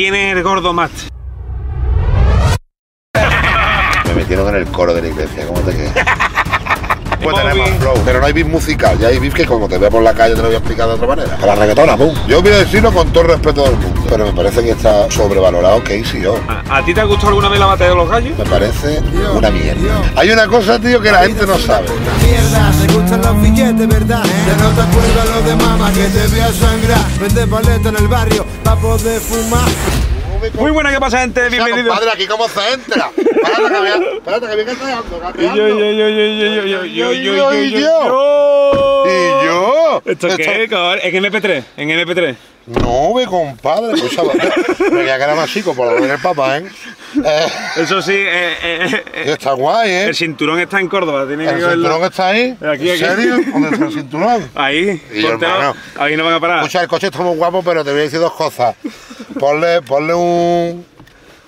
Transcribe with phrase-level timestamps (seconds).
[0.00, 0.92] ¿quién es el gordo Matt?
[4.06, 6.29] Me metieron en el coro de la iglesia, ¿cómo te quedas?
[7.20, 10.02] Tenemos flow, pero no hay beat musical, ya hay beat que como te veo por
[10.02, 11.38] la calle te lo voy a explicar de otra manera.
[11.40, 12.14] A la reggaetona, pum.
[12.26, 15.10] Yo voy a decirlo con todo el respeto del mundo, pero me parece que está
[15.10, 16.36] sobrevalorado Casey yo.
[16.48, 18.38] ¿A, a ti te ha gustado alguna vez la batalla de los gallos?
[18.38, 19.00] Me parece
[19.34, 20.02] una mierda.
[20.16, 21.86] Hay una cosa, tío, que la gente no sabe.
[22.24, 24.22] Mierda, te gustan los billetes, ¿verdad?
[24.46, 27.04] Ya no te acuerdas lo de mamá que te voy a sangrar.
[27.20, 29.68] Vende paleta en el barrio pa' poder fumar.
[30.54, 31.48] Muy buena, ¿qué pasa, gente?
[31.48, 31.92] Bienvenido.
[31.92, 33.10] Padre, aquí cómo se entra.
[33.16, 37.12] Espérate que voy a- viene callando, Y yo, yo, yo, yo, yo, yo, yo, yo,
[37.12, 39.04] yo, Y yo.
[39.06, 40.02] ¿Y yo?
[40.04, 40.98] ¿Esto qué, cabrón?
[41.02, 42.36] En MP3, en MP3.
[42.66, 43.94] No, ve, compadre.
[43.94, 46.64] Escucha, me queda que era más chico por lo menos el papá, ¿eh?
[47.24, 47.46] Eh,
[47.78, 50.04] Eso sí, eh, eh, eh, Está guay, ¿eh?
[50.04, 51.26] el cinturón está en Córdoba.
[51.26, 51.72] Tiene que El verlo.
[51.72, 52.56] cinturón está ahí.
[52.72, 53.04] Aquí, ¿En aquí.
[53.04, 53.40] serio?
[53.52, 54.50] ¿Dónde está el cinturón?
[54.54, 55.52] Ahí, Y yo, póntelo.
[55.52, 55.74] hermano.
[55.98, 56.58] Ahí no van a parar.
[56.58, 58.76] Escucha, el coche está muy guapo, pero te voy a decir dos cosas.
[59.40, 60.29] Ponle, ponle un.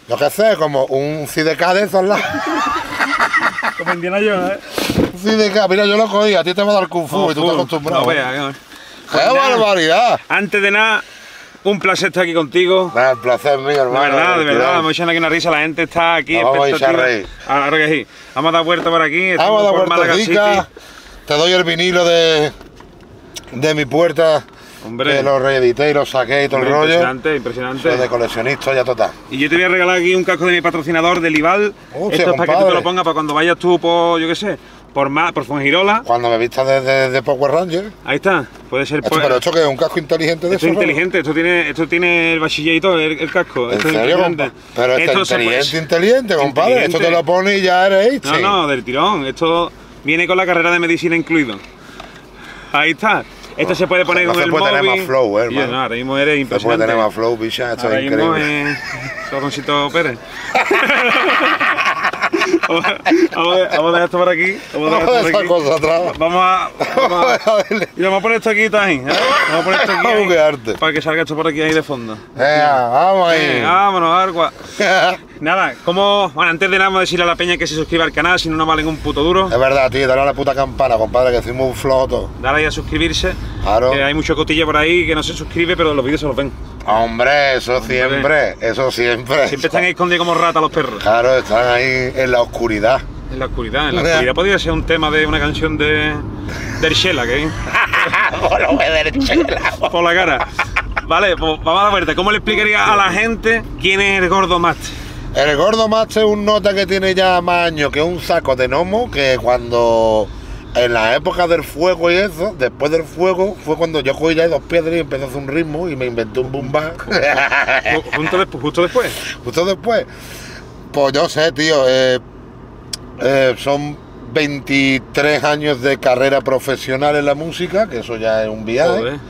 [0.08, 2.24] Yo qué sé, como un CDK de esos lados.
[3.78, 5.00] Como Indiana Jones, ¿eh?
[5.12, 7.34] Un CDK, mira, yo lo cogí, a ti te va a dar Kung Fu y
[7.34, 8.02] tú estás acostumbrado.
[8.02, 8.52] No, vea, no.
[8.52, 10.20] ¡Qué barbaridad!
[10.28, 11.02] Antes de nada,
[11.64, 12.92] un placer estar aquí contigo.
[12.94, 14.16] El placer mío, De hermano.
[14.16, 16.36] verdad, de verdad, vamos echando aquí una risa, la gente está aquí.
[16.36, 17.26] Vamos a reír.
[17.48, 18.06] Ahora que sí.
[18.34, 19.34] Vamos a dar vuelta por aquí.
[19.36, 20.16] Vamos a dar.
[20.16, 20.36] City.
[21.26, 22.52] Te doy el vinilo de,
[23.52, 24.44] de mi puerta.
[24.86, 25.16] Hombre.
[25.16, 26.82] Que lo reedité y lo saqué y todo el rollo.
[26.84, 27.82] Impresionante, impresionante.
[27.82, 29.10] Soy de coleccionista, ya total.
[29.30, 31.72] Y yo te voy a regalar aquí un casco de mi patrocinador, del Ival.
[31.94, 34.26] Hostia, Esto es para que tú te lo pongas para cuando vayas tú por, yo
[34.28, 34.58] qué sé,
[34.92, 36.02] por, Ma- por Fuengirola.
[36.04, 37.92] Cuando me vistas de, de- de Power Ranger.
[38.04, 38.44] Ahí está.
[38.68, 38.98] Puede ser.
[38.98, 41.68] Esto, pues- pero esto que es un casco inteligente de Esto es inteligente, esto tiene,
[41.70, 43.70] esto tiene el bachiller y todo, el, el casco.
[43.70, 44.44] ¿En esto es serio, impresionante.
[44.44, 44.62] compa?
[44.74, 46.84] Pero esto es puede- inteligente, inteligente, compadre.
[46.86, 49.24] Esto te lo pones y ya eres No, no, del tirón.
[49.26, 49.70] Esto
[50.04, 51.56] viene con la carrera de medicina incluido.
[52.72, 53.22] Ahí está.
[53.56, 54.98] Esto se puede poner no con se el puede tener móvil.
[55.00, 55.76] más flow, eh, Y yo, hermano.
[55.76, 56.86] no, ahora mismo eres Se puede impresionante.
[56.86, 58.76] tener más flow, bicha, esto Ahora es mismo increíble.
[59.30, 60.18] Soloncito Pérez.
[62.68, 62.98] vamos, a-
[63.34, 64.58] vamos a- vamos a dejar esto por aquí.
[64.72, 65.48] Vamos a dejar Vamos a esto por aquí.
[65.48, 66.18] cosa atrás.
[66.18, 66.70] Vamos a.
[66.96, 67.38] Vamos a,
[67.96, 69.08] y vamos a poner esto aquí también.
[69.08, 69.12] ¿eh?
[69.50, 70.02] Vamos a poner esto aquí.
[70.06, 70.72] Vamos a quedarte.
[70.74, 72.16] Para que salga esto por aquí ahí de fondo.
[72.34, 73.40] Venga, vamos ahí.
[73.40, 74.52] Eh, vámonos, Argua.
[75.40, 76.30] Nada, como.
[76.30, 78.38] Bueno, antes de nada, vamos a decirle a la peña que se suscriba al canal,
[78.38, 79.48] si no nos valen un puto duro.
[79.50, 82.30] Es verdad, tío, dale a la puta campana, compadre, que hicimos un flow todo.
[82.40, 83.34] Dale ahí a suscribirse.
[83.62, 83.92] Claro.
[83.92, 86.36] Que hay mucho cotilla por ahí que no se suscribe, pero los vídeos se los
[86.36, 86.52] ven.
[86.86, 89.48] Hombre, eso siempre, eso siempre.
[89.48, 91.02] Siempre están ahí escondidos como ratas los perros.
[91.02, 93.00] Claro, están ahí en la oscuridad.
[93.32, 96.12] En la oscuridad, en la oscuridad podría ser un tema de una canción de.
[96.80, 97.48] del Shela, que
[99.90, 100.48] por la cara.
[101.06, 102.14] Vale, pues vamos a dar vuelta.
[102.14, 105.02] ¿Cómo le explicaría a la gente quién es el gordo Master?
[105.34, 108.68] El gordo macho es un nota que tiene ya más años que un saco de
[108.68, 110.28] gnomo, que cuando
[110.74, 114.48] en la época del fuego y eso, después del fuego, fue cuando yo cogí ya
[114.48, 116.72] dos piedras y empecé a hacer un ritmo y me inventé un boom
[118.38, 119.12] después, justo después.
[119.44, 120.06] Justo después,
[120.92, 122.18] pues yo sé, tío, eh,
[123.20, 123.96] eh, son
[124.32, 128.98] 23 años de carrera profesional en la música, que eso ya es un viaje.
[128.98, 129.20] Joder.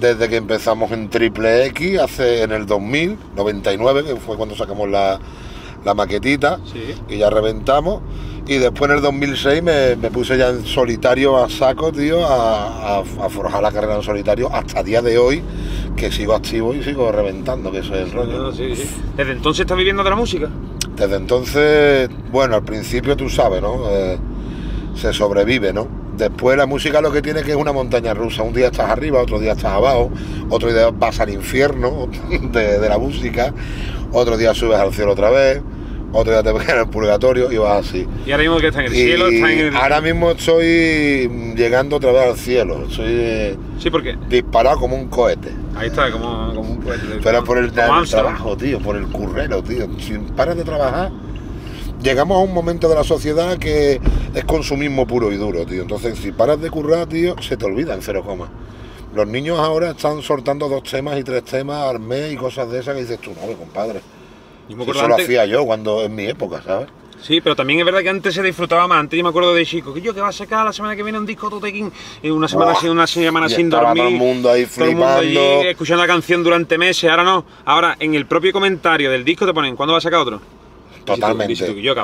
[0.00, 4.88] Desde que empezamos en Triple X, hace en el 2000, 99, que fue cuando sacamos
[4.88, 5.18] la,
[5.84, 6.94] la maquetita, Sí.
[7.08, 8.00] y ya reventamos.
[8.46, 12.96] Y después en el 2006 me, me puse ya en solitario a saco, tío, a,
[12.98, 15.42] a- a forjar la carrera en solitario hasta día de hoy,
[15.96, 18.38] que sigo activo y sigo reventando, que eso es el rollo.
[18.44, 18.88] No, sí, sí.
[19.16, 20.48] Desde entonces estás viviendo de la música.
[20.96, 23.82] Desde entonces, bueno, al principio tú sabes, ¿no?
[23.90, 24.18] Eh,
[24.94, 25.86] se sobrevive, ¿no?
[26.16, 28.42] Después la música lo que tiene que es una montaña rusa.
[28.42, 30.10] Un día estás arriba, otro día estás abajo,
[30.48, 32.08] otro día vas al infierno
[32.52, 33.52] de, de la música,
[34.12, 35.60] otro día subes al cielo otra vez,
[36.12, 38.06] otro día te pegas en el purgatorio y vas así.
[38.26, 39.76] Y ahora mismo que está en el Y cielo, está en el.
[39.76, 44.16] ahora mismo estoy llegando otra vez al cielo, estoy eh, Sí, porque.
[44.28, 45.50] disparado como un cohete.
[45.76, 47.04] Ahí está, como, como un cohete.
[47.22, 49.86] Pero por el, trabajo, tío, por el currero, tío.
[50.00, 51.10] Si paras de trabajar,
[52.02, 54.00] llegamos a un momento de la sociedad que
[54.34, 55.82] es consumismo puro y duro, tío.
[55.82, 58.48] Entonces, si paras de currar, tío, se te olvida en cero coma.
[59.18, 62.78] Los niños ahora están soltando dos temas y tres temas al mes y cosas de
[62.78, 64.00] esas que dices tú, no, compadre.
[64.68, 66.86] Yo me Eso lo antes- hacía yo cuando en mi época, ¿sabes?
[67.20, 69.00] Sí, pero también es verdad que antes se disfrutaba más.
[69.00, 71.02] Antes yo me acuerdo de chico, que yo que va a sacar la semana que
[71.02, 71.90] viene un disco Totequín,
[72.22, 73.96] y una semana sin, una semana sin dormir.
[74.04, 75.62] todo el mundo ahí todo el mundo allí flipando.
[75.68, 77.10] escuchando la canción durante meses.
[77.10, 77.44] Ahora no.
[77.64, 80.40] Ahora en el propio comentario del disco te ponen, ¿cuándo va a sacar otro?
[81.14, 81.52] Totalmente.
[81.52, 81.94] Dices tú yo,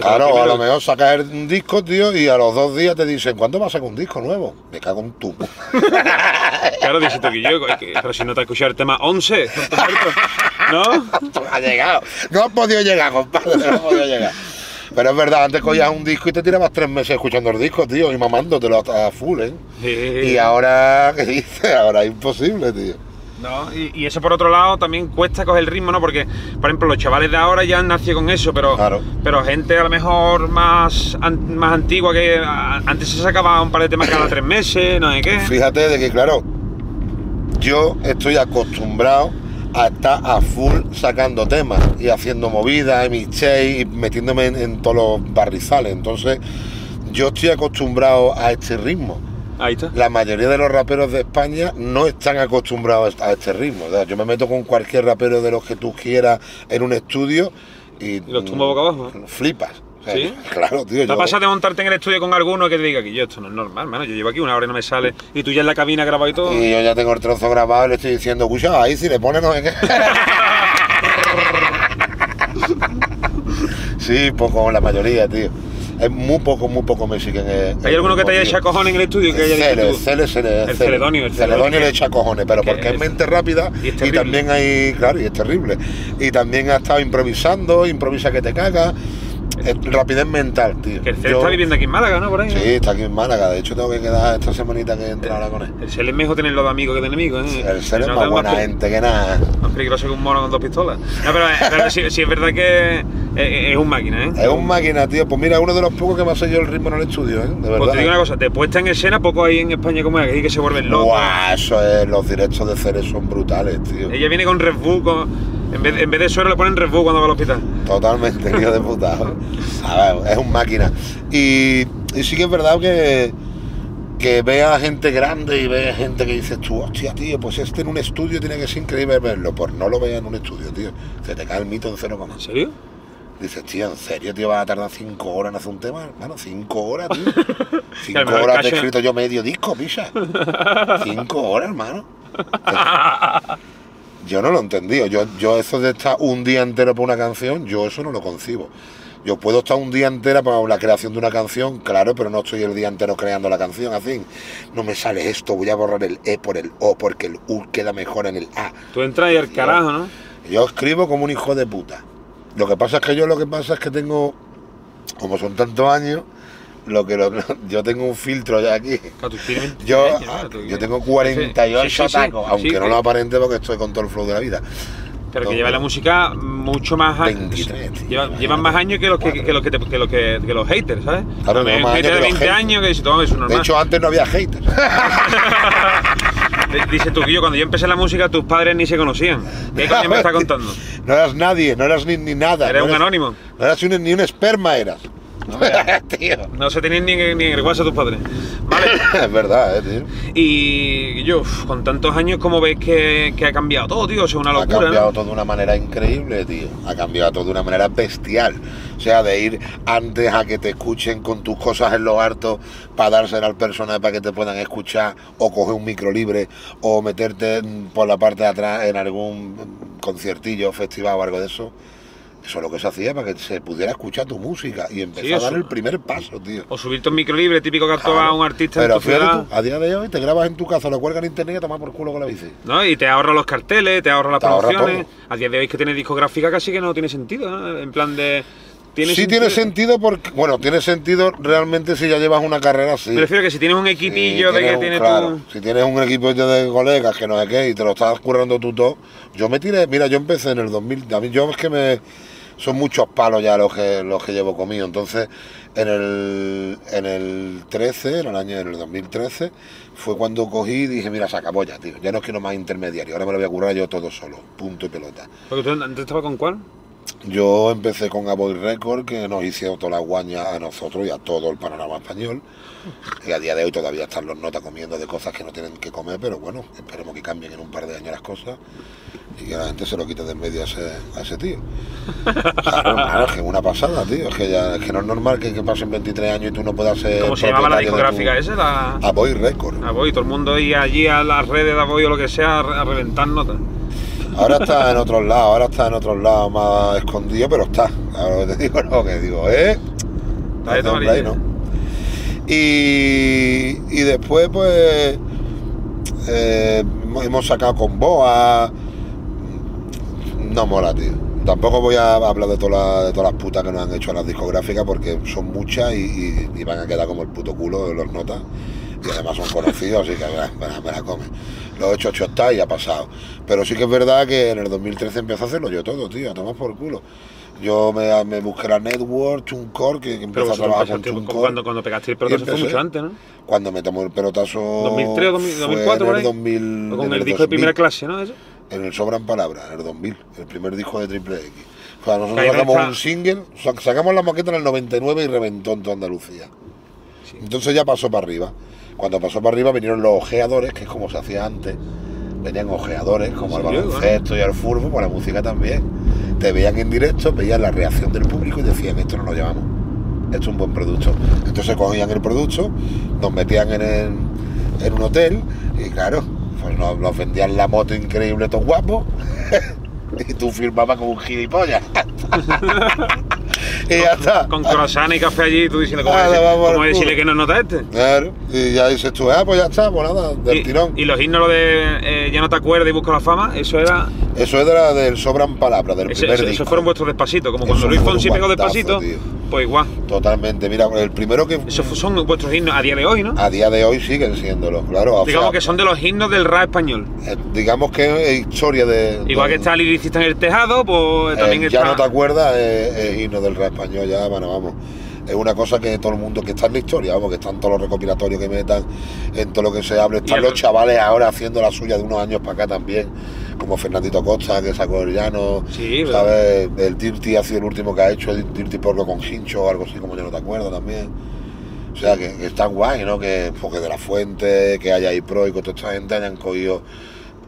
[0.00, 3.36] Claro, a lo mejor sacas un disco, tío, y a los dos días te dicen,
[3.36, 4.54] ¿cuándo vas a sacar un disco nuevo?
[4.72, 5.34] Me cago en tu.
[6.80, 7.60] Claro, dices tú que yo,
[8.00, 10.20] pero si no te has escuchado el tema 11, tonto muerto,
[10.72, 11.30] ¿no?
[11.32, 12.00] Tú has llegado.
[12.30, 14.32] No has podido llegar, compadre, no has podido llegar.
[14.94, 17.86] Pero es verdad, antes cogías un disco y te tirabas tres meses escuchando el disco,
[17.86, 19.52] tío, y mamándotelo a full, ¿eh?
[19.82, 20.30] Sí.
[20.30, 21.74] Y ahora, ¿qué dices?
[21.74, 23.07] Ahora es imposible, tío.
[23.42, 26.00] No, y, y eso por otro lado también cuesta coger el ritmo, ¿no?
[26.00, 26.26] Porque,
[26.60, 29.00] por ejemplo, los chavales de ahora ya han nacido con eso, pero, Claro.
[29.22, 33.70] pero gente a lo mejor más, an- más antigua que a- antes se sacaba un
[33.70, 35.38] par de temas cada tres meses, no sé qué.
[35.40, 36.42] Fíjate de que, claro,
[37.60, 39.30] yo estoy acostumbrado
[39.74, 43.28] a estar a full sacando temas y haciendo movidas, y
[43.80, 45.92] y metiéndome en, en todos los barrizales.
[45.92, 46.40] Entonces,
[47.12, 49.20] yo estoy acostumbrado a este ritmo.
[49.58, 49.90] Ahí está.
[49.94, 53.86] La mayoría de los raperos de España no están acostumbrados a este ritmo.
[53.86, 56.38] O sea, yo me meto con cualquier rapero de los que tú quieras
[56.68, 57.52] en un estudio
[58.00, 59.22] y, Y los tumba boca abajo, ¿eh?
[59.26, 59.82] Flipas.
[60.00, 60.32] O sea, ¿Sí?
[60.50, 61.00] Claro, tío.
[61.00, 63.24] ¿Te yo- pasado de montarte en el estudio con alguno que te diga que yo
[63.24, 64.04] esto no es normal, mano?
[64.04, 66.04] Yo llevo aquí una hora y no me sale y tú ya en la cabina
[66.04, 66.52] grabado y todo.
[66.52, 69.18] Y yo ya tengo el trozo grabado y le estoy diciendo, escucha, ahí si le
[69.18, 69.72] ponen no sé qué.
[73.98, 75.50] sí, poco, la mayoría, tío.
[76.00, 77.44] Es muy poco, muy poco me siguen.
[77.48, 79.62] eh, ¿Hay el alguno que te haya echado cojones en el estudio que haya el
[79.76, 79.96] Cele, el?
[79.96, 80.76] Cele, Cele, El Cele.
[80.78, 81.80] Celedonio, el Celedonio.
[81.80, 85.20] Le echa cojones, pero Que porque es es- mente rápida y y, también hay, claro,
[85.20, 85.76] y es terrible.
[86.20, 88.94] Y también ha estado improvisando, improvisa que te caga.
[89.64, 91.02] Es rapidez mental, tío.
[91.02, 92.30] Que el Cele Yo- está viviendo aquí en Málaga, ¿no?
[92.30, 92.48] Por ahí.
[92.52, 92.60] ¿no?
[92.60, 93.50] Sí, está aquí en Málaga.
[93.50, 95.72] De hecho, tengo que quedar esta semanita que entra ahora con él.
[95.80, 97.64] El Cele es mejor tenerlo de amigo que de enemigo, ¿eh?
[97.68, 99.38] El ser es No, más buena gente que nada.
[99.62, 100.98] Más peligroso que un mono con dos pistolas.
[100.98, 104.32] No, pero, pero sí, sí es verdad que es, es un máquina, ¿eh?
[104.36, 105.26] Es un máquina, tío.
[105.28, 107.40] Pues mira, uno de los pocos que me ha yo el ritmo en el estudio,
[107.42, 107.48] ¿eh?
[107.48, 107.78] De verdad.
[107.78, 110.32] Pues te digo una cosa, de puesta en escena, poco hay en España como es,
[110.32, 111.06] que, que se vuelven locos.
[111.08, 114.10] Buah, eso es, los directos de Ceres son brutales, tío.
[114.10, 116.90] Ella viene con Red Bull, con- en, vez, en vez de suero le ponen Red
[116.90, 117.60] Bull cuando va al hospital.
[117.86, 119.18] Totalmente, tío de puta.
[119.84, 120.92] A ver, es un máquina.
[121.30, 121.80] Y,
[122.14, 123.32] y sí que es verdad que,
[124.18, 127.58] que ve a gente grande y ve a gente que dices tú, hostia, tío, pues
[127.58, 129.54] este en un estudio tiene que ser increíble verlo.
[129.54, 130.90] Pues no lo veas en un estudio, tío.
[131.24, 132.34] Se te cae el mito en cero coma.
[132.34, 132.70] ¿En serio?
[133.40, 136.04] Dices, tío, ¿en serio, tío, vas a tardar cinco horas en hacer un tema?
[136.04, 137.32] Hermano, cinco horas, tío.
[138.04, 140.10] Cinco horas te he escrito yo medio disco, picha.
[141.04, 142.04] Cinco horas, hermano.
[144.28, 145.06] Yo no lo he entendido.
[145.06, 148.20] Yo, yo eso de estar un día entero por una canción, yo eso no lo
[148.20, 148.68] concibo.
[149.24, 152.40] Yo puedo estar un día entero para la creación de una canción, claro, pero no
[152.40, 153.92] estoy el día entero creando la canción.
[153.94, 154.22] Así,
[154.74, 157.64] no me sale esto, voy a borrar el E por el O porque el U
[157.72, 158.72] queda mejor en el A.
[158.92, 160.08] Tú entras y el carajo, ¿no?
[160.48, 162.04] Yo escribo como un hijo de puta.
[162.56, 164.34] Lo que pasa es que yo lo que pasa es que tengo,
[165.18, 166.22] como son tantos años,
[166.88, 167.32] lo que lo-
[167.68, 168.98] yo tengo un filtro ya aquí.
[168.98, 172.80] Claro, tú tienes 20 Yo, años, yo tengo 48 Sí, sí, tacos, sí, aunque que-
[172.80, 174.60] no lo aparente porque estoy con todo el flow de la vida.
[175.30, 177.50] Pero que lleva la música mucho más años.
[177.50, 180.08] 23, tío, Lleva- llevan más años que los que, que los que, te- que los
[180.08, 181.24] que, que los haters, ¿sabes?
[181.44, 182.56] Claro, no, más hater años de que los 20 haters.
[182.56, 183.56] años que dice, todo eso es normal.
[183.58, 184.64] De hecho, antes no había haters.
[186.90, 189.42] Dice tú que yo cuando yo empecé la música tus padres ni se conocían.
[189.74, 190.70] ¿Qué coño me estás contando?
[191.06, 192.68] No eras nadie, no eras ni, ni nada.
[192.68, 193.34] Eres no un anónimo.
[193.58, 194.98] No eras un- ni un esperma, eras.
[196.18, 196.36] tío.
[196.58, 198.18] No se tenían ni, en- ni en el WhatsApp tus padres.
[198.68, 198.86] Vale.
[199.24, 200.32] Es verdad, eh, tío.
[200.34, 204.24] Y yo, con tantos años, ¿cómo ves que, que ha cambiado todo, tío?
[204.24, 205.12] O sea, una ha locura, cambiado ¿no?
[205.12, 206.68] todo de una manera increíble, tío.
[206.86, 208.54] Ha cambiado todo de una manera bestial.
[208.96, 212.58] O sea, de ir antes a que te escuchen con tus cosas en lo harto
[212.96, 216.48] para dársela al personal para que te puedan escuchar, o coger un micro libre,
[216.80, 219.56] o meterte mm, por la parte de atrás en algún
[220.00, 221.72] conciertillo, festival o algo de eso.
[222.44, 225.26] Eso es lo que se hacía para que se pudiera escuchar tu música y empezar
[225.26, 226.64] Sí, a dar el primer paso, tío.
[226.68, 228.36] O subirte un micro libre, típico que actúa Claro.
[228.36, 229.46] un artista Pero en tu ciudad.
[229.48, 231.60] tú, a día de hoy te grabas en tu casa, lo cuelgas en internet y
[231.60, 232.46] tomar por culo con la bici.
[232.64, 232.84] ¿no?
[232.84, 235.06] Y te ahorra los carteles, te ahorra las Te promociones.
[235.28, 237.76] A día de hoy que tiene discográfica casi que no tiene sentido, ¿no?
[237.78, 238.42] En plan de.
[238.94, 243.10] ¿tiene sí tiene sentido porque, bueno, tiene sentido realmente si ya llevas una carrera así.
[243.10, 245.52] Me refiero que si tienes un equipillo de que un- tienes claro, tu.
[245.52, 248.58] Si tienes un equipo de colegas que no sé qué y te lo estás currando
[248.58, 248.96] tú todo.
[249.36, 251.14] Yo me tiré, mira, yo empecé en el 2000.
[251.14, 252.00] A mí yo es que me.
[252.58, 254.84] Son muchos palos ya los que, los que llevo conmigo.
[254.84, 255.28] Entonces,
[255.74, 259.50] en el, en el 13, en el año en el 2013,
[259.94, 261.94] fue cuando cogí y dije, mira, se acabó ya, tío.
[262.02, 263.14] Ya no quiero más intermediario.
[263.14, 264.38] Ahora me lo voy a currar yo todo solo.
[264.56, 265.28] Punto y pelota.
[265.48, 266.58] Porque tú antes estabas con cuál?
[267.26, 271.18] Yo empecé con Aboy Record, que nos hicieron toda la guaña a nosotros y a
[271.18, 272.40] todo el panorama español.
[273.26, 275.72] Y a día de hoy todavía están los notas comiendo de cosas que no tienen
[275.78, 278.56] que comer, pero bueno, esperemos que cambien en un par de años las cosas
[279.40, 281.58] y que la gente se lo quite de en medio a ese, a ese tío.
[283.26, 284.28] Es que una pasada, tío.
[284.28, 286.62] Es que, ya, es que no es normal que, que pasen 23 años y tú
[286.62, 287.20] no puedas ser.
[287.22, 288.54] ¿Cómo se llamaba la discográfica tu- esa?
[288.54, 288.92] La...
[289.02, 289.82] Aboy Record.
[289.84, 292.60] Aboy, todo el mundo iba allí a las redes de Aboy o lo que sea
[292.60, 293.56] a reventar notas.
[294.38, 297.90] Ahora está en otros lados, ahora está en otros lados más escondido, pero está.
[298.16, 299.78] Ahora lo te digo, no, que digo, ¿eh?
[300.78, 301.00] Está.
[301.24, 301.36] ¿no?
[302.46, 305.18] Y, y después, pues,
[306.28, 306.84] eh,
[307.22, 308.72] hemos- sacado con Boa.
[310.38, 311.12] No mola, tío.
[311.44, 314.10] Tampoco voy a hablar de todas las, de todas las putas que nos han hecho
[314.10, 317.54] a las discográficas porque son muchas y, y- y van a quedar como el puto
[317.54, 318.38] culo de los notas.
[319.06, 320.90] Y además son conocidos, así que me la, me la- me
[321.78, 321.90] comen.
[321.90, 323.08] Los 8 8 está y ha pasado.
[323.46, 326.30] Pero sí que es verdad que en el 2013 empecé a hacerlo yo todo, tío,
[326.30, 327.02] a tomar por culo.
[327.60, 331.82] Yo me, me busqué la Network, TuneCore, que, que empecé a trabajar con cuando, cuando
[331.82, 333.10] pegaste el pelotazo fue mucho antes, ¿no?
[333.46, 334.60] Cuando me tomó el pelotazo.
[334.60, 336.22] 2003 o 2000, fue 2004 en el ahí.
[336.22, 337.74] 2000, O con en el el disco de primera 2000.
[337.74, 338.20] clase, ¿no?
[338.22, 338.32] Eso.
[338.70, 341.50] En el Sobran Palabras, en el 2000, el primer disco de Triple X.
[342.02, 345.26] O sea, nosotros sacamos está- un single, sa- sacamos la maqueta en el 99 y
[345.26, 346.48] reventó en toda Andalucía.
[347.40, 348.52] Entonces ya pasó para arriba.
[348.98, 351.76] Cuando pasó para arriba vinieron los ojeadores, que es como se hacía antes.
[352.42, 355.82] Venían ojeadores, como al baloncesto y al fútbol, pues la música también.
[356.38, 359.64] Te veían en directo, veían la reacción del público y decían, esto no lo llevamos.
[360.32, 361.12] Esto es un buen producto.
[361.46, 362.70] Entonces cogían el producto,
[363.22, 364.12] nos metían en, el-
[364.84, 365.40] en un hotel
[365.78, 366.22] y claro,
[366.62, 369.04] pues nos, nos vendían la moto increíble, todo guapo.
[370.26, 371.82] y tú firmabas como un gilipollas.
[373.88, 374.46] y ya está.
[374.48, 377.60] Con croissant y café allí, tú diciendo, ¿cómo, Ah, decir- cómo decirle que no nota
[377.60, 377.82] este?
[377.90, 380.92] Claro, y ya dices tú, ah, pues ya está, pues nada, del y, tirón.
[380.96, 383.78] y los himnos lo de eh, Ya no te acuerdas y busca la fama, eso
[383.78, 384.08] era.
[384.36, 386.62] Eso la del Sobran Palabras, del Ese, primer eso, disco.
[386.62, 389.16] eso fueron vuestros despacitos, como Eso cuando Luis fue un Fonsi pegó despacito, tío.
[389.50, 389.86] pues igual.
[390.06, 393.34] Totalmente, mira, el primero que Esos son vuestros himnos a día de hoy, ¿no?
[393.36, 395.24] a día de hoy siguen siéndolo, claro.
[395.26, 397.06] Digamos sea, que son de los himnos del rap español.
[397.26, 399.18] eh, digamos que es historia de.
[399.26, 401.84] Igual que está Liricista en el tejado, pues eh, también ya está.
[401.84, 404.74] no te acuerdas, es, es himno del rap español, ya, bueno, vamos.
[405.26, 407.60] Es una cosa que todo el mundo, que está en la historia, vamos, que están
[407.60, 408.82] todos los recopilatorios que metan,
[409.34, 410.18] en todo lo que se hable.
[410.18, 413.08] Están el- los chavales ahora haciendo la suya de unos años para acá también,
[413.58, 416.04] como Fernandito Costa, que sacó el llano, Sí.
[416.10, 416.70] ¿sabes?
[416.78, 419.68] El Dirty ha sido el último que ha hecho, el Dirty Porco con Hincho o
[419.68, 421.10] algo así, como ya no te acuerdas también.
[421.92, 423.18] O sea, que, que está guay, ¿no?
[423.18, 426.36] Que porque de la fuente, que haya ahí pro y que toda esta gente hayan
[426.36, 426.80] cogido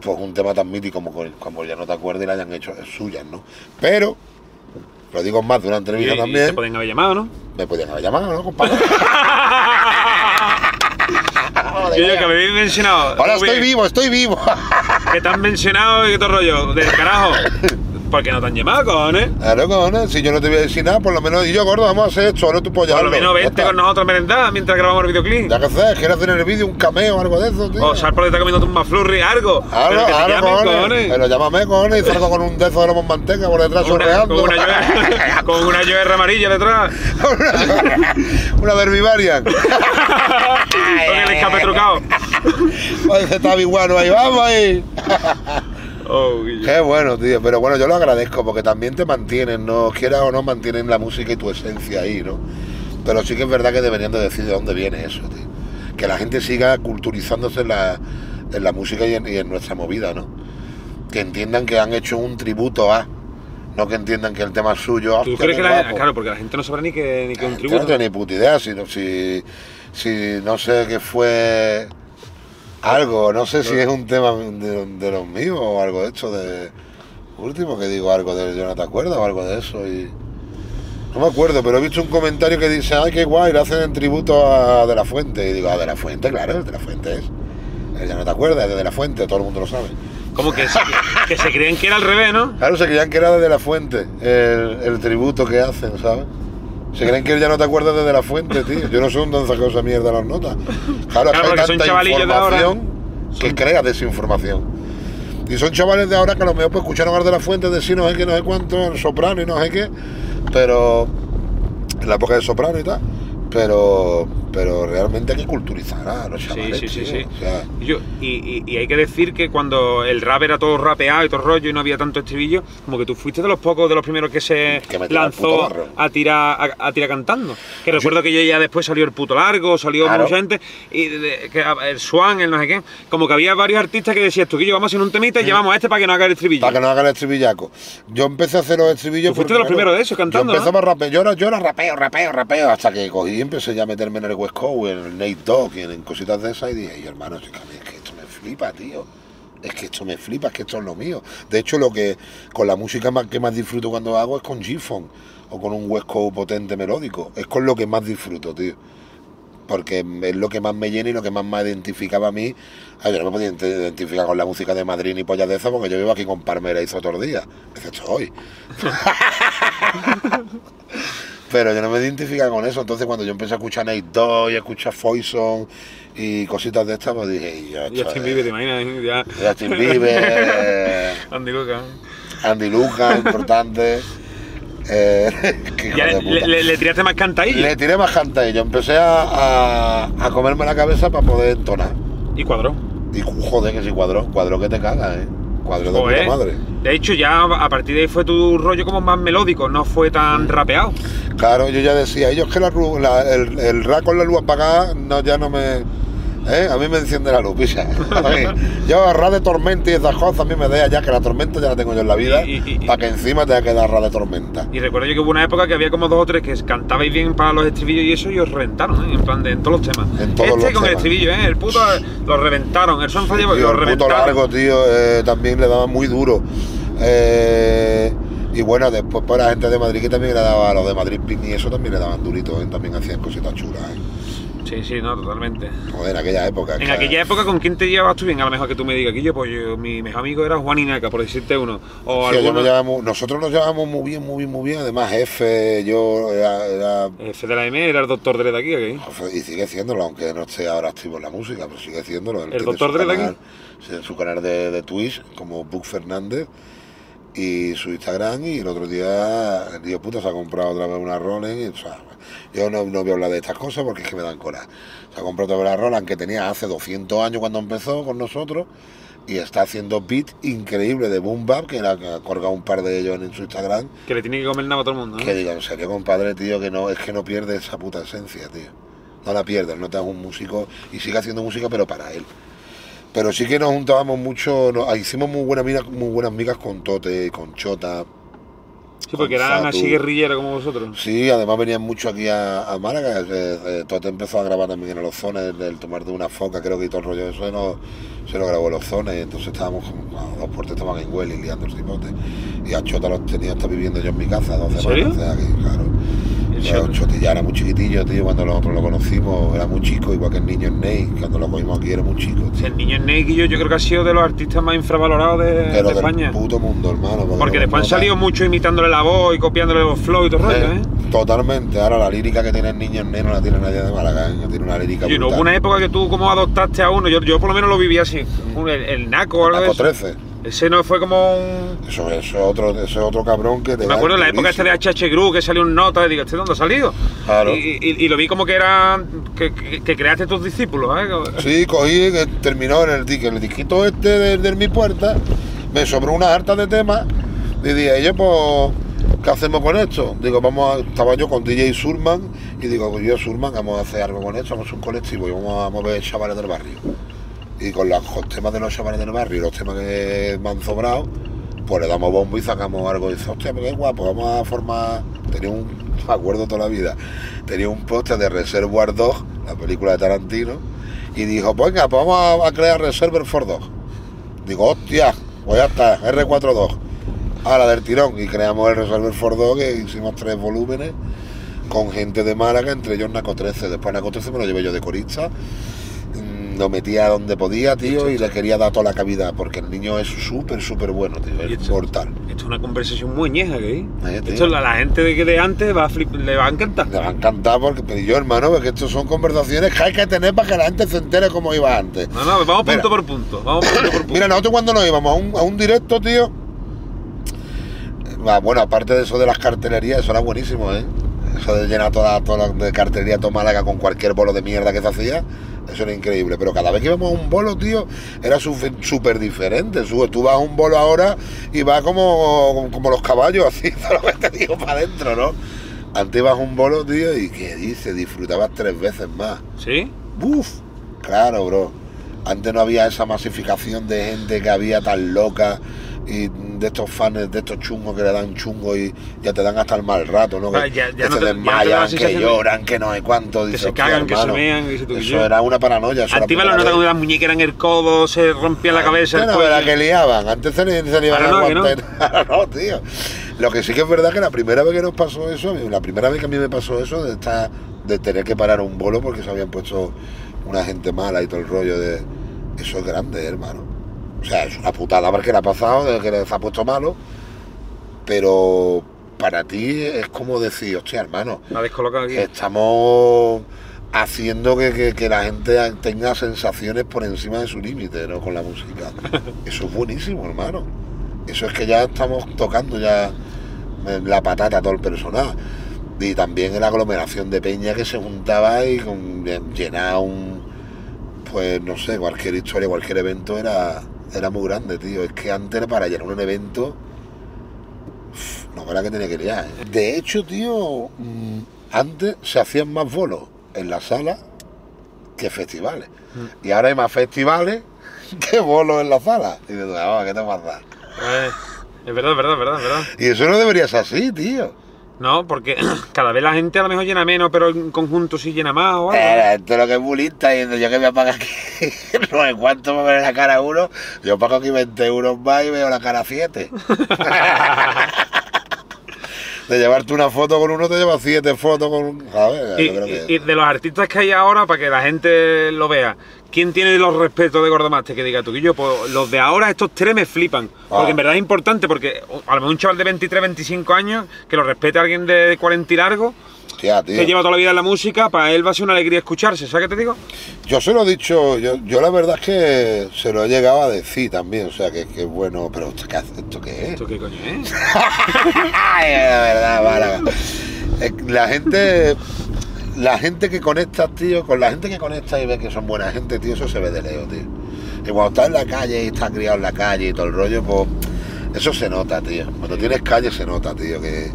[0.02, 2.72] pues un tema tan mítico como, como ya no te acuerdas y la hayan hecho
[2.84, 3.42] suyas, ¿no?
[3.80, 4.16] Pero,
[5.12, 7.28] lo digo más de una entrevista y también, te pueden haber llamado, ¿no?
[7.60, 8.74] me podían haber llamado, ¿no, compadre?
[11.96, 13.16] Yo, yo que me habéis mencionado.
[13.18, 14.40] Ahora estoy vivo, estoy vivo.
[15.12, 16.72] Que te han mencionado y todo rollo.
[16.72, 17.32] Del carajo.
[18.10, 19.30] ¿Por qué no te han llamado, cojones?
[19.38, 21.64] Claro, cojones, si yo no te voy a decir nada, por lo menos, y yo,
[21.64, 24.06] gordo, vamos a hacer esto, no tú puedes Por lo menos vente con nosotros a
[24.06, 25.48] merendar mientras grabamos el videoclip.
[25.48, 27.84] Ya que sé, ¿quieres hacer en el vídeo un cameo o algo de eso, tío?
[27.84, 29.64] O sal por detrás comiendo un McFlurry, algo.
[29.70, 30.74] Ahora, llamen, cojones.
[30.74, 31.06] cojones.
[31.12, 34.34] Pero llámame, cojones, y salgo con un dedo de lomo manteca por detrás chorreando.
[34.34, 36.92] con una lluvia- con una lluvia amarilla detrás.
[38.60, 39.44] una Berbivarian.
[39.44, 42.00] con el escape trucado.
[43.08, 44.84] Parece Tabi Guano ahí, vamos ahí.
[46.12, 46.44] Oh.
[46.64, 47.40] Qué bueno, tío.
[47.40, 49.90] Pero bueno, yo lo agradezco porque también te mantienen, ¿no?
[49.90, 52.38] Quieras o no, mantienen la música y tu esencia ahí, ¿no?
[53.04, 55.48] Pero sí que es verdad que deberían de decir de dónde viene eso, tío.
[55.96, 58.00] Que la gente siga culturizándose en la,
[58.52, 60.26] en la música y en, y en nuestra movida, ¿no?
[61.12, 63.06] Que entiendan que han hecho un tributo a.
[63.76, 65.22] No que entiendan que el tema es suyo.
[65.24, 65.96] ¿Tú crees que la guapo.
[65.96, 67.86] Claro, porque la gente no sabrá ni que, ni que un Yo no tributo.
[67.86, 69.42] tengo ni puta idea, si, no- si,
[69.92, 71.86] si no sé qué fue
[72.82, 76.30] algo, no sé si es un tema de, de los míos o algo de hecho
[76.30, 76.70] de
[77.38, 80.10] último que digo algo de yo no te acuerdas o algo de eso y
[81.14, 83.82] no me acuerdo, pero he visto un comentario que dice, ay qué guay, le hacen
[83.82, 86.78] en tributo a De La Fuente y digo, a De La Fuente, claro, De La
[86.78, 87.24] Fuente es.
[88.08, 89.88] Ya no te acuerdas, es de De La Fuente, todo el mundo lo sabe.
[90.34, 90.78] Como que se,
[91.26, 92.56] que se creían que era al revés, ¿no?
[92.56, 96.26] Claro, se creían que era de De La Fuente, el, el tributo que hacen, ¿sabes?
[96.92, 98.88] Se creen que ya no te acuerdas de De La Fuente, tío.
[98.88, 100.56] Yo no sé dónde han sacado esa mierda las notas.
[101.08, 102.80] Claro, es que hay tanta información
[103.38, 104.80] que crea desinformación.
[105.48, 107.70] Y son chavales de ahora que a lo mejor pues, escucharon a De La Fuente
[107.70, 109.90] decir no sé qué, no sé cuánto, el soprano y no sé qué,
[110.52, 111.08] pero
[112.00, 113.00] en la época del soprano y tal.
[113.50, 116.78] Pero, pero realmente hay que culturizar a los Sí, chavales.
[116.80, 117.06] sí, sí, tío.
[117.10, 117.26] sí.
[117.36, 120.78] O sea, yo- y, y- y hay que decir que cuando el rap era todo
[120.78, 123.58] rapeado y todo rollo y no había tanto estribillo, como que tú fuiste de los
[123.58, 127.56] pocos, de los primeros que se Que lanzó a tirar a, a tirar cantando.
[127.84, 130.24] Que recuerdo que yo ya después salió el puto largo, salió Claro.
[130.24, 132.82] mucha gente, y de- de- que, el Swan, el no sé qué.
[133.08, 135.40] Como que había varios artistas que decías tú que yo vamos a hacer un temita
[135.40, 136.60] y llevamos a este para que no haga el estribillo.
[136.62, 137.70] Para que no hagan el estribillaco.
[138.08, 139.30] Yo empecé a hacer los estribillos.
[139.30, 141.10] Tú fuiste de los primeros de esos, cantando, Yo empezaba a rapear.
[141.10, 142.70] Yo era, yo era rapeo, rapeo, rapeo.
[142.70, 145.36] Hasta que cogí y empecé ya a meterme en el West Coast, en el Nate
[145.44, 146.72] Dogg en, en cositas de esas.
[146.72, 149.04] Y dije, "Ey, hermano, es que, esto me flipa, tío.
[149.62, 151.22] Es que esto me flipa, es que esto es lo mío.
[151.50, 152.16] De hecho, lo que
[152.52, 155.06] con la música más, que más disfruto cuando hago es con G-Funk
[155.50, 157.30] o con un West Coast potente melódico.
[157.36, 158.74] Es con lo que más disfruto, tío
[159.68, 162.56] porque es lo que más me llena y lo que más me identificaba a mí.
[163.02, 165.54] Ay, yo no me podía ident- identificar con la música de Madrid ni pollas de
[165.54, 167.44] esa porque yo vivo aquí con Parmera y otros días,
[167.76, 168.32] excepto hoy.
[171.50, 174.50] Pero yo no me identificaba con eso, entonces cuando yo empecé a escuchar Nate Dogg
[174.50, 175.66] y a escuchar Foison
[176.14, 178.84] y cositas de estas, pues dije, "Y yo, Y esto Justin Bieber, te imaginas,
[179.40, 179.48] ya.
[179.48, 181.80] Justin Bieber, Andy Luca.
[182.44, 184.00] Andy Lucas, importante.
[184.88, 185.30] Eh,
[185.96, 186.46] Ya le, puta.
[186.46, 187.60] le- le tiraste más cantadillo.
[187.60, 191.92] Le tiré más cantadillo, empecé a, a, a comerme la cabeza para poder entonar.
[192.36, 192.74] Y cuadró.
[193.12, 195.26] Y joder, que si cuadró, cuadró que te cagas, ¿eh?
[195.64, 196.54] Cuadró de puta madre.
[196.82, 200.10] De hecho, ya a partir de ahí fue tu rollo como más melódico, no fue
[200.10, 200.92] tan rapeado.
[201.36, 205.20] Claro, yo ya decía, ellos que la, la- el, el con la luz apagada no,
[205.20, 205.84] ya no me...
[206.48, 206.68] ¿eh?
[206.70, 207.82] A mí me enciende la luz, pisa.
[208.14, 208.44] A mí,
[208.88, 211.20] yo a ra de tormenta y esas cosas a mí me deja ya que la
[211.20, 212.42] tormenta ya la tengo yo en la vida,
[212.86, 214.66] para que encima tenga que dar de tormenta.
[214.72, 217.12] Y recuerdo yo que hubo una época que había como dos o tres que cantabais
[217.12, 219.14] bien para los estribillos y eso y os reventaron, ¿eh?
[219.14, 220.20] en plan de en todos los temas.
[220.20, 221.46] En todos este los con el estribillo, ¿eh?
[221.46, 221.78] el puto
[222.26, 225.86] lo reventaron, el son porque Tío, lo el puto largo, tío, eh, también le daba
[225.86, 226.42] muy duro.
[227.00, 228.12] Eh,
[228.52, 230.94] y bueno, después pues la gente de Madrid que también le daba a los de
[230.94, 232.66] Madrid Pin y eso también le daban durito, ¿eh?
[232.70, 233.80] también hacían cositas chulas.
[233.82, 234.19] ¿eh?
[234.70, 235.68] Sí, sí, no, totalmente.
[235.90, 236.74] Joder, en aquella época.
[236.76, 238.40] En que- aquella época, ¿con quién te llevabas tú bien?
[238.40, 240.78] A lo mejor que tú me digas, yo, pues yo, mi mejor amigo era Juan
[240.78, 241.80] Inaca, por decirte uno.
[242.04, 242.60] O Sí, yo alguno.
[242.60, 244.80] me llevamos- nosotros nos llevamos muy bien, muy bien, muy bien.
[244.80, 248.96] Además, jefe, yo era, era- F de la M era el doctor Dre de aquí,
[248.96, 249.34] ¿ok?
[249.34, 252.44] y sigue siéndolo, aunque no esté ahora activo en la música, pero sigue siéndolo.
[252.44, 253.36] Él ¿El doctor Dre de aquí?
[253.88, 256.46] sí, su canal de, de Twitch, como Book Fernández,
[257.34, 258.44] y su Instagram.
[258.44, 261.60] Y el otro día, el tío puta se ha comprado otra vez una Rolex.
[261.60, 261.98] y, o sea,
[262.54, 264.66] yo no, no voy a hablar de estas cosas porque es que me dan cola.
[265.14, 268.18] Se ha comprado otra vez la Rolex que tenía hace 200 años cuando empezó con
[268.18, 268.66] nosotros.
[269.26, 272.98] Y está haciendo beat increíble de Boom Bap, que la- ha colgado un par de
[272.98, 273.86] ellos en su Instagram.
[274.08, 275.24] Que le tiene que comer nada a todo el mundo, ¿no?
[275.24, 278.48] Que digo, en serio, compadre, tío, que no, es que no pierde esa puta esencia,
[278.48, 278.70] tío.
[279.24, 282.24] No la pierdes, no te hagas un músico y sigue haciendo música, pero para él.
[283.12, 286.82] Pero sí que nos juntábamos mucho, nos- hicimos muy buenas migas, muy buenas migas con
[286.84, 288.04] Tote, con Chota.
[289.10, 291.00] Sí, porque eran así guerrilleros como vosotros.
[291.02, 293.24] Sí, además venían mucho aquí a, a Málaga.
[293.28, 296.78] eh, Tote empezó a grabar también en los zones, el tomar de una foca, creo
[296.78, 297.80] que y todo el rollo de eso no,
[298.30, 299.16] se lo grabó en los zones.
[299.16, 302.06] Y entonces estábamos, como- a dos puertas estaban en Hueli liando el cipote.
[302.64, 305.06] Y a Chota los tenía hasta viviendo yo en mi casa, 12 ¿En serio?
[305.08, 305.82] aquí, claro.
[306.62, 306.92] Chota.
[306.92, 310.38] Choti ya era muy chiquitillo, tío, cuando nosotros lo conocimos, era muy chico, igual que
[310.38, 312.66] el niño Snake, cuando lo cogimos aquí era muy chico, tío.
[312.66, 315.40] el niño Snake y yo, yo creo que ha sido de los artistas más infravalorados
[315.40, 316.30] de, de del España.
[316.32, 317.24] puto mundo, hermano.
[317.38, 320.48] Porque lo después han salido mucho imitándole la voz y copiándole los flow y todo
[320.50, 320.82] el rollo, ¿eh?
[321.10, 324.28] Totalmente, ahora la lírica que tiene el niño Snake no la tiene nadie de Málaga,
[324.30, 324.34] ¿eh?
[324.48, 327.08] tiene una lírica Oye, ¿no una época que tú como adoptaste a uno?
[327.08, 328.20] Yo, yo por lo menos lo viví así.
[328.54, 329.82] Un- el, el Naco o algo de Naco eso.
[329.82, 330.29] 13.
[330.42, 331.78] Ese no fue como un...
[331.86, 334.64] Eso, es otro, eso es otro cabrón que te Me acuerdo en la época esta
[334.64, 334.70] de.
[334.70, 336.94] HH Group que salió un nota y digo, ¿este dónde ha salido?
[337.26, 337.54] Claro.
[337.54, 339.02] Y, y- y lo vi como que era...
[339.36, 341.40] Que, que- que creaste tus discípulos, ¿eh?
[341.42, 345.16] Sí, cogí, que terminó en el, en el disquito este de, de mi puerta,
[345.74, 347.04] me sobró una harta de temas
[347.62, 348.72] y dije, yo pues,
[349.22, 350.16] ¿qué hacemos con esto?
[350.20, 352.22] Digo, vamos a, estaba yo con DJ Surman
[352.62, 355.32] y digo, yo Surman, vamos a hacer algo con esto, vamos a un colectivo y
[355.32, 356.72] vamos a mover chavales del barrio.
[357.60, 360.62] Y con los temas de los chavales del barrio y los temas que me han
[360.62, 361.06] sobrado,
[361.66, 364.44] pues le damos bombo y sacamos algo y dice, hostia, pues qué guapo, vamos a
[364.44, 365.02] formar.
[365.30, 365.68] Tenía un,
[366.08, 366.96] acuerdo toda la vida,
[367.46, 370.54] tenía un póster de Reservoir Dog, la película de Tarantino,
[371.14, 373.60] y dijo, pues venga, pues vamos a, crear Reservoir for Dog.
[374.46, 376.76] Digo, hostia, pues ya está, R42.
[377.44, 380.92] A la del tirón, y creamos el Reservoir for Dog, que hicimos tres volúmenes
[381.68, 383.68] con gente de Málaga, entre ellos Naco 13.
[383.68, 385.30] Después Naco 13 me lo llevé yo de corista.
[386.60, 389.98] Lo metía donde podía, tío, y le quería dar toda la cabida, porque el niño
[389.98, 392.10] es súper, súper bueno, tío, es esto- mortal.
[392.28, 393.88] Esto es una conversación muy ñeja que hay.
[394.14, 394.20] Eh.
[394.26, 396.86] Esto la, la gente de, de antes va a flip- le va a encantar.
[396.88, 400.06] Me va a encantar porque pero yo, hermano, porque estos son conversaciones que hay que
[400.06, 402.10] tener para que la gente se entere cómo iba antes.
[402.10, 402.82] No, no, vamos Mira.
[402.82, 403.42] punto por punto.
[403.42, 404.12] Vamos punto por punto.
[404.12, 406.26] Mira, nosotros cuando nos íbamos a un, a un directo, tío.
[406.26, 406.30] eh,
[408.42, 410.84] Bueno, aparte de eso de las cartelerías, eso era buenísimo, ¿eh?
[411.40, 414.74] Eso de llenar toda, toda la de cartelería toda Málaga con cualquier bolo de mierda
[414.74, 415.24] que se hacía,
[415.72, 416.36] eso era increíble.
[416.38, 417.86] Pero cada vez que íbamos a un bolo, tío,
[418.22, 419.82] era súper diferente.
[419.82, 421.16] Tú vas a un bolo ahora
[421.52, 425.32] y vas como, como los caballos, así, solamente digo para adentro, ¿no?
[425.94, 427.96] Antes ibas a un bolo, tío, y ¿qué dices?
[427.96, 429.40] Disfrutabas tres veces más.
[429.58, 429.90] ¿Sí?
[430.18, 430.48] Buf,
[431.02, 431.72] claro, bro.
[432.24, 435.58] Antes no había esa masificación de gente que había tan loca
[436.06, 436.28] y
[436.60, 439.76] de estos fans, de estos chungos que le dan chungo y ya te dan hasta
[439.76, 440.52] el mal rato, ¿no?
[440.54, 442.92] Ah, Que, ya- ya que no se te- no la desmayan, que lloran, que no
[442.92, 443.40] sé cuánto.
[443.40, 444.38] Que dices, se "Hostia, cagan, que se hermano".
[444.38, 445.24] mean, se y Eso yo.
[445.24, 446.04] era una paranoia.
[446.04, 449.18] Eso las primera notas cuando las muñecas eran el codo, se rompía la cabeza.
[449.22, 451.46] Antes no era que liaban, antes se, le- se Ahora a no, no.
[451.64, 451.84] aguantar.
[451.98, 452.80] Ahora no, tío.
[453.38, 455.80] Lo que sí que es verdad que la primera vez que nos pasó eso, la
[455.80, 457.50] primera vez que a mí me pasó eso, de estar,
[457.86, 459.94] de tener que parar un bolo porque se habían puesto
[460.44, 462.02] una gente mala y todo el rollo de.
[462.58, 463.64] Eso es grande, hermano.
[464.20, 466.94] O sea, es una putada porque le ha pasado, de que se ha puesto malo.
[468.06, 468.82] Pero
[469.18, 472.16] para ti es como decir, hostia, hermano, La descolocado aquí.
[472.16, 473.42] estamos
[473.92, 478.20] haciendo que, que- que la gente tenga sensaciones por encima de su límite, ¿no?
[478.20, 478.90] Con la música.
[479.44, 480.64] Eso es buenísimo, hermano.
[481.26, 483.10] Eso es que ya estamos tocando ya
[484.04, 485.34] la patata todo el personal.
[486.00, 490.40] Y también la aglomeración de peña que se juntaba y con, llenaba un,
[491.30, 493.82] pues no sé, cualquier historia, cualquier evento era,
[494.14, 495.02] era muy grande, tío.
[495.02, 496.74] Es que antes para llenar un evento,
[498.54, 499.46] no era que tenía que liar.
[499.46, 499.64] ¿eh?
[499.70, 501.38] De hecho, tío, mm,
[501.72, 503.22] antes se hacían más bolos
[503.54, 504.18] en la sala
[505.16, 505.88] que festivales.
[506.42, 507.62] Y ahora hay más festivales
[508.30, 509.38] que bolos en la sala.
[509.48, 510.60] Y dices, "Ah, ¿qué te pasa?
[511.02, 511.30] Eh,
[511.86, 512.82] es verdad, es verdad, es verdad, es verdad.
[512.98, 514.52] Y eso no debería ser así, tío.
[515.00, 515.56] No, porque
[515.92, 518.74] cada vez la gente a lo mejor llena menos, pero en conjunto sí llena más
[518.76, 518.92] o.
[518.92, 521.26] Eh, esto es lo que es bulista y yo que voy a pagar aquí
[522.12, 523.70] no sé cuánto me ve la cara uno,
[524.04, 526.50] yo pago aquí 20 euros más y veo la cara a 7.
[529.50, 532.04] De llevarte una foto con uno te llevas 7 fotos con.
[532.12, 532.58] ¿Sabes?
[532.60, 535.50] Y, Yo creo que- y- de los artistas que hay ahora, para que la gente
[535.50, 535.96] lo vea,
[536.30, 537.94] ¿quién tiene los respetos de Gordomaste?
[537.96, 540.48] Que diga tú, que yo, pues los de ahora, estos tres me flipan.
[540.68, 540.90] Porque Ah.
[540.90, 544.36] en verdad es importante, porque a lo mejor un chaval de 23, 25 años, que
[544.36, 546.14] lo respete a alguien de 40 y largo,
[546.60, 546.96] Hostia, tío.
[546.96, 548.98] que lleva toda la vida en la música, para él va a ser una alegría
[548.98, 549.96] escucharse, ¿sabes qué te digo?
[550.46, 553.62] Yo se lo he dicho, yo, yo la verdad es que se lo he llegado
[553.62, 556.12] a decir también, o sea que, que bueno, pero ¿esto qué, hace?
[556.20, 556.68] ¿Esto qué es?
[556.72, 557.50] ¿Esto qué coño es?
[558.52, 560.00] Ay, la verdad, Málaga.
[560.82, 561.96] Eh, La gente,
[562.76, 565.90] la gente que conecta, tío, con la gente que conecta y ve que son buena
[565.90, 567.22] gente, tío, eso se ve de lejos, tío.
[567.86, 570.12] Y cuando estás en la calle y estás criado en la calle y todo el
[570.12, 570.68] rollo, pues
[571.34, 572.26] eso se nota, tío.
[572.38, 574.10] Cuando tienes calle se nota, tío, que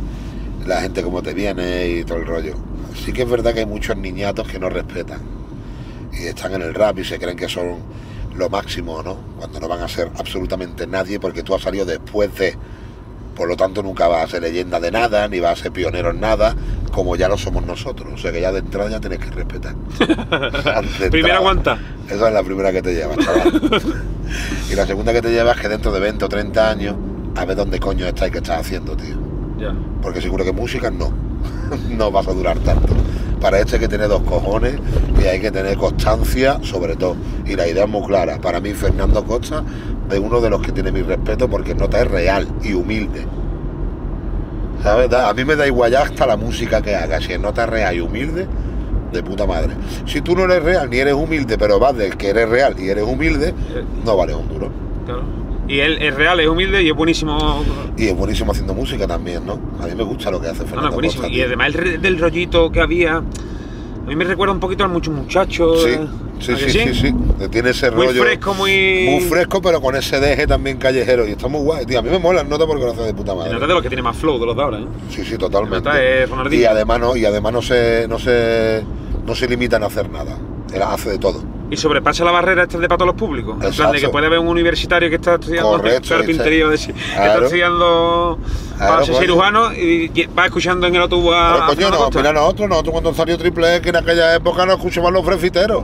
[0.65, 2.56] la gente como te viene y todo el rollo.
[2.95, 5.19] Sí que es verdad que hay muchos niñatos que no respetan
[6.13, 7.78] y están en el rap y se creen que son
[8.36, 9.17] lo máximo, ¿no?
[9.38, 12.56] Cuando no van a ser absolutamente nadie porque tú has salido después de...
[13.36, 16.12] Por lo tanto, nunca vas a ser leyenda de nada, ni vas a ser pionero
[16.12, 16.56] en nada,
[16.93, 18.13] como ya lo somos nosotros.
[18.13, 19.75] O sea que ya de entrada ya tienes que respetar.
[21.01, 21.36] Entrada.
[21.36, 21.78] aguanta.
[22.08, 23.62] Esa es la primera que te llevas, chaval.
[24.71, 26.95] y la segunda que te llevas es que dentro de 20 o 30 años,
[27.36, 29.24] a ver dónde coño estás y qué estás haciendo, tío.
[29.60, 29.74] Ya.
[30.02, 31.12] Porque seguro que música no.
[31.89, 32.94] no vas a durar tanto.
[33.39, 34.80] Para esto hay que tener dos cojones
[35.22, 37.15] y hay que tener constancia sobre todo.
[37.46, 38.39] Y la idea es muy clara.
[38.39, 39.63] Para mí Fernando Costa
[40.10, 43.26] es uno de los que tiene mi respeto porque nota es real y humilde.
[44.84, 45.12] ¿Sabes?
[45.13, 47.20] A mí me da igual ya hasta la música que haga.
[47.22, 48.48] Si es nota real y humilde,
[49.12, 49.74] de puta madre.
[50.06, 52.89] Si tú no eres real ni eres humilde, pero vas del que eres real y
[52.89, 53.54] eres humilde,
[54.04, 54.70] no vale un duro.
[55.06, 55.44] Claro.
[55.67, 57.63] Y él es real, es humilde y es buenísimo.
[57.97, 59.60] Y es buenísimo haciendo música también, ¿no?
[59.82, 61.23] A mí me gusta lo que hace No, no, Fernando es buenísimo.
[61.23, 61.36] Costa.
[61.36, 63.21] Y además el del rollito que había, a
[64.08, 65.82] mí me recuerda un poquito a muchos muchachos.
[65.84, 66.08] Sí, eh,
[66.39, 67.47] sí, ¿a que sí, sí, sí.
[67.49, 68.23] Tiene ese Muy rollo.
[68.23, 69.08] fresco, muy.
[69.10, 71.28] Muy fresco, pero con ese deje también callejero.
[71.28, 71.97] Y está muy guay, tío.
[71.97, 73.54] A mí me mola nota porque lo hace de puta madre.
[73.54, 74.86] nota de los que tiene más flow de los de ahora, ¿eh?
[75.10, 75.89] Sí, sí, totalmente.
[76.23, 76.30] es.
[76.51, 78.84] Y además no, y además no se, no se,
[79.25, 80.38] no se limitan a hacer nada.
[80.71, 81.55] Él hace de todo.
[81.71, 83.54] Y sobrepasa la barrera esta de para los públicos.
[83.54, 83.99] En plan de Exacto.
[84.01, 87.32] que puede haber un universitario que está estudiando Correcto, carpintería, de- que Claro.
[87.34, 88.39] está estudiando
[88.78, 89.21] para Claro, ser coño.
[89.25, 91.54] cirujano y y va escuchando en el autobús a.
[91.54, 95.12] Pero coño, no, mira nosotros, nosotros cuando salió Triple X en aquella época no escuchaban
[95.13, 95.84] los frefiteros.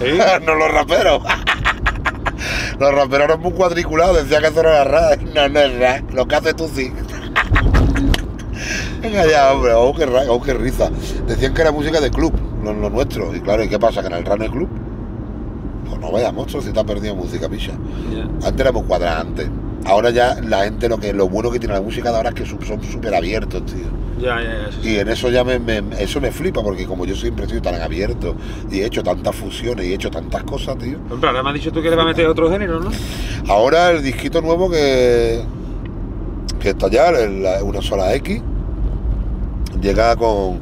[0.00, 0.18] Sí.
[0.46, 1.22] no los raperos.
[2.80, 5.20] los raperos eran muy cuadriculados, decía que eso no era rap.
[5.34, 6.92] No, no es rap, lo que hace tú sí.
[9.00, 10.90] Venga ya, hombre, oh qué, ra- oh, qué risa.
[11.26, 13.34] Decían que era música de club, lo, lo nuestro.
[13.34, 14.00] Y claro, ¿y qué pasa?
[14.02, 14.68] ¿Que en el rap no hay club?
[15.90, 17.72] Pues no vaya, monstruo, si te has perdido música, picha.
[18.14, 18.22] Ya.
[18.46, 19.48] Antes éramos cuadrados antes.
[19.84, 22.34] Ahora ya la gente, lo que lo bueno que tiene la música de ahora es
[22.34, 23.86] que son súper abiertos, tío.
[24.20, 24.72] Ya, ya, ya.
[24.82, 24.88] sí.
[24.90, 27.80] Y en eso ya me, me- eso me flipa, porque como yo siempre estoy tan
[27.80, 28.34] abierto
[28.70, 30.98] y he hecho tantas fusiones y he hecho tantas cosas, tío.
[31.08, 32.90] Pero ahora me has dicho tú que le va a meter otro género, ¿no?
[33.48, 35.40] Ahora el disquito nuevo que,
[36.60, 38.42] que está ya, el- una sola X,
[39.80, 40.58] llega con,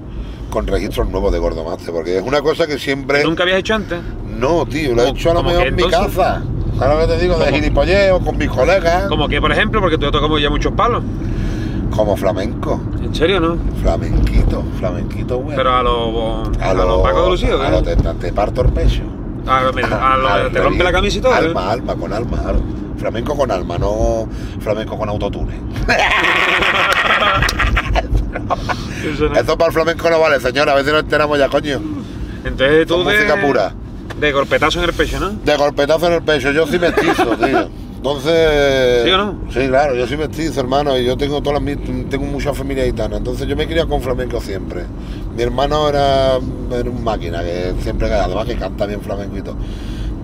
[0.50, 3.24] con registros nuevos de Gordomaste, porque es una cosa que siempre...
[3.24, 3.98] ¿Nunca habías hecho antes?
[4.38, 6.42] No, tío, lo he ¿Cómo- hecho a lo mejor en mi casa.
[6.78, 7.38] ¿Sabes lo que te digo?
[7.38, 9.04] De gilipolleo, con mis colegas.
[9.08, 11.02] Como que, por ejemplo, porque tú tocado ya muchos palos.
[11.90, 12.80] Como flamenco.
[13.02, 13.56] ¿En serio, no?
[13.82, 15.56] Flamenquito, flamenquito, bueno.
[15.56, 18.68] Pero a los a, lo, los Paco de Lucía, a lo te, te parto el
[18.68, 19.02] pecho.
[19.46, 21.32] A, lo- a lo- Al te rompe la camisa y todo.
[21.32, 21.36] ¿eh?
[21.36, 22.38] Alma, alma, con alma.
[22.42, 22.60] claro.
[22.98, 24.28] Flamenco con alma, no
[24.60, 25.54] flamenco con autotune.
[29.04, 29.34] Eso no.
[29.36, 30.72] Esto para el flamenco no vale, señora.
[30.72, 31.80] A veces nos enteramos ya, coño.
[32.44, 33.72] Entonces tú Con de, música pura.
[34.18, 35.30] De golpetazo en el pecho, ¿no?
[35.30, 36.50] De golpetazo en el pecho.
[36.52, 37.68] Yo sí mestizo, tío.
[37.96, 39.04] Entonces.
[39.04, 39.38] ¿Sí o no?
[39.52, 40.96] Sí, claro, yo sí mestizo, hermano.
[40.96, 41.76] Y yo tengo todas las,
[42.08, 43.16] tengo mucha familia gitana.
[43.16, 44.84] Entonces yo me criado con flamenco siempre.
[45.36, 46.38] Mi hermano era,
[46.70, 49.56] era un máquina, que siempre, además que canta bien flamenco y todo.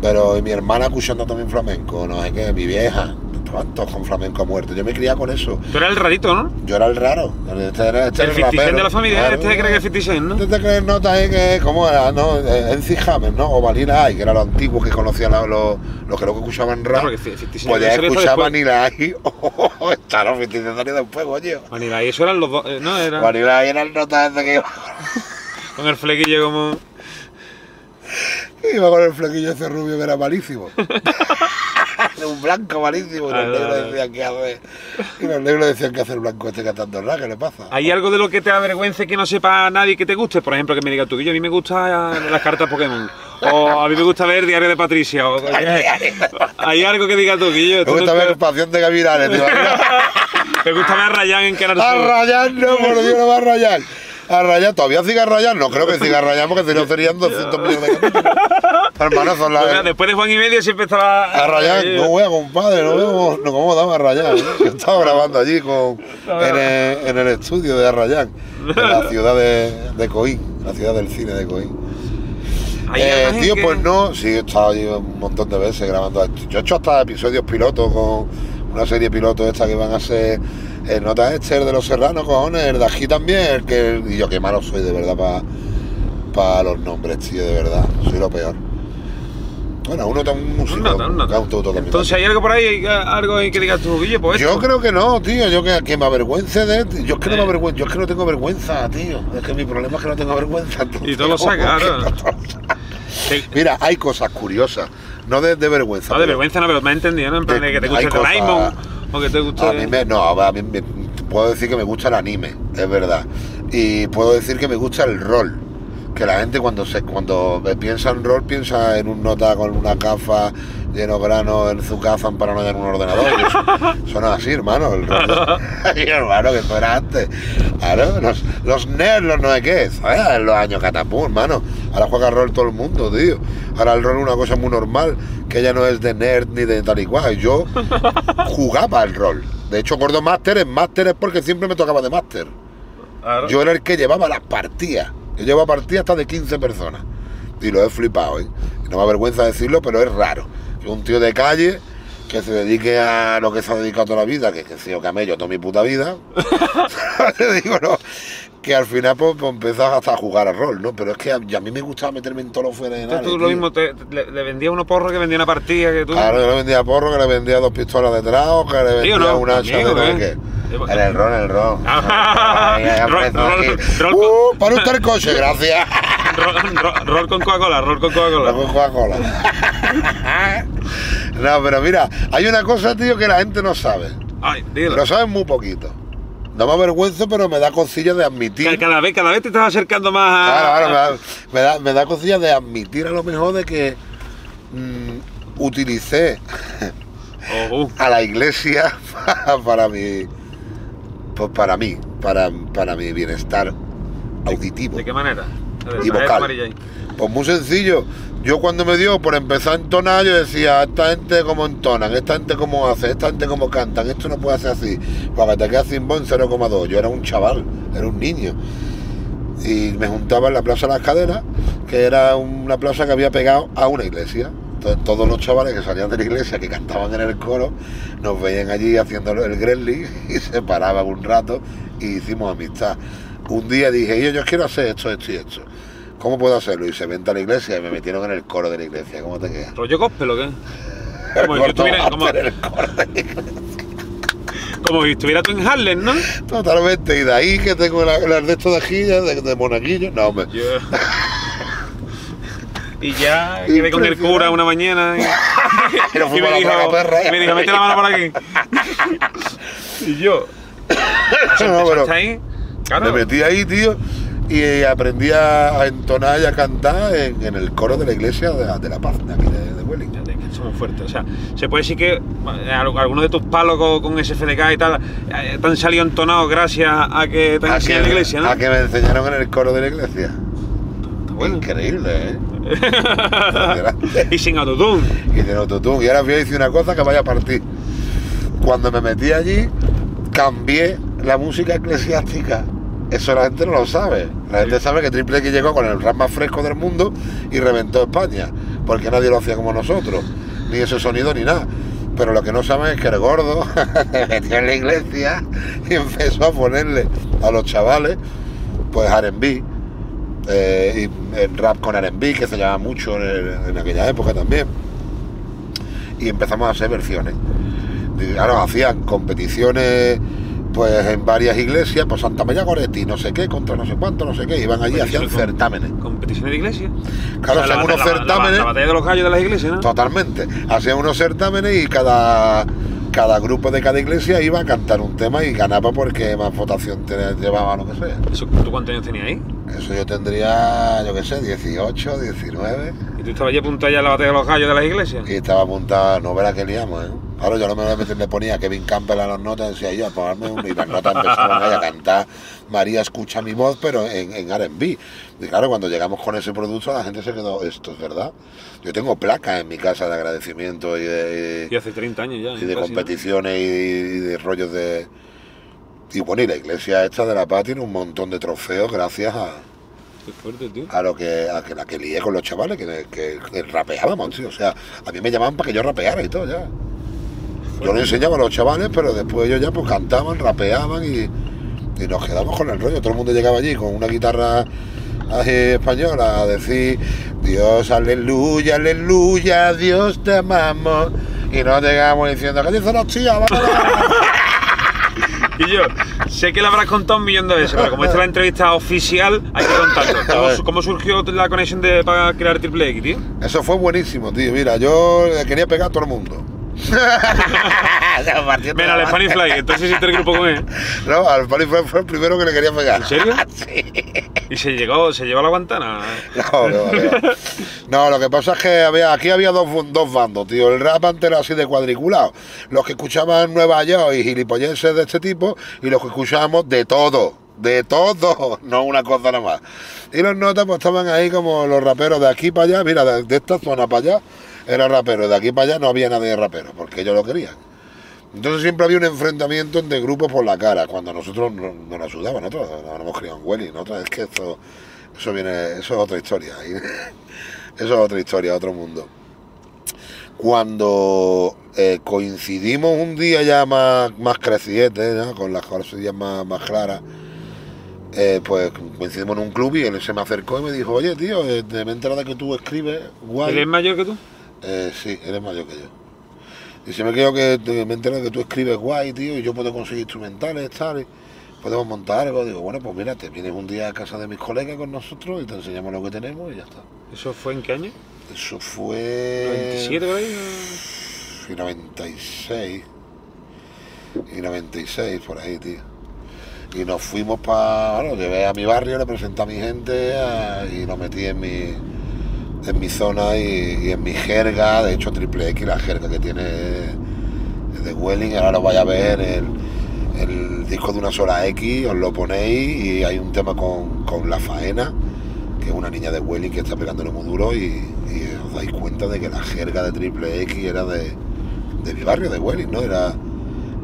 [0.01, 3.15] Pero y mi hermana escuchando también flamenco, no sé qué, mi vieja.
[3.75, 4.75] Todos con flamenco a muerte.
[4.75, 5.61] Yo me criaba con eso.
[5.71, 6.51] Tú eras el rarito, ¿no?
[6.67, 7.33] Yo era el raro.
[7.61, 8.77] Este era, este el era 50 Cent rapero.
[8.77, 9.35] de la familia, Claro.
[9.37, 10.35] este cree que es 50 Cent, ¿no?
[10.35, 12.11] Este te crees nota ahí que, ¿cómo era?
[12.11, 12.39] ¿No?
[12.39, 13.51] En Hammer, ¿no?
[13.51, 15.77] O Vanilla Ice, que era lo antiguo que conocían los, los,
[16.09, 17.03] los que luego escuchaban rap.
[17.03, 18.37] Claro, que 50 Cent pues ya después.
[18.37, 19.17] Vanilla Ice.
[19.81, 21.59] Oh, está los 50 Cent salió después, coño.
[21.71, 22.97] Vanilla, y eso eran los dos, eh, ¿no?
[22.99, 24.65] Era Vanilla Ice era el nota ese que iba,
[25.77, 26.77] con el flequillo como...
[28.75, 30.71] iba con el flequillo ese rubio que era malísimo.
[32.17, 33.29] De un blanco malísimo.
[33.31, 34.61] Y Ah, los negros decían que hace.
[35.21, 37.65] Y los negros decían que hace el blanco este cantando rap, ¿qué le pasa?
[37.71, 40.41] ¿Hay algo de lo que te avergüence que no sepa nadie que te guste?
[40.43, 43.11] Por ejemplo, que me diga tú, que yo a mí me gustan las cartas Pokémon.
[43.43, 45.29] O a mí me gusta ver Diario de Patricia.
[45.29, 45.43] O,
[46.59, 47.85] ¿Hay algo que diga tú, yo?
[47.85, 49.31] Me gusta ver Pasión de Gavilanes.
[49.31, 49.37] ¿Te
[50.73, 52.07] gusta ver a Ryan en Canal A Sur?
[52.07, 53.81] rayar, no, por Dios, no va a rayar.
[54.29, 56.87] A rayar, todavía sigue a rayar, no creo que siga a rayar porque si no
[56.87, 58.35] serían 200 millones de capítulos.
[58.99, 59.85] Hermano, son las.
[59.85, 61.25] después de Juan y medio siempre estaba...
[61.25, 64.37] A rayar, no wea, compadre, no vemos, no cómo damos a rayar.
[64.37, 64.45] ¿eh?
[64.61, 68.31] Yo estaba grabando allí con, en, el, en el estudio de Arrayán,
[68.75, 71.77] en la ciudad de, de Coín, la ciudad del cine de Coín.
[72.97, 76.25] Eh, tío, que- pues no, sí, he estado allí un montón de veces grabando.
[76.49, 78.29] Yo he hecho hasta episodios pilotos con
[78.73, 80.39] una serie piloto esta que van a ser
[80.89, 84.29] el Nota Esther de los Serranos, cojones, el de aquí también, el que, y yo
[84.29, 85.43] qué malo soy de verdad
[86.35, 88.55] para los nombres, tío, de verdad, soy lo peor.
[89.87, 91.79] Bueno, uno tan un músico, Un nota, un nota.
[91.79, 94.19] Entonces, ¿hay algo por ahí, algo ahí que digas tú, Guille?
[94.19, 94.61] Pues Yo esto.
[94.61, 95.47] creo que no, tío.
[95.51, 97.05] Yo que, que me avergüence de.
[97.05, 97.45] Yo es que no me Eh.
[97.45, 97.79] avergüenzo.
[97.81, 99.21] Yo es que no tengo vergüenza, tío.
[99.37, 100.87] Es que mi problema es que no tengo vergüenza.
[101.05, 102.05] Y todo lo saca, claro.
[103.11, 103.45] Sí.
[103.55, 104.89] Mira, hay cosas curiosas.
[105.29, 106.15] No de, de vergüenza.
[106.15, 107.37] No, de vergüenza no, pero me has entendido, ¿no?
[107.39, 108.75] En plan De- de que te cosas- Doraemon
[109.15, 109.67] o que te guste...
[109.67, 110.05] A mí me.
[110.05, 110.83] No, a mí me,
[111.31, 113.25] puedo decir que me gusta el anime, es verdad.
[113.71, 115.59] Y puedo decir que me gusta el rol.
[116.15, 119.97] Que la gente cuando se cuando piensa en rol piensa en un nota con una
[119.97, 120.53] gafa
[120.95, 123.27] lleno de grano en su en paranoia en un ordenador.
[123.41, 123.65] Eso-
[124.13, 124.95] Son así, hermano.
[124.95, 125.27] El rol.
[125.97, 127.29] Hermano, que eso era antes.
[127.81, 129.91] Claro, los, los nerds, los no sé qué.
[129.91, 130.21] ¿sabes?
[130.37, 131.63] En los años catapum, hermano.
[131.93, 133.39] Ahora juega rol todo el mundo, tío.
[133.77, 135.17] Ahora el rol es una cosa muy normal,
[135.49, 137.37] que ya no es de nerd ni de tal y cual.
[137.37, 137.65] Yo
[138.47, 139.43] jugaba el rol.
[139.71, 142.47] De hecho, gordo máster en máster es porque siempre me tocaba de máster.
[143.49, 145.09] Yo era el que llevaba las partidas.
[145.37, 147.03] Yo llevaba partidas hasta de 15 personas.
[147.61, 148.47] Y lo he flipado, ¿eh?
[148.91, 150.47] No me avergüenza decirlo, pero es raro.
[150.81, 151.81] Que un tío de calle
[152.35, 154.79] que se dedique a lo que se ha dedicado toda la vida, que, que he
[154.79, 156.17] sido camello toda mi puta vida.
[157.39, 157.97] Te digo, no.
[158.61, 160.97] Que al final pues, pues empezás hasta a jugar a rol, ¿no?
[160.97, 163.23] Pero es que a, mí me gustaba meterme en todos los federales.
[163.23, 166.15] tú lo mismo, te, le, le vendía uno porro que vendía una partida que tú...
[166.15, 169.03] Claro, yo le vendía porro, que le vendía dos pistolas detrás, o que le vendía
[169.05, 169.39] ¿Sí o no?
[169.39, 170.37] un hacha de no qué.
[170.75, 171.79] En el en el rol- rol-
[173.99, 175.87] rol- Uh, para usted el coche, gracias.
[176.37, 178.53] Rol, rol- rol con Coca-Cola, rol con La Coca-Cola.
[178.53, 179.17] con Coca-Cola.
[181.35, 184.11] no, pero mira, hay una cosa, tío, que la gente no sabe.
[184.43, 184.97] Ay, dilo.
[184.97, 185.93] Lo saben muy poquito.
[186.57, 188.71] No me avergüenzo, pero me da cosilla de admitir.
[188.71, 190.53] Ca- Cada vez, cada vez te estás acercando más a...
[190.79, 191.19] Claro, claro,
[191.53, 193.97] me, da, me, da, da cosilla de admitir a lo mejor de que
[194.73, 196.39] mm, utilicé
[197.71, 197.91] Ojo.
[197.99, 200.27] a la iglesia para, para mi
[201.35, 203.75] pues para mí, para, para mi bienestar
[204.47, 204.97] auditivo.
[204.99, 205.43] ¿De qué manera?
[205.85, 206.75] Ver, Y vocal.
[207.19, 208.05] Pues muy sencillo.
[208.45, 212.35] Yo cuando me dio por empezar a entonar, yo decía, esta gente como entonan, esta
[212.35, 214.99] gente como hace, esta gente como cantan, esto no puede ser así,
[215.35, 216.87] porque te quedas sin en 0,2.
[216.89, 217.65] Yo era un chaval,
[217.97, 218.55] era un niño.
[219.65, 221.43] Y me juntaba en la Plaza las Cadenas,
[221.89, 224.51] que era una plaza que había pegado a una iglesia.
[224.75, 227.73] Entonces todos los chavales que salían de la iglesia, que cantaban en el coro,
[228.21, 231.63] nos veían allí haciendo el gremlin y se paraban un rato
[231.99, 232.99] y hicimos amistad.
[233.49, 235.63] Un día dije, yo, yo quiero hacer esto, esto y esto.
[236.25, 236.87] ¿Cómo puedo hacerlo?
[236.87, 239.21] Y se vente a la iglesia y me metieron en el coro de la iglesia.
[239.21, 239.73] ¿Cómo te queda?
[239.77, 240.49] ¿Rollo gospel o qué?
[241.47, 242.53] Como si estuviera, como, la
[244.87, 246.15] como si estuviera tú en Harlem, ¿no?
[246.49, 247.19] Totalmente.
[247.19, 250.11] Y de ahí que tengo la- el de esto de aquí, de, de monaguillo.
[250.13, 250.47] No, hombre.
[253.03, 255.21] Y ya quedé con el cura una mañana y,
[256.17, 257.19] Y me, la dijo, Perra.
[257.31, 258.33] me dijo, mete la mano por aquí.
[260.07, 260.47] y yo,
[260.89, 262.41] No, pero- ¿está ahí?
[262.87, 263.13] Claro.
[263.13, 263.97] Me metí ahí, tío,
[264.59, 268.65] y aprendí a, entonar y a cantar en, en el coro de la iglesia de,
[268.65, 270.23] la- de la paz, de aquí de, de Wellington.
[271.05, 271.25] O sea,
[271.57, 275.01] se puede decir que eh, al- algunos de tus palos con, con SFDK y tal
[275.35, 278.49] eh, te han salido entonados gracias a que te han enseñado en la iglesia, ¿no?
[278.49, 280.31] a que me enseñaron en el coro de la iglesia.
[281.33, 281.57] Bueno.
[281.57, 282.39] Increíble, ¿eh?
[284.31, 285.03] Y sin autotune.
[285.35, 286.05] y de autotune.
[286.05, 287.61] Y ahora voy a decir una cosa que vaya a partir.
[288.65, 289.69] Cuando me metí allí,
[290.33, 292.65] cambié la música eclesiástica.
[293.15, 294.27] Eso la gente no lo sabe.
[294.51, 297.15] La gente sabe que Triple X llegó con el rap más fresco del mundo
[297.49, 298.49] y reventó España.
[298.85, 300.25] Porque nadie lo hacía como nosotros.
[300.69, 301.65] Ni ese sonido ni nada.
[302.17, 303.65] Pero lo que no saben es que el gordo
[304.13, 305.45] se metió en la iglesia
[305.89, 307.07] y empezó a ponerle
[307.41, 308.19] a los chavales,
[308.91, 309.63] pues R&B,
[310.49, 314.67] eh, y el rap con R&B, que se llama mucho en, aquella época también.
[316.19, 317.35] Y empezamos a hacer versiones.
[318.19, 320.19] Y claro, hacían competiciones
[320.75, 324.25] pues en varias iglesias, pues Santa María Goretti, no sé qué, contra no sé cuánto,
[324.25, 325.93] no sé qué, iban allí, hacían certámenes.
[326.03, 326.91] ¿Competiciones de iglesia?
[327.41, 328.59] Claro, O sea, hacían la- unos la- certámenes.
[328.59, 329.81] La, batalla de los gallos de las iglesias, ¿no?
[329.81, 330.47] Totalmente.
[330.69, 332.67] Hacían unos certámenes y cada,
[333.13, 337.07] cada grupo de cada iglesia iba a cantar un tema y ganaba porque más votación
[337.07, 338.17] te- llevaba lo que sea.
[338.33, 339.41] Eso, ¿Tú cuántos años tenías ahí?
[339.79, 342.93] Eso yo tendría, yo qué sé, 18, 19.
[343.19, 345.29] ¿Y tú estabas allí apuntado ya a la batalla de los gallos de las iglesias?
[345.31, 347.09] Y estaba apuntado, no verás que liamos, ¿eh?
[347.39, 350.47] Claro, yo no me veces le ponía Kevin Campbell a las notas, decía yo, pagarme
[350.49, 352.27] uno, y las notas empezaban ahí a cantar
[352.71, 354.99] María escucha mi voz, pero en, en R&B.
[355.41, 358.33] Y claro, cuando llegamos con ese producto, la gente se quedó, esto es verdad.
[358.83, 362.53] Yo tengo placas en mi casa de agradecimiento y de, Y hace 30 años ya.
[362.53, 362.95] y de casi, ¿no?
[362.95, 365.07] competiciones y, y de rollos de...
[366.13, 369.35] Y bueno, y la iglesia esta de La Paz tiene un montón de trofeos gracias
[369.35, 369.51] a,
[370.25, 370.87] Qué fuerte, tío.
[370.89, 374.31] a lo que a que la que lié con los chavales, que, que, que rapeábamos,
[374.31, 374.49] tío.
[374.49, 376.67] O sea, a mí me llamaban para que yo rapeara y todo ya.
[377.83, 381.29] Yo le enseñaba a los chavales, pero después ellos ya pues cantaban, rapeaban y,
[382.03, 383.01] y nos quedamos con el rollo.
[383.01, 384.65] Todo el mundo llegaba allí con una guitarra
[385.31, 386.99] así española a decir
[387.43, 391.13] Dios, aleluya, aleluya, Dios te amamos.
[391.53, 393.35] Y nos llegamos diciendo, ¿qué dicen los tíos?
[393.35, 393.61] Vámonos".
[395.57, 395.83] Y yo,
[396.29, 398.75] sé que le habrás contado un millón de veces, pero como esta es la entrevista
[398.75, 400.21] oficial, hay que contarlo.
[400.27, 403.19] ¿Cómo, cómo surgió la conexión de, para crear Triple X, tío?
[403.41, 404.53] Eso fue buenísimo, tío.
[404.53, 406.45] Mira, yo quería pegar a todo el mundo.
[408.75, 410.65] Mira, al Spanish Fly, entonces hiciste el grupo con él.
[411.07, 413.03] No, al Pali fue, fue el primero que le quería pegar.
[413.03, 413.35] ¿En serio?
[413.55, 413.85] sí.
[414.51, 416.01] Y se llegó, se llevó a la guantana.
[416.37, 417.31] No, no, no.
[417.89, 420.73] No, lo que pasa es que había, aquí había dos, dos bandos, tío.
[420.73, 422.33] El rap antes era así de cuadriculado.
[422.71, 426.85] Los que escuchaban Nueva York y gilipolleces de este tipo, y los que escuchábamos de
[426.85, 427.39] todo.
[427.57, 429.61] De todo, no una cosa nada más.
[430.13, 433.23] Y los notas pues estaban ahí como los raperos de aquí para allá, mira, de,
[433.23, 434.21] de esta zona para allá
[434.67, 437.55] era rapero, de aquí para allá no había nadie de rapero, porque ellos lo querían.
[438.35, 442.07] Entonces siempre había un enfrentamiento entre grupos por la cara, cuando nosotros no, no nos
[442.13, 444.59] ayudaban, nosotros nos hemos criado en Welly, nosotros es que eso,
[445.17, 446.55] eso viene, eso es otra historia,
[447.77, 449.07] eso es otra historia, otro mundo.
[450.37, 455.35] Cuando eh, coincidimos un día ya más, más crecientes, ¿no?
[455.37, 457.03] con las cosillas más, más claras,
[458.17, 461.15] eh, pues coincidimos en un club y él se me acercó y me dijo, oye
[461.15, 463.53] tío, eh, me he de que tú escribes guay.
[463.53, 464.17] ¿Él es mayor que tú?
[464.65, 465.87] Eh, sí, eres mayor que yo.
[466.87, 469.55] Y si me creo que te- me entero que tú escribes guay, tío, y yo
[469.55, 471.07] puedo conseguir instrumentales, tal, y
[471.63, 472.45] podemos montar algo.
[472.45, 475.43] Digo, bueno, pues mira, te vienes un día a casa de mis colegas con nosotros
[475.43, 476.83] y te enseñamos lo que tenemos y ya está.
[477.13, 477.91] ¿Eso fue en qué año?
[478.35, 479.77] Eso fue...
[479.89, 480.37] ¿97 por ahí?
[481.51, 482.83] Y 96.
[484.37, 485.81] Y 96, por ahí, tío.
[486.75, 488.01] Y nos fuimos para...
[488.01, 491.39] Bueno, llevé a mi barrio, le presenté a mi gente a- y lo metí en
[491.41, 491.75] mi,
[492.67, 494.83] en mi zona y, en mi jerga.
[494.83, 498.37] De hecho, Triple X, la jerga que tiene de Welling.
[498.37, 499.45] Ahora lo vais a ver el,
[500.19, 504.29] el disco de una sola X, os lo ponéis y hay un tema con, con
[504.31, 504.93] La Faena,
[505.61, 508.73] que es una niña de Welling que está pegándole muy duro y, y os dais
[508.73, 511.13] cuenta de que la jerga de Triple X era de,
[511.85, 512.81] de mi barrio, de Welling, ¿no?
[512.81, 513.15] Era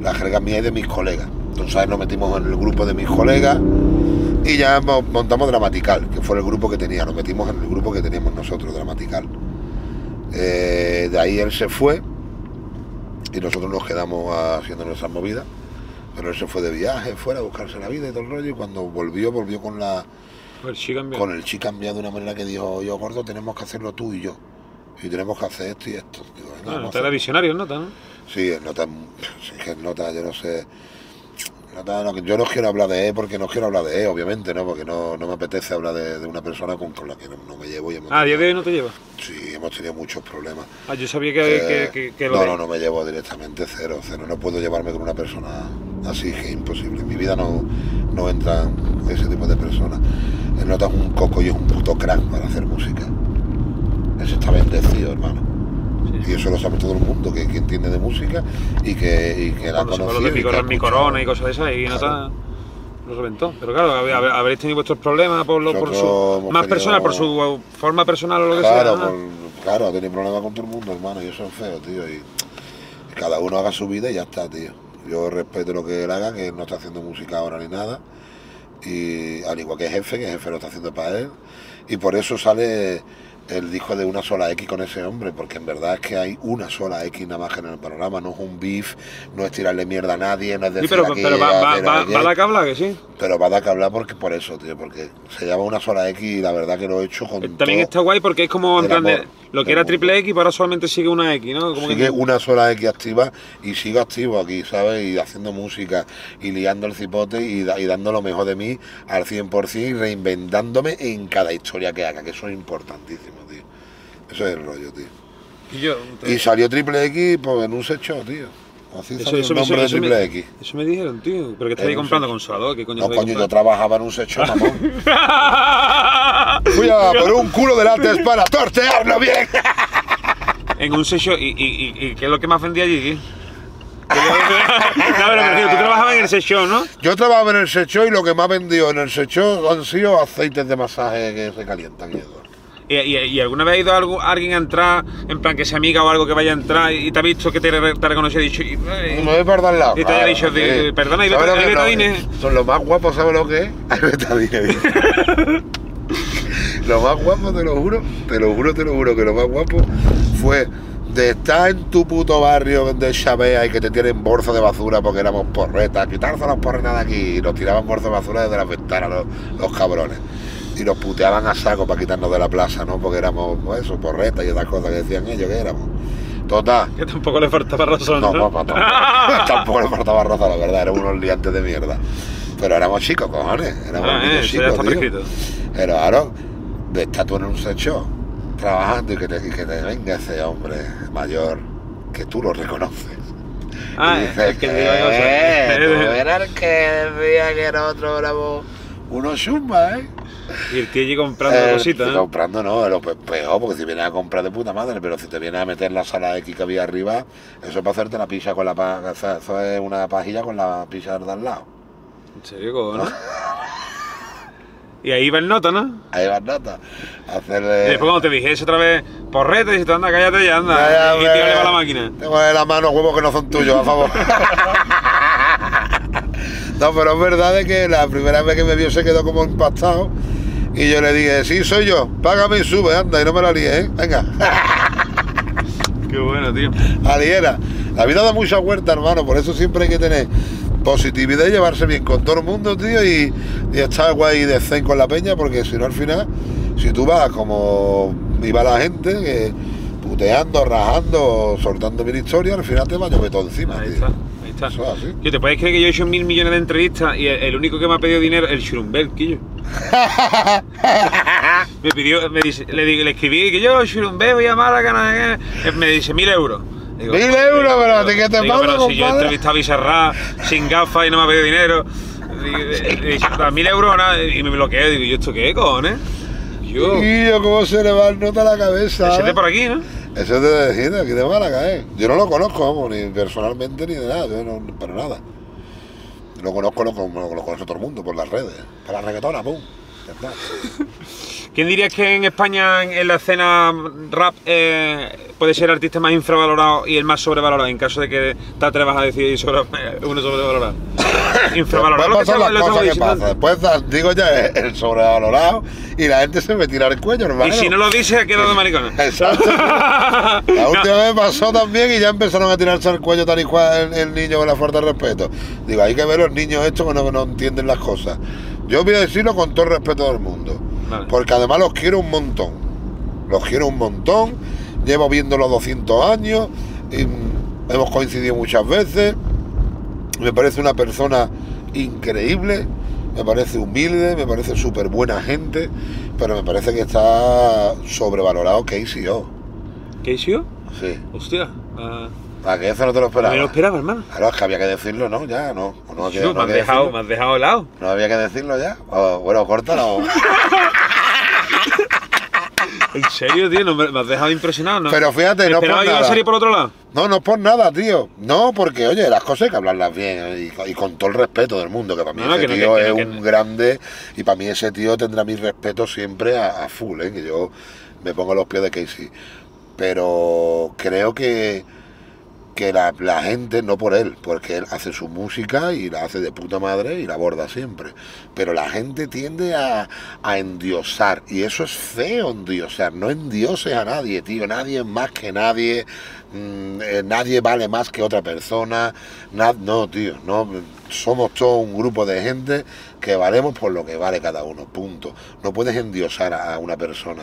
[0.01, 1.29] la jerga mía y de mis colegas.
[1.51, 3.59] Entonces ahí nos metimos en el grupo de mis colegas
[4.45, 7.69] y ya mo- montamos Dramatical, que fue el grupo que tenía, nos metimos en el
[7.69, 9.27] grupo que teníamos nosotros, Dramatical.
[10.33, 12.03] Eh, de ahí él se fue
[13.33, 15.45] y nosotros nos quedamos haciendo nuestras movidas.
[16.17, 18.51] Pero él se fue de viaje, fuera a buscarse la vida y todo el rollo.
[18.51, 20.05] Y cuando volvió, volvió con la
[20.65, 21.19] El cambió.
[21.19, 24.13] con el chi cambiado de una manera que dijo, yo gordo, tenemos que hacerlo tú
[24.13, 24.37] y yo.
[25.03, 26.23] Y tenemos que hacer esto y esto.
[26.37, 27.65] Digo, venga, Ah, vamos a usted era visionario, ¿no?
[27.65, 27.87] ¿no?
[28.29, 30.67] Sí, el nota, sí, el nota, yo no sé.
[31.75, 34.53] No, que yo no quiero hablar de él porque no quiero hablar de él, obviamente,
[34.53, 34.65] ¿no?
[34.67, 37.37] Porque no, no me apetece hablar de, de una persona con, con la que no,
[37.49, 37.93] no me llevo.
[37.93, 38.91] Y hemos Ah, a día de hoy no te lleva.
[39.19, 40.67] Sí, hemos tenido muchos problemas.
[40.89, 43.65] Ah, yo sabía que, Eh, que, que, que lo no, no, no me llevo directamente
[43.67, 44.25] cero, cero.
[44.29, 45.69] No puedo llevarme con una persona
[46.07, 47.01] así, que es imposible.
[47.01, 47.65] En mi vida no,
[48.13, 48.75] no entran
[49.09, 50.01] ese tipo de personas.
[50.61, 53.07] El nota es un coco y es un puto crack para hacer música.
[54.23, 55.41] Ese está bendecido, hermano.
[56.27, 58.43] Y eso lo sabe todo el mundo, que, que entiende de música
[58.85, 60.21] y que, y que la conoce.
[60.25, 62.27] de mi, corona, mi corona y cosas de esas, y no Claro.
[62.27, 62.31] está.
[63.09, 63.53] Lo reventó.
[63.59, 63.93] Pero claro,
[64.35, 66.49] habréis tenido vuestros problemas por, lo, por su.
[66.53, 69.05] Más personal, por su forma personal o lo que Claro, sea.
[69.07, 69.11] ¿no?
[69.11, 72.09] por- claro, ha tenido problemas con todo el mundo, hermano, y eso es feo, tío.
[72.09, 72.23] Y,
[73.17, 74.71] cada uno haga su vida y ya está, tío.
[75.09, 78.01] Yo respeto lo que él haga, que él no está haciendo música ahora ni nada.
[78.83, 81.31] Y al igual que jefe, que jefe lo está haciendo para él.
[81.89, 83.03] Y por eso sale
[83.51, 86.39] el disco de una sola X con ese hombre, porque en verdad es que hay
[86.43, 88.95] una sola X nada más que en el panorama, no es un beef,
[89.37, 91.81] no es tirarle mierda a nadie, no es Sí, decir pero, aquí, pero va, va,
[91.81, 92.97] va, va a dar que hablar, que sí.
[93.19, 96.09] Pero va a dar que hablar porque por eso, tío, porque se llama una sola
[96.11, 97.83] X y la verdad que lo he hecho con También todo.
[97.85, 100.87] está guay porque es como en plan de lo que era triple X, ahora solamente
[100.89, 101.75] sigue una X, ¿no?
[101.75, 103.33] Como que- Sigue una sola X activa
[103.63, 105.05] y sigo activo aquí, ¿sabes?
[105.05, 106.07] Y haciendo música
[106.41, 108.79] y liando el cipote y, da- y dando lo mejor de mí
[109.09, 113.63] al 100% y reinventándome en cada historia que haga, que eso es importantísimo, tío.
[114.31, 115.07] Eso es el rollo, tío.
[115.73, 115.97] Y yo,
[116.27, 118.47] Y salió Triple X pues, en un secho, tío.
[118.99, 120.45] Así eso, eso, el eso, nombre eso de me, Triple X.
[120.61, 121.55] eso me dijeron, tío.
[121.59, 124.41] Pero que un comprando consolador, ¿qué coño No, estáis coño, yo trabajaba en un secho,
[124.45, 124.73] mamón.
[126.75, 129.49] Fui a por un culo de látex para tortearlo bien.
[130.79, 133.21] En un sello, ¿y, y, y, y qué es lo que más vendía allí?
[134.11, 134.17] no,
[135.29, 136.85] pero refiero, tú trabajabas en el sello, ¿no?
[137.03, 140.21] Yo trabajaba en el secho y lo que más vendió en el secho han sido
[140.21, 142.43] aceites de masaje que se calientan y eso.
[142.91, 145.77] ¿Y, y, y alguna vez ha ido algo- alguien a entrar, en plan que sea
[145.79, 148.09] amiga o algo que vaya a entrar y te ha visto que te, te ha
[148.09, 148.63] reconocido y dicho...
[148.65, 149.95] y- No es para dar lado.
[149.97, 152.27] Y te haya dicho, de- perdona, ¿y ¿Sabes beta- lo hay que no es?
[152.41, 153.71] Son los más guapos, ¿sabes lo que es?
[154.31, 155.61] Hay
[156.87, 159.47] lo más guapo, te lo juro, te lo juro, te lo juro, que lo más
[159.47, 159.77] guapo
[160.41, 160.67] fue
[161.15, 165.01] de estar en tu puto barrio de Chabea y que te tienen bolsa de basura
[165.03, 168.57] porque éramos porretas, quitarse las porretas de aquí y nos tiraban bolsa de basura desde
[168.57, 169.27] las ventanas los,
[169.59, 170.19] los cabrones.
[170.81, 172.99] Y nos puteaban a saco para quitarnos de la plaza, ¿no?
[172.99, 175.89] Porque éramos, pues eso, porretas y otras cosas que decían ellos que éramos.
[176.49, 178.51] Total, Que tampoco le faltaba razón, no, ¿no?
[178.51, 181.99] papá, tampoco, tampoco le faltaba raza, la verdad, eran unos liantes de mierda.
[182.59, 185.21] Pero éramos chicos, cojones, éramos Ah, niños eh, chicos, tío.
[185.75, 186.33] Pero claro,
[186.93, 188.07] de estar tú en un secho
[188.59, 190.77] trabajando y que te, y que te venga ese hombre
[191.13, 191.59] mayor
[192.13, 193.17] que tú lo reconoces.
[193.97, 198.65] Ah, y es dices, que "Eh, tú digo, eras el que decía que nosotros éramos
[199.11, 200.09] unos chumba, ¿eh?
[200.73, 202.21] Y el tío allí comprando Eh, cositas, ¿no?
[202.21, 205.27] Comprando no, lo pe- peor, porque si vienes a comprar de puta madre, pero si
[205.27, 207.25] te vienes a meter la sala X que había arriba,
[207.63, 210.57] eso es para hacerte la pizza con la pa- eso eso es una pajilla con
[210.57, 211.65] la pizza de al lado.
[212.37, 213.05] En serio, ¿cómo, no?
[215.03, 216.03] Y ahí va el nota, ¿no?
[216.13, 216.79] Ahí vas nota.
[217.27, 217.69] Y Hacerle.
[217.69, 220.77] después cuando te dijese otra vez, porrete, dices, anda, cállate ya, anda.
[220.77, 222.13] Ya, ya, y tírale para la máquina.
[222.21, 224.11] Tengo en la mano huevos que no son tuyos, a favor.
[226.79, 229.45] no, pero es verdad de que la primera vez que me vio se quedó como
[229.45, 230.11] impactado.
[230.81, 233.53] Y yo le dije, sí, soy yo, págame y sube, anda, y no me la
[233.53, 233.91] líes, ¿eh?
[233.95, 234.25] Venga.
[236.11, 236.71] Qué bueno, tío.
[237.05, 237.59] Aliera.
[237.95, 240.27] La vida da mucha vuelta, hermano, por eso siempre hay que tener
[240.83, 243.33] positividad y llevarse bien con todo el mundo, tío, y,
[243.75, 246.27] y estar guay de zen con la peña, porque si no, al final,
[246.79, 249.53] si tú vas como iba la gente, que
[250.09, 253.95] puteando, rajando, soltando mil historias, al final te va a llover todo encima, Ahí tío.
[253.97, 254.09] está,
[254.67, 254.83] ahí está.
[254.83, 255.13] Eso es así.
[255.23, 257.57] Tío, ¿te puedes creer que yo he hecho mil millones de entrevistas y el, el
[257.57, 259.39] único que me ha pedido dinero es el Shurumbel, quillo?
[261.83, 265.11] me pidió, me dice, le, le escribí que yo, Shurumbel, voy a Málaga, no.
[265.11, 265.39] Eh,
[265.77, 266.63] me dice mil euros.
[266.99, 267.75] Digo, ¿Mil euros?
[267.79, 270.13] Pero, ¿a ti qué te digo, pasa, pero si yo he entrevistado a Bizarra
[270.45, 271.85] sin gafas y no me ha pedido dinero.
[272.43, 274.91] Digo, eh, le dice, "Da mil euros nada", y me bloqueé.
[274.91, 275.99] Digo, ¿y esto qué, cojones?
[276.63, 277.01] Yo,
[277.43, 279.13] ¿cómo se le va nota la cabeza?
[279.13, 279.25] ese eh?
[279.25, 279.81] de por aquí, ¿no?
[280.15, 281.85] Ese es de decir, aquí de Málaga, ¿eh?
[281.97, 285.21] Yo no lo conozco, ni personalmente ni de nada, no, para nada.
[286.43, 288.55] Lo conozco lo, como lo conoce todo el mundo por las redes.
[288.87, 289.61] Para la reggaetona, pum.
[291.55, 293.73] ¿Quién dirías que en España, en la escena
[294.11, 297.69] rap, eh, puede ser el artista más infravalorado y el más sobrevalorado?
[297.69, 299.63] En caso de que te atrevas a decir sobre,
[300.03, 300.75] uno sobrevalorado.
[301.57, 302.09] infravalorado.
[302.11, 303.29] lo que las cosas que pasan.
[303.29, 305.63] Después da- digo ya el el sobrevalorado
[305.97, 307.53] y la gente se me tira el cuello, hermano.
[307.53, 308.93] Y si no lo dices, ha quedado de maricona.
[309.05, 309.51] Exacto.
[309.51, 313.93] La última vez pasó también y ya empezaron a tirarse al cuello tal y cual
[313.93, 315.31] el, el niño con la falta de respeto.
[315.67, 318.19] Digo, hay que ver los niños estos que no, que no entienden las cosas.
[318.69, 320.59] Yo voy a decirlo con todo el respeto del mundo.
[320.89, 321.07] Vale.
[321.09, 322.53] Porque además los quiero un montón.
[323.29, 324.35] Los quiero un montón.
[324.85, 326.49] Llevo viéndolo 200 años.
[326.91, 327.07] y,
[327.73, 329.15] hemos coincidido muchas veces.
[330.21, 331.29] Me parece una persona
[331.75, 332.67] increíble.
[333.15, 334.15] Me parece humilde.
[334.17, 335.69] Me parece súper buena gente.
[336.19, 339.27] Pero me parece que está sobrevalorado Casey O.
[340.03, 340.45] ¿Qué hizo?
[340.81, 340.99] Sí.
[341.13, 341.49] Hostia.
[341.79, 342.09] ah,
[342.47, 343.35] ¿A que eso no te lo esperaba?
[343.35, 344.03] me lo esperaba, hermano.
[344.11, 345.25] Claro, es que había que decirlo, ¿no?
[345.27, 345.75] Ya, no.
[345.95, 347.67] No, había- no me, has dejado, me has dejado helado.
[347.81, 348.79] ¿No había que decirlo ya?
[348.89, 349.99] O, bueno, córtalo.
[352.95, 354.91] En serio, tío, no, me, me has dejado impresionado, ¿no?
[354.91, 356.05] Pero fíjate, no por iba a nada.
[356.05, 356.73] salir por otro lado.
[356.93, 358.09] No, no es por nada, tío.
[358.19, 361.15] No, porque, oye, las cosas hay que hablarlas bien y, con- y con todo el
[361.15, 363.21] respeto del mundo, que para mí No, ese no, tío que- que es que un
[363.23, 363.81] grande
[364.17, 367.13] y para mí ese tío tendrá mi respeto siempre a, a full, ¿eh?
[367.13, 367.51] que yo
[368.03, 369.09] me pongo a los pies de Casey.
[369.77, 371.65] Pero creo que
[372.55, 376.21] que la, la gente, no por él, porque él hace su música y la hace
[376.21, 377.95] de puta madre y la aborda siempre.
[378.35, 379.89] Pero la gente tiende a,
[380.23, 382.93] a endiosar y eso es feo endiosar.
[382.93, 384.47] No endioses a nadie, tío.
[384.47, 385.87] Nadie es más que nadie.
[386.33, 388.95] mm, eh, nadie vale más que otra persona.
[389.33, 390.19] na- no, tío.
[390.25, 390.49] No,
[390.89, 392.65] somos todos un grupo de gente
[393.01, 394.65] que valemos por lo que vale cada uno.
[394.67, 395.15] Punto.
[395.43, 397.23] No puedes endiosar a una persona.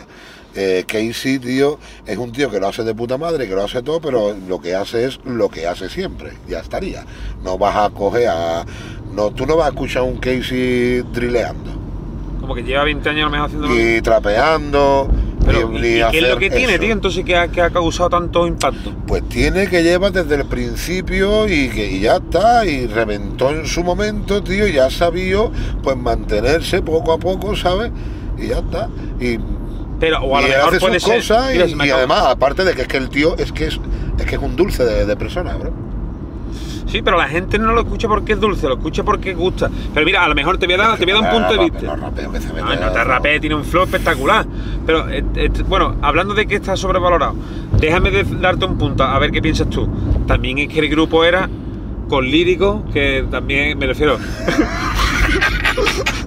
[0.60, 3.80] Eh, Casey, tío, es un tío que lo hace de puta madre, que lo hace
[3.80, 6.32] todo, pero lo que hace es lo que hace siempre.
[6.48, 7.04] Ya estaría.
[7.44, 8.64] No vas a coger a.
[9.14, 11.70] No, tú no vas a escuchar a un Casey drileando
[12.40, 15.08] Como que lleva 20 años a lo mejor haciendo y trapeando.
[15.46, 16.82] Pero, ni- ¿y, ni y qué es lo que tiene, eso.
[16.82, 16.92] tío?
[16.92, 18.92] Entonces, que ha, que ha causado tanto impacto?
[19.06, 23.64] Pues tiene que llevar desde el principio y que y ya está, y reventó en
[23.64, 25.52] su momento, tío, y ya sabió
[25.84, 27.92] pues mantenerse poco a poco, ¿sabes?
[28.36, 28.88] Y ya está.
[29.20, 29.38] Y,
[30.00, 31.16] Pero, o a lo y mejor hace puede sus ser.
[31.18, 33.80] cosas y, además, aparte de que es que el tío es que es,
[34.18, 35.72] es que es un dulce de, de persona, bro.
[36.86, 39.68] Sí, pero la gente no lo escucha porque es dulce, lo escucha porque gusta.
[39.92, 41.52] Pero mira, a lo mejor te voy a dar, te voy a dar un punto
[41.62, 41.96] de vista.
[41.96, 44.46] rapeos que se No, te rapee, tiene un flow espectacular.
[44.86, 47.34] Pero, eh, eh, bueno, hablando de que está sobrevalorado,
[47.78, 49.86] déjame de- darte un punto, a ver qué piensas tú.
[50.26, 51.46] También es que el grupo era
[52.08, 54.16] con lírico, que también me refiero.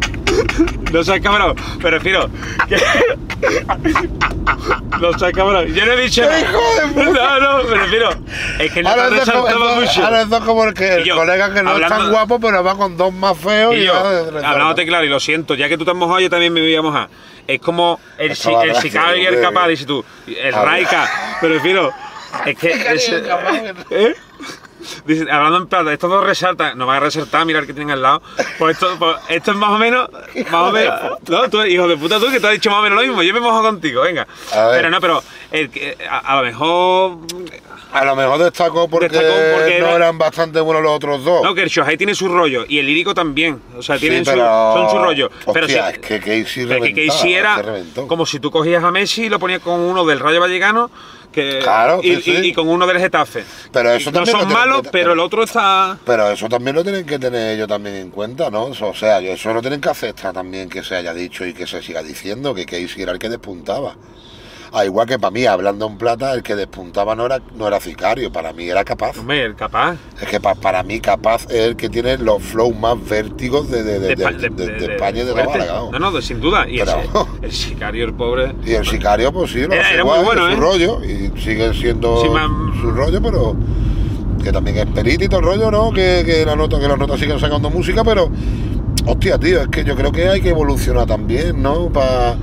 [0.92, 2.30] no seas cabrón, me refiero.
[2.68, 2.78] que-
[5.00, 5.74] no seas cabrón.
[5.74, 6.22] Yo no he dicho.
[6.28, 7.40] ¡Qué hijo de puta!
[7.40, 8.10] No, no, me refiero.
[8.60, 10.06] Es que no Ahora es como- mucho.
[10.06, 12.64] ahora es como el que el yo, colega que no es hablando- tan guapo, pero
[12.64, 15.78] va con dos más feos y, Y yo, hablándote claro, y lo siento, ya que
[15.78, 17.10] tú te has mojado, yo también me voy a mojar.
[17.48, 20.54] Es como el, si- el sicario y el capaz, dices tú, el.
[20.54, 21.10] Raika,
[21.42, 21.92] me refiero.
[22.46, 22.72] Es que.
[23.92, 24.16] ¿Eh?
[25.32, 28.22] Hablando en plata, estos dos resaltan, no van a resaltar, mirar que tienen al lado.
[28.60, 30.10] Pues esto, pues esto es más o menos,
[30.52, 30.94] más o menos.
[31.28, 33.24] No, tú, hijo de puta, tú que te has dicho más o menos lo mismo,
[33.24, 34.28] yo me mojo contigo, venga.
[34.72, 35.70] Pero no, pero el
[36.10, 37.18] a, a lo mejor.
[37.94, 41.44] A lo mejor destacó porque, Destacó porque no era- eran bastante buenos los otros dos.
[41.44, 43.62] No, que el Shohei tiene su rollo y el lírico también.
[43.78, 45.30] O sea, Sí, tienen su, son su rollo.
[45.54, 47.62] pero sí- es que Casey que era
[48.08, 50.90] como si tú cogías a Messi y lo ponías con uno del Rayo Vallecano
[51.32, 52.32] que, Claro, y, sí, sí.
[52.44, 53.44] y- y con uno del Getafe.
[53.72, 55.98] Pero eso no también son malos, que- pero el otro está...
[56.06, 58.66] Pero eso también lo tienen que tener ellos también en cuenta, ¿no?
[58.66, 61.82] O sea, eso lo tienen que aceptar también que se haya dicho y que se
[61.82, 63.96] siga diciendo que Casey era el que despuntaba.
[64.74, 67.82] Al igual que para mí, hablando en plata, el que despuntaba no era, no era
[67.82, 69.18] Sicario, para mí era capaz.
[69.20, 69.98] Hombre, el capaz.
[70.22, 73.84] Es que pa- para mí capaz es el que tiene los flows más vértigos de,
[73.84, 75.36] de, de, de- pa- de- de España y de.
[75.36, 75.90] Navarra, claro.
[75.92, 76.66] No, no, sin duda.
[76.70, 78.56] Y Pero- ese- el sicario, el pobre...
[78.66, 80.66] Y el sicario, pues sí, lo Era- hace era muy igual, bueno, es su ¿eh?
[80.66, 82.30] rollo, y sigue siendo Sí,
[82.82, 83.56] su rollo, pero
[84.42, 85.92] que también es perito y todo el rollo, ¿no?
[85.92, 88.30] Que, que la nota, que las notas siguen sacando música, pero
[89.06, 91.90] hostia, tío, es que yo creo que hay que evolucionar también, ¿no?
[91.90, 92.38] Para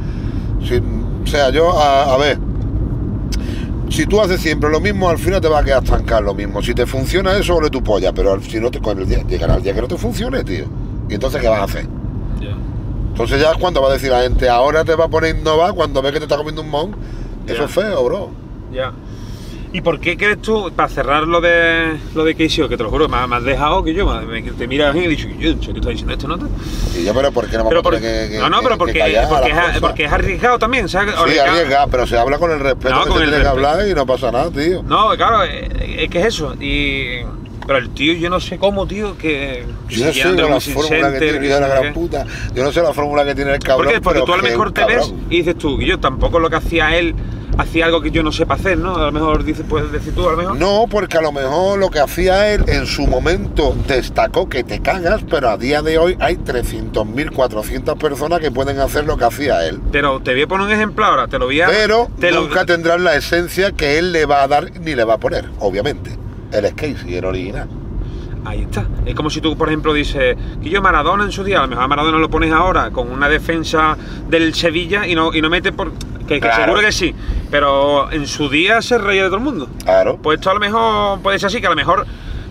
[1.29, 2.39] sea, yo, a, a ver,
[3.91, 6.63] si tú haces siempre lo mismo, al final te va a quedar estancado lo mismo.
[6.63, 9.23] Si te funciona eso, ole tu polla, pero al- si no te, con el día,
[9.27, 10.67] llegará el día que no te funcione, tío.
[11.09, 11.87] Y entonces, ¿qué vas a hacer?
[13.09, 15.39] Entonces ya es cuando va a decir la gente, ahora te va a poner a
[15.39, 16.91] innovar cuando ve que te está comiendo un mon.
[17.47, 18.31] Eso es feo, bro.
[18.73, 18.93] Ya.
[19.71, 22.89] ¿Y por qué crees tú, para cerrar lo de lo de Casey, que te lo
[22.91, 25.51] juro, me, me has dejado que yo, me, me- te miras y he dicho, yo,
[25.51, 26.39] ¿en serio estás diciendo esto, no?
[26.99, 28.01] Y yo, pero ¿por qué no a por- que,
[28.31, 31.15] que- no, no, que- pero que porque, callar porque, es, porque es arriesgado también, ¿sabes?
[31.15, 31.51] Sí, Arriesgado.
[31.53, 33.87] arriesga, pero se habla con el respeto No, que con se el tiene que hablar
[33.89, 34.83] y no pasa nada, tío.
[34.85, 36.55] No, claro, eh, es que es eso.
[36.59, 37.19] Y,
[37.67, 39.67] pero el tío, yo no sé cómo, tío, que.
[39.91, 41.91] Yo no sé la fórmula que tiene que que la gran qué.
[41.93, 42.27] puta.
[42.55, 43.85] Yo no sé la fórmula que tiene el cabrón.
[43.85, 44.01] ¿Por qué?
[44.01, 46.39] Porque tú a lo que es mejor te ves y dices tú, y yo tampoco
[46.39, 47.15] lo que hacía él,
[47.59, 48.97] hacía algo que yo no sepa hacer, ¿no?
[48.97, 50.57] A lo mejor dices, puedes decir tú, a lo mejor.
[50.57, 54.81] No, porque a lo mejor lo que hacía él en su momento destacó que te
[54.81, 59.25] cagas, pero a día de hoy hay 300.000, 400 personas que pueden hacer lo que
[59.25, 59.81] hacía él.
[59.93, 61.67] Pero te voy a poner un ejemplo ahora, te lo voy a.
[61.67, 65.05] Pero te lo- nunca tendrán la esencia que él le va a dar ni le
[65.05, 66.17] va a poner, obviamente.
[66.53, 67.69] El es Casey, el original.
[68.49, 68.87] Ahí está.
[69.05, 71.69] Es como si tú, por ejemplo, dices que yo Maradona en su día, a lo
[71.69, 73.97] mejor a Maradona lo pones ahora con una defensa
[74.29, 75.93] del Sevilla y no, y no mete por.
[76.27, 76.65] Que, que Claro.
[76.65, 77.15] seguro que sí.
[77.51, 79.69] Pero en su día se reía de todo el mundo.
[79.85, 80.19] Claro.
[80.23, 82.07] Pues esto a lo mejor puede ser así, que a lo mejor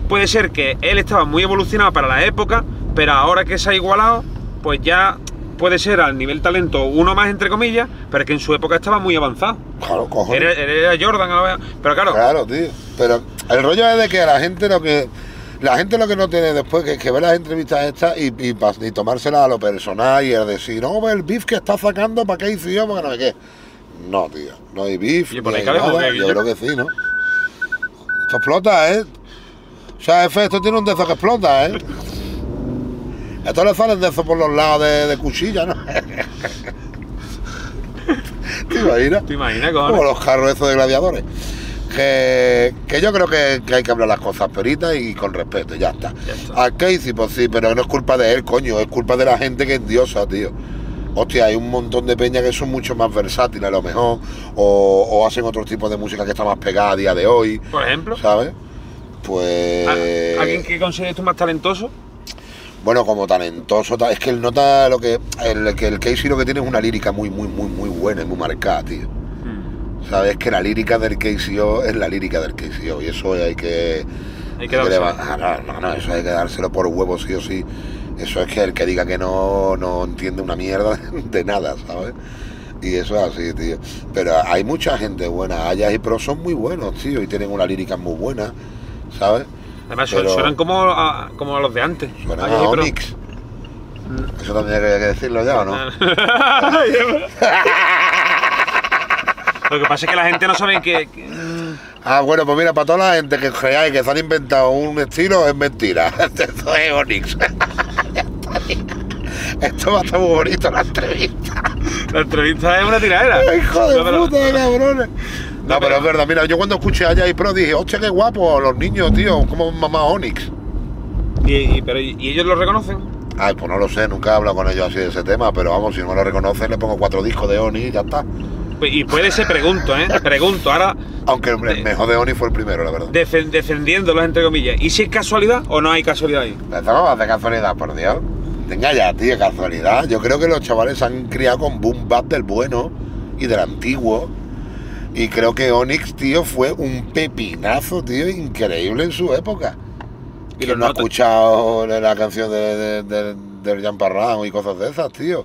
[0.08, 3.74] puede ser que él estaba muy evolucionado para la época, pero ahora que se ha
[3.74, 4.24] igualado,
[4.62, 5.16] pues ya
[5.58, 8.98] puede ser al nivel talento uno más, entre comillas, pero que en su época estaba
[9.00, 9.58] muy avanzado.
[9.84, 10.40] Claro, cojones.
[10.42, 12.68] Era, era Jordan, a pero claro, Claro, tío.
[12.96, 13.20] Pero
[13.50, 15.08] el rollo es de que la gente lo que.
[15.60, 18.56] La gente lo que no tiene después que, que ve las entrevistas estas y, y,
[18.80, 22.38] y tomárselas a lo personal y el decir, no, el beef que está sacando, ¿para
[22.38, 22.86] qué hice yo?
[22.86, 23.34] Porque no sé qué.
[24.08, 24.52] No, tío.
[24.74, 25.32] No hay beef.
[25.32, 26.10] Oye, por hay nada.
[26.10, 26.86] ¿qué, Yo creo que sí, ¿no?
[28.22, 29.04] Esto explota, ¿eh?
[29.98, 31.78] O sea, F, esto tiene un dedo que explota, ¿eh?
[33.44, 35.74] Esto le salen de eso por los lados de, de cuchilla, ¿no?
[38.68, 39.26] ¿Te imaginas?
[39.26, 39.72] ¿te imaginas?
[39.72, 41.24] Como los carros esos de gladiadores.
[41.94, 45.74] Que, que yo creo que, que hay que hablar las cosas peritas y con respeto,
[45.74, 46.12] ya está.
[46.26, 46.64] Ya está.
[46.64, 49.38] A Casey, pues sí, pero no es culpa de él, coño, es culpa de la
[49.38, 50.50] gente que es diosa, tío.
[51.14, 54.18] Hostia, hay un montón de peñas que son mucho más versátiles a lo mejor,
[54.54, 57.58] o, o hacen otro tipo de música que está más pegada a día de hoy,
[57.58, 58.52] Por ejemplo, ¿sabes?
[59.22, 59.88] Pues...
[59.88, 61.90] ¿a- ¿alguien que consideres tú más talentoso?
[62.84, 65.18] Bueno, como talentoso, ta- es que él nota lo que...
[65.44, 68.22] El, que el Casey lo que tiene es una lírica muy, muy, muy, muy buena
[68.22, 69.08] y muy marcada, tío.
[70.10, 74.04] Sabes que la lírica del KCO es la lírica del KCO y eso hay que.
[74.58, 77.40] Hay que levantar- ah, no, no, no, eso hay que dárselo por huevo sí o
[77.40, 77.64] sí.
[78.18, 80.98] Eso es que el que diga que no, no entiende una mierda
[81.30, 82.14] de nada, ¿sabes?
[82.82, 83.76] Y eso es así, tío.
[84.14, 85.68] Pero hay mucha gente buena.
[85.68, 88.52] Ayas y Pro son muy buenos, tío, y tienen una lírica muy buena,
[89.18, 89.44] ¿sabes?
[89.88, 92.10] Además, Pero- suenan como a, como a los de antes.
[92.24, 92.56] Suena Ay, a.
[94.42, 95.74] Eso también hay que decirlo ya, ¿o no?
[99.70, 101.06] Lo que pasa es que la gente no sabe que.
[101.08, 101.28] que-
[102.04, 104.98] Ah, bueno, pues mira, para toda la gente que creáis que se han inventado un
[104.98, 106.08] estilo, es mentira.
[106.18, 107.36] Esto es Onyx.
[109.60, 111.62] Esto va a estar muy bonito la entrevista.
[112.12, 113.54] La entrevista es una tiradera.
[113.56, 115.08] Hijo de No, pero- puta, cabrones.
[115.08, 117.98] No, No, pero pero- es verdad, mira, yo cuando escuché a Jay Pro dije, hostia,
[117.98, 120.50] qué guapo, los niños, tío, como mamá Onyx.
[121.44, 122.98] Y, y- pero, ¿y ellos lo reconocen?
[123.38, 125.70] Ay, pues no lo sé, nunca he hablado con ellos así de ese tema, pero
[125.70, 128.24] vamos, si no lo reconocen, le pongo cuatro discos de Onyx y ya está.
[128.82, 130.06] Y puede ser, pregunto, ¿eh?
[130.22, 133.08] Pregunto, ahora Aunque el mejor de Onyx fue el primero, la verdad.
[133.10, 134.76] defen- defendiéndolos entre comillas.
[134.80, 136.56] ¿Y si es casualidad o no hay casualidad ahí?
[136.60, 138.16] Empezamos de casualidad, por Dios.
[138.68, 140.06] Venga ya, tío, casualidad.
[140.08, 142.90] Yo creo que los chavales se han criado con boom bap del bueno
[143.38, 144.28] y del antiguo.
[145.14, 149.76] Y creo que Onyx, tío, fue un pepinazo, tío, increíble en su época.
[150.60, 154.90] Y no ha escuchado la canción de, de, de- del Jean Parrán y cosas de
[154.90, 155.44] esas, tío.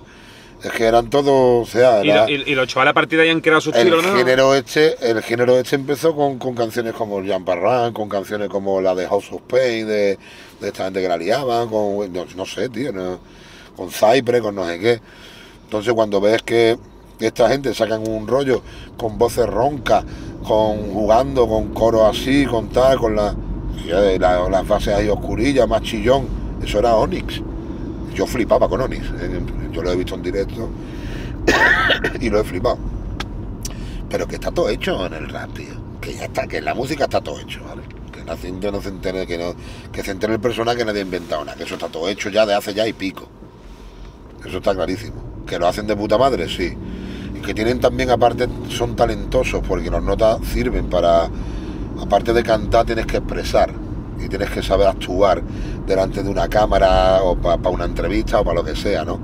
[0.62, 3.18] Es que eran todos, o sea, Y, era- lo- y- y los chavales a partir
[3.18, 4.16] de ahí han creado su el estilo, ¿no?
[4.16, 8.80] género este, el género este empezó con, con canciones como Jean Parrán, con canciones como
[8.80, 10.18] la de House of Pain, de,
[10.60, 13.18] de esta gente que la liaban, con no, no sé, tío, no-
[13.76, 15.00] con Cypress, con no sé qué.
[15.64, 16.78] Entonces cuando ves que
[17.20, 18.62] esta gente sacan un rollo
[18.96, 20.04] con voces roncas,
[20.46, 23.34] con jugando, con coro así, con tal, con la,
[23.86, 26.26] la- las bases ahí oscurillas, más chillón,
[26.64, 27.42] eso era Onyx.
[28.14, 29.40] Yo flipaba con Onyx, eh,
[29.72, 30.70] yo lo he visto en directo
[32.20, 32.78] y lo he flipado.
[34.08, 35.74] Pero que está todo hecho en el rap, tío.
[36.00, 37.82] Que ya está, que la música está todo hecho, ¿vale?
[38.12, 39.54] Que la gente no se entere, que no,
[39.90, 42.28] que se entere el personaje que nadie ha inventado nada, que eso está todo hecho
[42.28, 43.28] ya de hace ya y pico.
[44.46, 45.42] Eso está clarísimo.
[45.46, 46.72] Que lo hacen de puta madre, sí.
[47.34, 51.28] Y que tienen también, aparte, son talentosos, porque las notas sirven para,
[52.00, 53.83] aparte de cantar, tienes que expresar.
[54.22, 55.42] Y tienes que saber actuar
[55.86, 59.18] delante de una cámara o para una entrevista o para lo que sea, ¿no?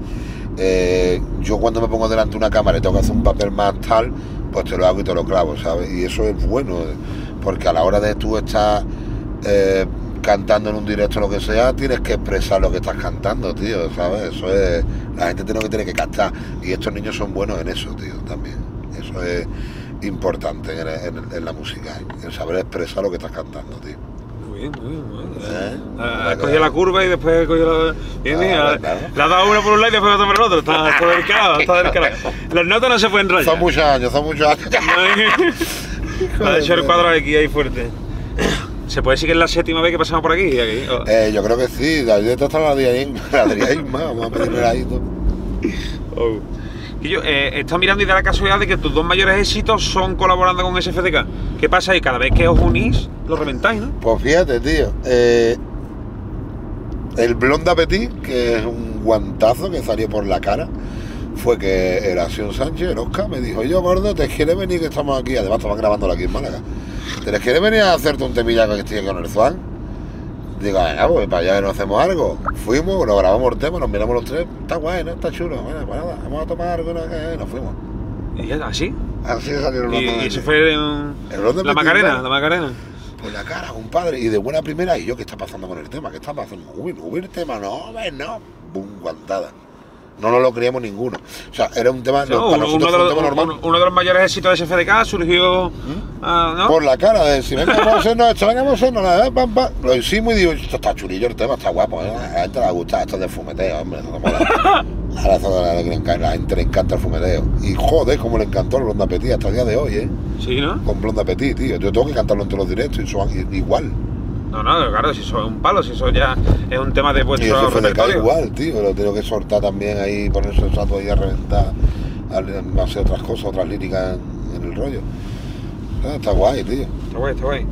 [0.58, 3.50] Eh, yo cuando me pongo delante de una cámara y tengo que hacer un papel
[3.50, 4.12] más tal,
[4.52, 5.90] pues te lo hago y te lo clavo, ¿sabes?
[5.90, 6.94] Y eso es bueno, eh,
[7.42, 8.82] porque a la hora de tú estar
[9.46, 9.86] eh,
[10.20, 13.90] cantando en un directo lo que sea, tienes que expresar lo que estás cantando, tío,
[13.94, 14.34] ¿sabes?
[14.34, 14.84] Eso es.
[15.16, 16.32] La gente tiene que tiene que captar.
[16.62, 18.56] Y estos niños son buenos en eso, tío, también.
[19.00, 19.46] Eso es
[20.02, 23.96] importante en, en- en la música, el saber expresar lo que estás cantando, tío.
[24.60, 25.30] Bien, muy bien, muy bien.
[25.42, 25.76] ¿Eh?
[25.98, 27.94] Ah, Has cogido la curva y después la.
[28.22, 28.94] Bien, Ah, ah.
[29.16, 30.58] Le has dado uno por un lado y después otro por el otro.
[30.58, 32.06] Está, está delicado, está delicado.
[32.52, 33.44] Las notas no se pueden rayar.
[33.46, 34.66] Son muchos años, son muchos años.
[36.44, 37.88] Ha hecho el cuadro aquí ahí fuerte.
[38.88, 40.60] ¿Se puede decir que es la séptima vez que pasamos por aquí?
[40.60, 41.02] Aquí, oh.
[41.06, 43.46] Eh, yo creo que sí, de ahí detrás está la Adrián, la
[43.84, 45.00] más, vamos a pedirle ahí todo.
[46.16, 46.40] Oh.
[47.02, 50.62] Eh, estado mirando y da la casualidad de que tus dos mayores éxitos son colaborando
[50.62, 51.26] con SFDK.
[51.58, 52.00] ¿Qué pasa ahí?
[52.00, 53.90] Cada vez que os unís, lo reventáis, ¿no?
[54.00, 54.92] Pues fíjate, tío.
[55.04, 55.56] eh,
[57.16, 60.68] el Blonde Appetit, que es un guantazo que salió por la cara,
[61.36, 65.18] fue que Eración Sánchez, el Oscar, me dijo, yo gordo, ¿te quieres venir que estamos
[65.20, 65.36] aquí?
[65.36, 66.60] Además estamos grabándolo aquí en Málaga.
[67.24, 69.69] ¿Te quieres venir a hacerte un temilla que estoy aquí con el Juan?
[70.60, 72.38] Digo, venga, pues para allá que nos hacemos algo.
[72.64, 75.12] Fuimos, nos grabamos el tema, nos miramos los tres, está guay, ¿no?
[75.12, 75.56] Está chulo.
[75.62, 76.90] Bueno, pues nada, vamos a tomar algo.
[76.90, 77.74] Eh, nos fuimos.
[78.36, 78.94] Y así.
[79.24, 82.72] Así salió el Y, y eso fue en El la Macarena, la Macarena.
[83.22, 85.90] Por la cara, compadre, y de buena primera, y yo, ¿qué está pasando con el
[85.90, 86.10] tema?
[86.10, 86.72] ¿Qué está pasando?
[86.74, 88.40] Hubo el tema, no, ves, no.
[88.72, 89.50] Bum, guantada.
[90.20, 91.18] No nos lo creíamos ninguno.
[91.50, 93.22] O sea, era un tema, No, para uno, nosotros uno de fue un los, tema
[93.28, 93.44] normal.
[93.56, 95.72] uno- uno de los mayores éxitos de SFDK surgió.
[96.22, 96.68] ah, ¿no?
[96.68, 99.22] Por la cara de decir, venga, vamos a hacernos esto, venga, vamos a hacernos la
[99.24, 99.72] de pam, pam.
[99.82, 102.10] Lo hicimos y digo, esto está chulillo el tema, está guapo, ¿eh?
[102.10, 104.84] a la gente le va a gustar, esto es de fumeteo, hombre, no mola.
[105.10, 107.42] A la, a la gente le encanta el fumeteo.
[107.62, 110.08] Y joder, cómo le encantó el Blonde Appetit hasta el día de hoy, ¿eh?
[110.38, 110.82] Sí, ¿no?
[110.84, 111.76] Con Blonde Appetit, tío.
[111.78, 113.90] Yo tengo que cantarlo en todos los directos y son igual.
[114.50, 116.36] No, no, claro, si eso es un palo, si eso ya
[116.68, 118.18] es un tema de Y vuestro eso fue de repertorio.
[118.18, 118.82] igual, tío.
[118.82, 121.72] Lo tengo que soltar también ahí, ponerse el sato ahí a reventar,
[122.32, 124.16] a hacer otras cosas, otras líricas
[124.54, 125.00] en, en el rollo.
[126.04, 126.82] Ah, está guay, tío.
[127.06, 127.66] Está guay, está guay.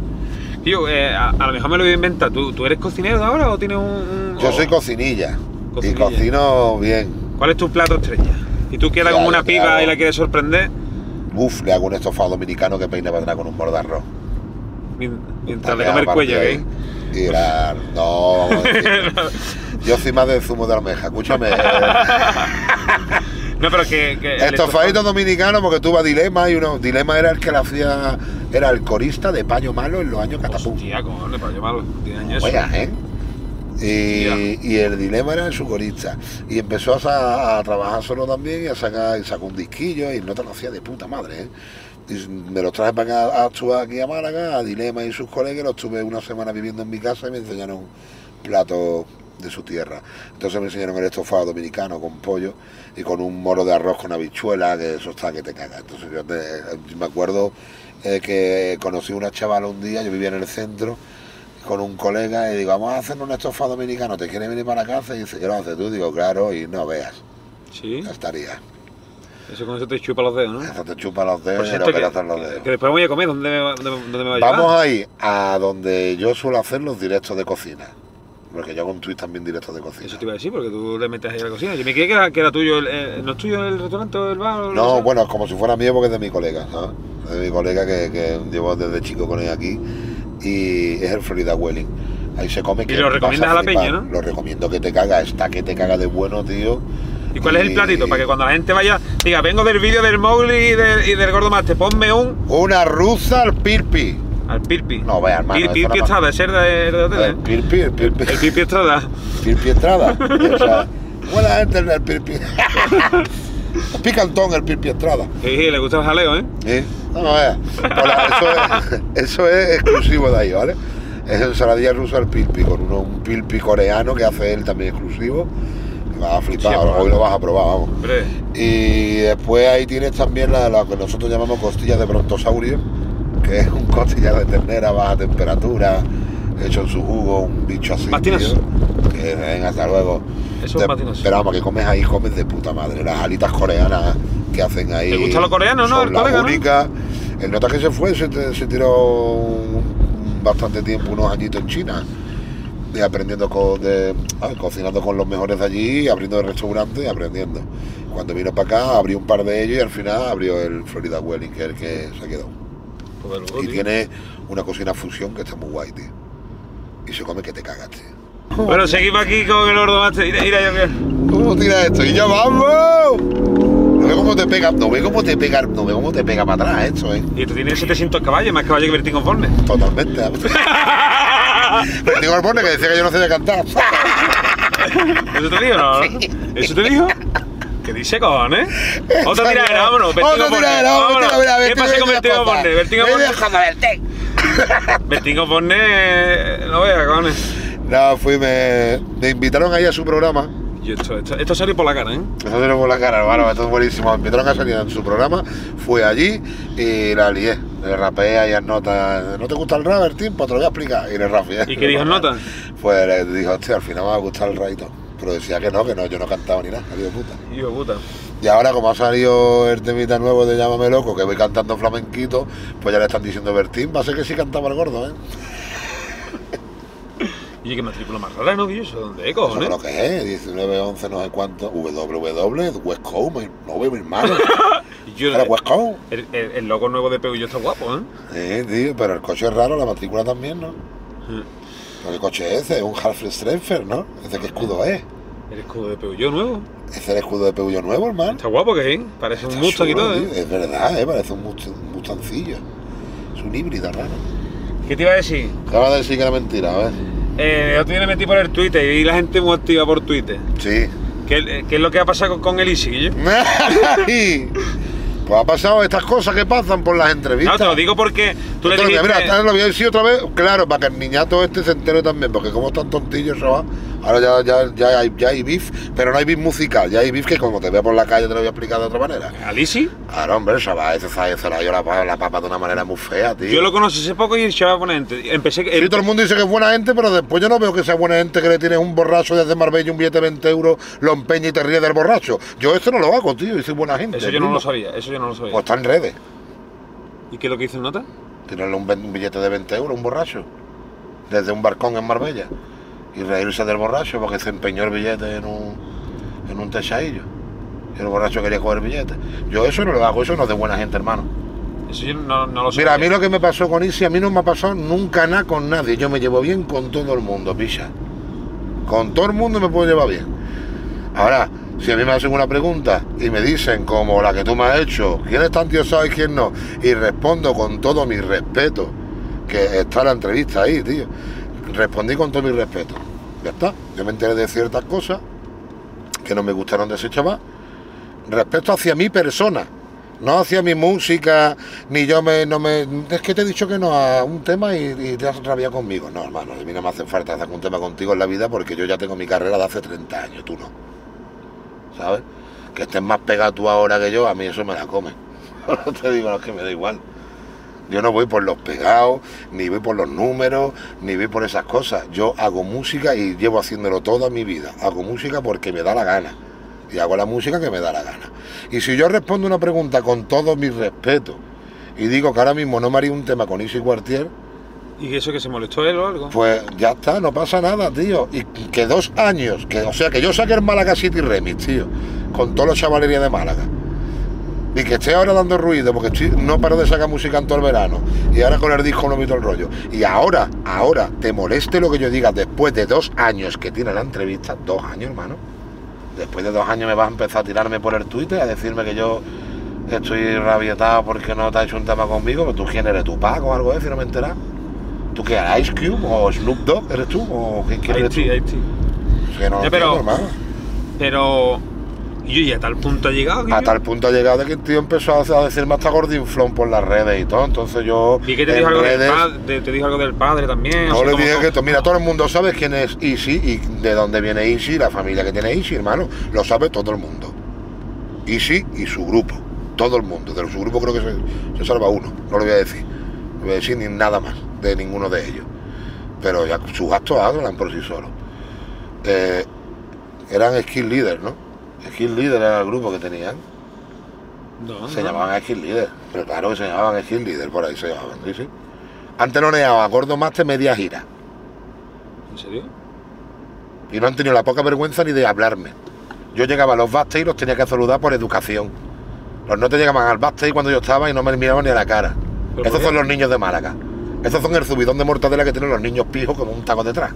[0.64, 2.30] Tío, eh, a, a lo mejor me lo voy a inventar.
[2.30, 3.84] ¿Tú, tú eres cocinero de ahora o tienes un...?
[3.84, 5.36] un- Yo o- soy cocinilla.
[5.74, 5.98] Cocinilla.
[5.98, 7.12] Y cocino bien.
[7.38, 8.32] ¿Cuál es tu plato estrella?
[8.70, 10.70] Y tú quedas como una piba y la quieres sorprender
[11.34, 14.02] Uf, le hago un estofado dominicano que peina para atrás con un mien-
[14.98, 16.46] mientras le come el cuello, ahí.
[16.46, 16.64] ¿eh?
[17.14, 17.74] Y la...
[17.94, 18.48] No.
[19.84, 21.48] Yo soy más de zumo de almeja, escúchame.
[23.58, 24.18] No, pero que...
[24.20, 26.78] que el Estofadito dominicano porque tuvo a Dilema y uno.
[26.78, 28.16] Dilema era el que le hacía.
[28.52, 30.74] Era el corista de Payo Malo en los años catapum.
[30.74, 31.84] Hostia, cojones, para llamarlo.
[32.04, 32.42] Tiene años.
[32.42, 32.88] Vaya, ¿eh?
[33.80, 36.16] Y, y el dilema era su corista.
[36.48, 40.34] Y empezó a, trabajar solo también y a sacar y sacó un disquillo y no
[40.34, 41.48] te lo hacía de puta madre, ¿eh?
[42.08, 45.28] Y me los traje para acá a actuar aquí a Málaga, a Dilema y sus
[45.28, 47.82] colegas, los tuve una semana viviendo en mi casa y me enseñaron
[48.42, 49.06] platos
[49.38, 50.02] de su tierra.
[50.32, 52.54] Entonces me enseñaron el estofado dominicano con pollo
[52.96, 55.78] y con un moro de arroz con habichuela, que eso está que te caga.
[55.78, 57.52] Entonces yo te- me acuerdo
[58.04, 60.96] eh, que conocí una chavala un día, yo vivía en el centro,
[61.66, 64.82] con un colega y digo, vamos a hacer un estofado dominicano, ¿te quieres venir para
[64.82, 65.14] la casa?
[65.14, 65.90] Y dice, ¿qué lo haces tú?
[65.90, 67.14] Digo, claro, y no veas,
[67.70, 68.60] Sí, ya estaría.
[69.52, 70.62] Eso con eso te chupa los dedos, ¿no?
[70.62, 72.62] Eso te chupa los dedos y cierto, no que, los dedos.
[72.62, 74.52] que después voy a comer, ¿dónde me, dónde, dónde me va a llevar?
[74.52, 77.86] Vamos a ir a donde yo suelo hacer los directos de cocina.
[78.52, 80.06] Porque yo hago un tweet también directos de cocina.
[80.06, 81.74] Eso te iba a decir, porque tú le metes ahí a la cocina.
[81.74, 84.16] Yo me creía que era, que era tuyo, el, el- ¿no es tuyo el restaurante
[84.16, 84.60] o el bar?
[84.60, 85.02] o lo No, sea?
[85.02, 86.66] bueno, es como si fuera mío porque es de mi colega.
[87.26, 89.78] Es de mi colega que, que llevo desde chico con él aquí
[90.40, 91.86] y es el Florida Welling.
[92.38, 94.00] Ahí se come ¿Y que lo vas recomiendas a la peña, no?
[94.10, 96.80] Lo recomiendo que te caga, está que te caga de bueno, tío.
[97.38, 98.08] ¿Y cuál es el platito?
[98.08, 101.14] Para que cuando la gente vaya, diga, vengo del vídeo del Mowgli y del, y
[101.14, 104.16] del Gordo Master, ponme un Una rusa al pirpi.
[104.48, 104.98] al Pirpi.
[104.98, 105.98] No, vea, hermano, eso Pirpi.
[105.98, 107.36] Estrada, ese es de, de hotel, El ¿eh?
[107.44, 108.24] pirpi, el pirpi.
[108.24, 109.02] El Pirpi Estrada.
[109.44, 110.16] Pirpi Estrada.
[110.54, 110.86] O sea,
[111.32, 112.32] buena gente en el pirpi.
[114.02, 115.24] Picantón el pirpi Estrada.
[115.42, 116.44] Sí, sí, le gusta el jaleo, ¿eh?
[116.66, 116.84] ¿Sí?
[117.12, 117.56] No, vea.
[118.02, 118.50] Hola, eso,
[119.16, 120.74] es, eso es exclusivo de ahí, ¿vale?
[121.28, 125.46] Es ensaladilla rusa al pilpi, con uno, un pilpi coreano que hace él también exclusivo.
[126.20, 127.88] Vas a flipar, Sí, hoy lo vas a probar, vamos.
[127.90, 132.78] Hombre, Y después ahí tienes también la, la que nosotros llamamos costillas de brontosaurio,
[133.42, 136.00] que es un costilla de ternera a baja temperatura,
[136.64, 138.08] hecho en su jugo, un bicho así.
[138.54, 138.60] Tío,
[139.12, 140.20] Que venga, hasta luego.
[140.64, 141.20] Eso es.
[141.22, 143.04] Pero vamos, que comes ahí, comes de puta madre.
[143.04, 144.16] Las alitas coreanas
[144.52, 145.10] que hacen ahí.
[145.12, 146.18] ¿Le gusta lo coreano, no, el no?
[147.48, 149.82] nota que se fue, se, te- se tiró un-
[150.42, 152.04] bastante tiempo, unos añitos en China.
[152.94, 157.06] Y aprendiendo con, de, ah, cocinando con los mejores de allí, abriendo el restaurante y
[157.06, 157.60] aprendiendo.
[158.12, 161.20] Cuando vino para acá, abrió un par de ellos y al final abrió el Florida
[161.20, 162.48] Welling, que es el que se quedó.
[163.22, 163.70] pues luego, Y tío.
[163.74, 164.08] tiene
[164.48, 166.06] una cocina fusión que está muy guay, tío.
[167.06, 168.00] Y se come que te cagas, tío.
[168.64, 170.24] Bueno, seguimos aquí con el Gordo Master.
[170.24, 172.02] Mira, mira, yo que- ¿Cómo tira esto?
[172.04, 173.20] Y ya vamos.
[173.20, 176.46] No ve cómo te pega, no ve cómo te pega, no ve cómo te pega
[176.46, 177.22] para atrás esto, eh.
[177.36, 179.48] Y esto tiene 700 caballos, más caballos que Bertín Conforme.
[179.66, 180.22] Totalmente.
[182.04, 183.64] Pero digo al que decía que yo no sabía cantar.
[183.66, 186.02] ¿Eso te dijo, no?
[186.54, 187.06] ¿Eso te dijo?
[187.84, 188.68] ¿Qué dice, cojones?
[189.24, 190.10] Otra tiradera, vámonos.
[190.10, 191.32] Otra tiradera, vámonos.
[191.68, 193.18] ¿Qué pasa con Conforme.
[193.18, 194.00] dejando verte.
[195.06, 197.54] Bertín Conforme, eh, no veas, cojones.
[197.88, 200.50] No, fui, me, me invitaron ahí a su programa.
[200.82, 202.20] Y esto, esto, esto salió por la cara, ¿eh?
[202.44, 204.10] Eso tenemos la cara, hermano, esto es buenísimo.
[204.10, 205.42] Me invitaron a salir en su programa,
[205.84, 206.42] fui allí
[206.76, 207.58] y la lié.
[207.88, 209.38] Le rapeé ahí en nota.
[209.38, 210.34] ¿No te gusta el rap, Bertín?
[210.34, 211.10] Pues te lo voy a explicar.
[211.10, 211.64] Y le rapeé.
[211.66, 212.36] ¿Y qué dijo en nota?
[212.82, 214.90] Pues le dijo, hostia, al final me va a gustar el raito.
[215.18, 216.82] Pero decía que no, que no, yo no cantaba ni nada,
[217.14, 217.34] puta.
[217.50, 217.94] De puta.
[218.42, 222.46] Y ahora como ha salido el temita nuevo de Llámame Loco, que voy cantando flamenquito,
[222.82, 225.12] pues ya le están diciendo Bertín, va a ser que sí cantaba el gordo, ¿eh?
[227.70, 228.70] Y qué matrícula más rara, ¿no?
[228.70, 229.66] Yo sé dónde es, Eso cojones.
[229.68, 233.98] creo que es, 19, 11, no sé cuánto, WW, West Coast, mi- no veo mi
[233.98, 234.34] hermano.
[235.06, 235.98] Y yo, Era West Coast.
[236.10, 238.00] el, el, el logo nuevo de Peugeot está guapo, ¿eh?
[238.62, 240.68] Sí, tío, pero el coche es raro, la matrícula también, ¿no?
[241.28, 241.42] Sí.
[242.02, 242.76] ¿Pero qué coche es ese?
[242.78, 244.06] Es un Half Strenfer, ¿no?
[244.26, 245.02] ¿Ese qué escudo es?
[245.50, 246.60] El escudo de Peugeot nuevo.
[246.88, 248.32] Ese es el escudo de Peugeot nuevo, hermano.
[248.32, 250.28] Está guapo que es, parece un Mustang y todo, ¿eh?
[250.36, 251.04] Es verdad, ¿eh?
[251.06, 252.56] Parece un, Must- un Mustancillo.
[253.36, 254.08] Es un híbrido raro.
[254.86, 255.50] ¿Qué te iba a decir?
[255.68, 256.92] Acaba de decir que era mentira, a ver.
[257.38, 260.38] Eh, yo te metí por el Twitter y vi la gente muy activa por Twitter.
[260.58, 260.86] Sí.
[261.26, 263.10] ¿Qué, qué es lo que ha pasado con, con el Easy,
[265.28, 267.52] pues ha pasado estas cosas que pasan por las entrevistas.
[267.52, 269.20] No, te lo digo porque tú le Entonces, dijiste...
[269.24, 272.02] mira, lo voy a decir otra vez, claro, para que el niñato este se entere
[272.02, 273.62] también, porque como están tontillos, se va.
[274.02, 277.10] Ahora ya, ya, ya, hay, ya hay beef, pero no hay beef musical, ya hay
[277.10, 278.98] beef que como te veo por la calle te lo voy a explicar de otra
[278.98, 279.32] manera.
[279.44, 279.90] ¿Al Easy?
[280.08, 283.34] Claro, hombre, chaval, ese se la dio la, la papa de una manera muy fea,
[283.34, 283.48] tío.
[283.48, 285.34] Yo lo conocí hace poco y el chaval pone gente.
[285.34, 285.78] Empecé que...
[285.78, 287.84] Sí, todo el mundo dice que es buena gente, pero después yo no veo que
[287.84, 290.76] sea buena gente que le tienes un borracho desde Marbella un billete de 20 euros,
[291.00, 292.38] lo empeña y te ríes del borracho.
[292.60, 294.18] Yo eso no lo hago, tío, y soy buena gente.
[294.18, 294.54] Eso yo no primo.
[294.54, 295.52] lo sabía, eso yo no lo sabía.
[295.52, 296.14] Pues está en redes.
[297.30, 298.04] ¿Y qué es lo que hizo en nota?
[298.48, 300.44] tirarle un, un billete de 20 euros, un borracho,
[301.30, 302.46] desde un balcón en Marbella,
[303.14, 305.74] y reírse del borracho porque se empeñó el billete en un,
[306.50, 307.22] en un techadillo.
[307.96, 309.14] Y el borracho quería coger el billete.
[309.50, 311.24] Yo eso no lo hago, eso no es de buena gente, hermano.
[311.90, 312.78] Eso yo no, no lo sé.
[312.80, 314.74] Mira, a mí lo que me pasó con Isi, a mí no me ha pasado
[314.74, 315.96] nunca nada con nadie.
[315.96, 317.88] Yo me llevo bien con todo el mundo, picha.
[318.86, 320.26] Con todo el mundo me puedo llevar bien.
[321.14, 321.48] Ahora,
[321.80, 324.64] si a mí me hacen una pregunta y me dicen, como la que tú me
[324.64, 326.52] has hecho, ¿quién es tan diosado y quién no?
[326.82, 328.90] Y respondo con todo mi respeto,
[329.46, 331.06] que está la entrevista ahí, tío.
[331.72, 332.94] Respondí con todo mi respeto.
[333.44, 333.74] Ya está.
[333.96, 335.20] Yo me enteré de ciertas cosas
[336.24, 337.38] que no me gustaron de ese chaval.
[338.28, 339.66] Respeto hacia mi persona,
[340.20, 341.56] no hacia mi música,
[341.88, 342.86] ni yo me, no me...
[343.08, 345.72] Es que te he dicho que no a un tema y, y te has rabiado
[345.72, 346.10] conmigo.
[346.10, 348.48] No, hermano, a mí no me hace falta hacer un tema contigo en la vida
[348.48, 350.68] porque yo ya tengo mi carrera de hace 30 años, tú no.
[351.96, 352.20] ¿Sabes?
[352.74, 355.12] Que estés más pegado tú ahora que yo, a mí eso me la come.
[356.02, 357.00] Te digo, no, es que me da igual.
[357.90, 359.20] Yo no voy por los pegados,
[359.52, 362.04] ni voy por los números, ni voy por esas cosas.
[362.12, 364.72] Yo hago música y llevo haciéndolo toda mi vida.
[364.82, 366.34] Hago música porque me da la gana.
[366.92, 368.30] Y hago la música que me da la gana.
[368.70, 371.36] Y si yo respondo una pregunta con todo mi respeto
[371.96, 374.28] y digo que ahora mismo no me haría un tema con Isi Cuartier,
[375.00, 376.28] ¿Y eso que se molestó él o algo?
[376.30, 378.28] pues ya está, no pasa nada, tío.
[378.32, 381.86] Y que dos años, que, o sea, que yo saqué el Málaga City Remix, tío,
[382.32, 383.62] con todos los chavalerías de Málaga.
[384.74, 387.58] Y que esté ahora dando ruido, porque estoy- no paro de sacar música en todo
[387.58, 387.98] el verano.
[388.32, 389.68] Y ahora con el disco no me el rollo.
[389.90, 393.92] Y ahora, ahora, te moleste lo que yo diga después de dos años que tiene
[393.92, 395.36] la entrevista, dos años, hermano.
[396.16, 398.84] Después de dos años me vas a empezar a tirarme por el Twitter, a decirme
[398.84, 399.20] que yo
[399.90, 402.44] estoy rabietado porque no te has hecho un tema conmigo.
[402.44, 403.04] ¿Pero ¿Tú quién eres?
[403.04, 403.86] ¿Tu Paco o algo de eso?
[403.86, 404.32] y No me enteras.
[405.14, 405.60] ¿Tú qué eres?
[405.60, 407.22] ¿Ice Cube o Snoop Dogg eres tú?
[407.22, 408.20] ¿O quién quién eres tú?
[408.20, 408.56] Haití, Haití.
[409.32, 410.28] Es que no Ya, pero- entiendo, hermano.
[410.98, 411.60] Pero.
[412.28, 413.40] ¿Y y a tal punto ha llegado?
[413.52, 415.88] A yo- tal punto ha llegado de que el tío empezó a a decirme hasta
[415.90, 417.44] gordinflón por las redes y todo.
[417.46, 418.20] Entonces yo.
[418.24, 420.88] Vi que te dijo, algo del padre, te dijo algo del padre también.
[420.88, 421.40] No le dije todo.
[421.40, 424.78] que to- mira, todo el mundo sabe quién es Easy y de dónde viene Easy,
[424.78, 426.08] la familia que tiene Easy, hermano.
[426.32, 427.32] Lo sabe todo el mundo.
[428.26, 429.34] Easy y su grupo.
[429.76, 430.34] Todo el mundo.
[430.34, 432.12] De su grupo creo que se, se salva uno.
[432.30, 432.84] No lo voy a decir.
[433.38, 435.44] No voy a decir ni nada más de ninguno de ellos.
[436.20, 438.10] Pero ya sus actos hablan por sí solos.
[439.04, 439.44] Eh,
[440.30, 441.47] eran Skill Leader, ¿no?
[441.86, 443.36] Skill Leader era el grupo que tenían.
[444.66, 445.08] No, Se no.
[445.08, 445.88] llamaban Skill Leader.
[446.12, 448.48] Pero claro que se llamaban Skill Leader, por ahí se llamaban, sí, sí.
[449.18, 451.04] Antes no neaba Gordo Master media gira.
[452.32, 452.62] ¿En serio?
[453.90, 455.70] Y no han tenido la poca vergüenza ni de hablarme.
[456.34, 458.70] Yo llegaba a los backstage y los tenía que saludar por educación.
[459.48, 461.74] Los no te llegaban al backstage cuando yo estaba y no me miraban ni a
[461.74, 462.14] la cara.
[462.54, 463.74] ¿Pero Esos son los niños de Málaga.
[464.22, 467.12] Esos son el subidón de mortadela que tienen los niños pijos con un taco detrás.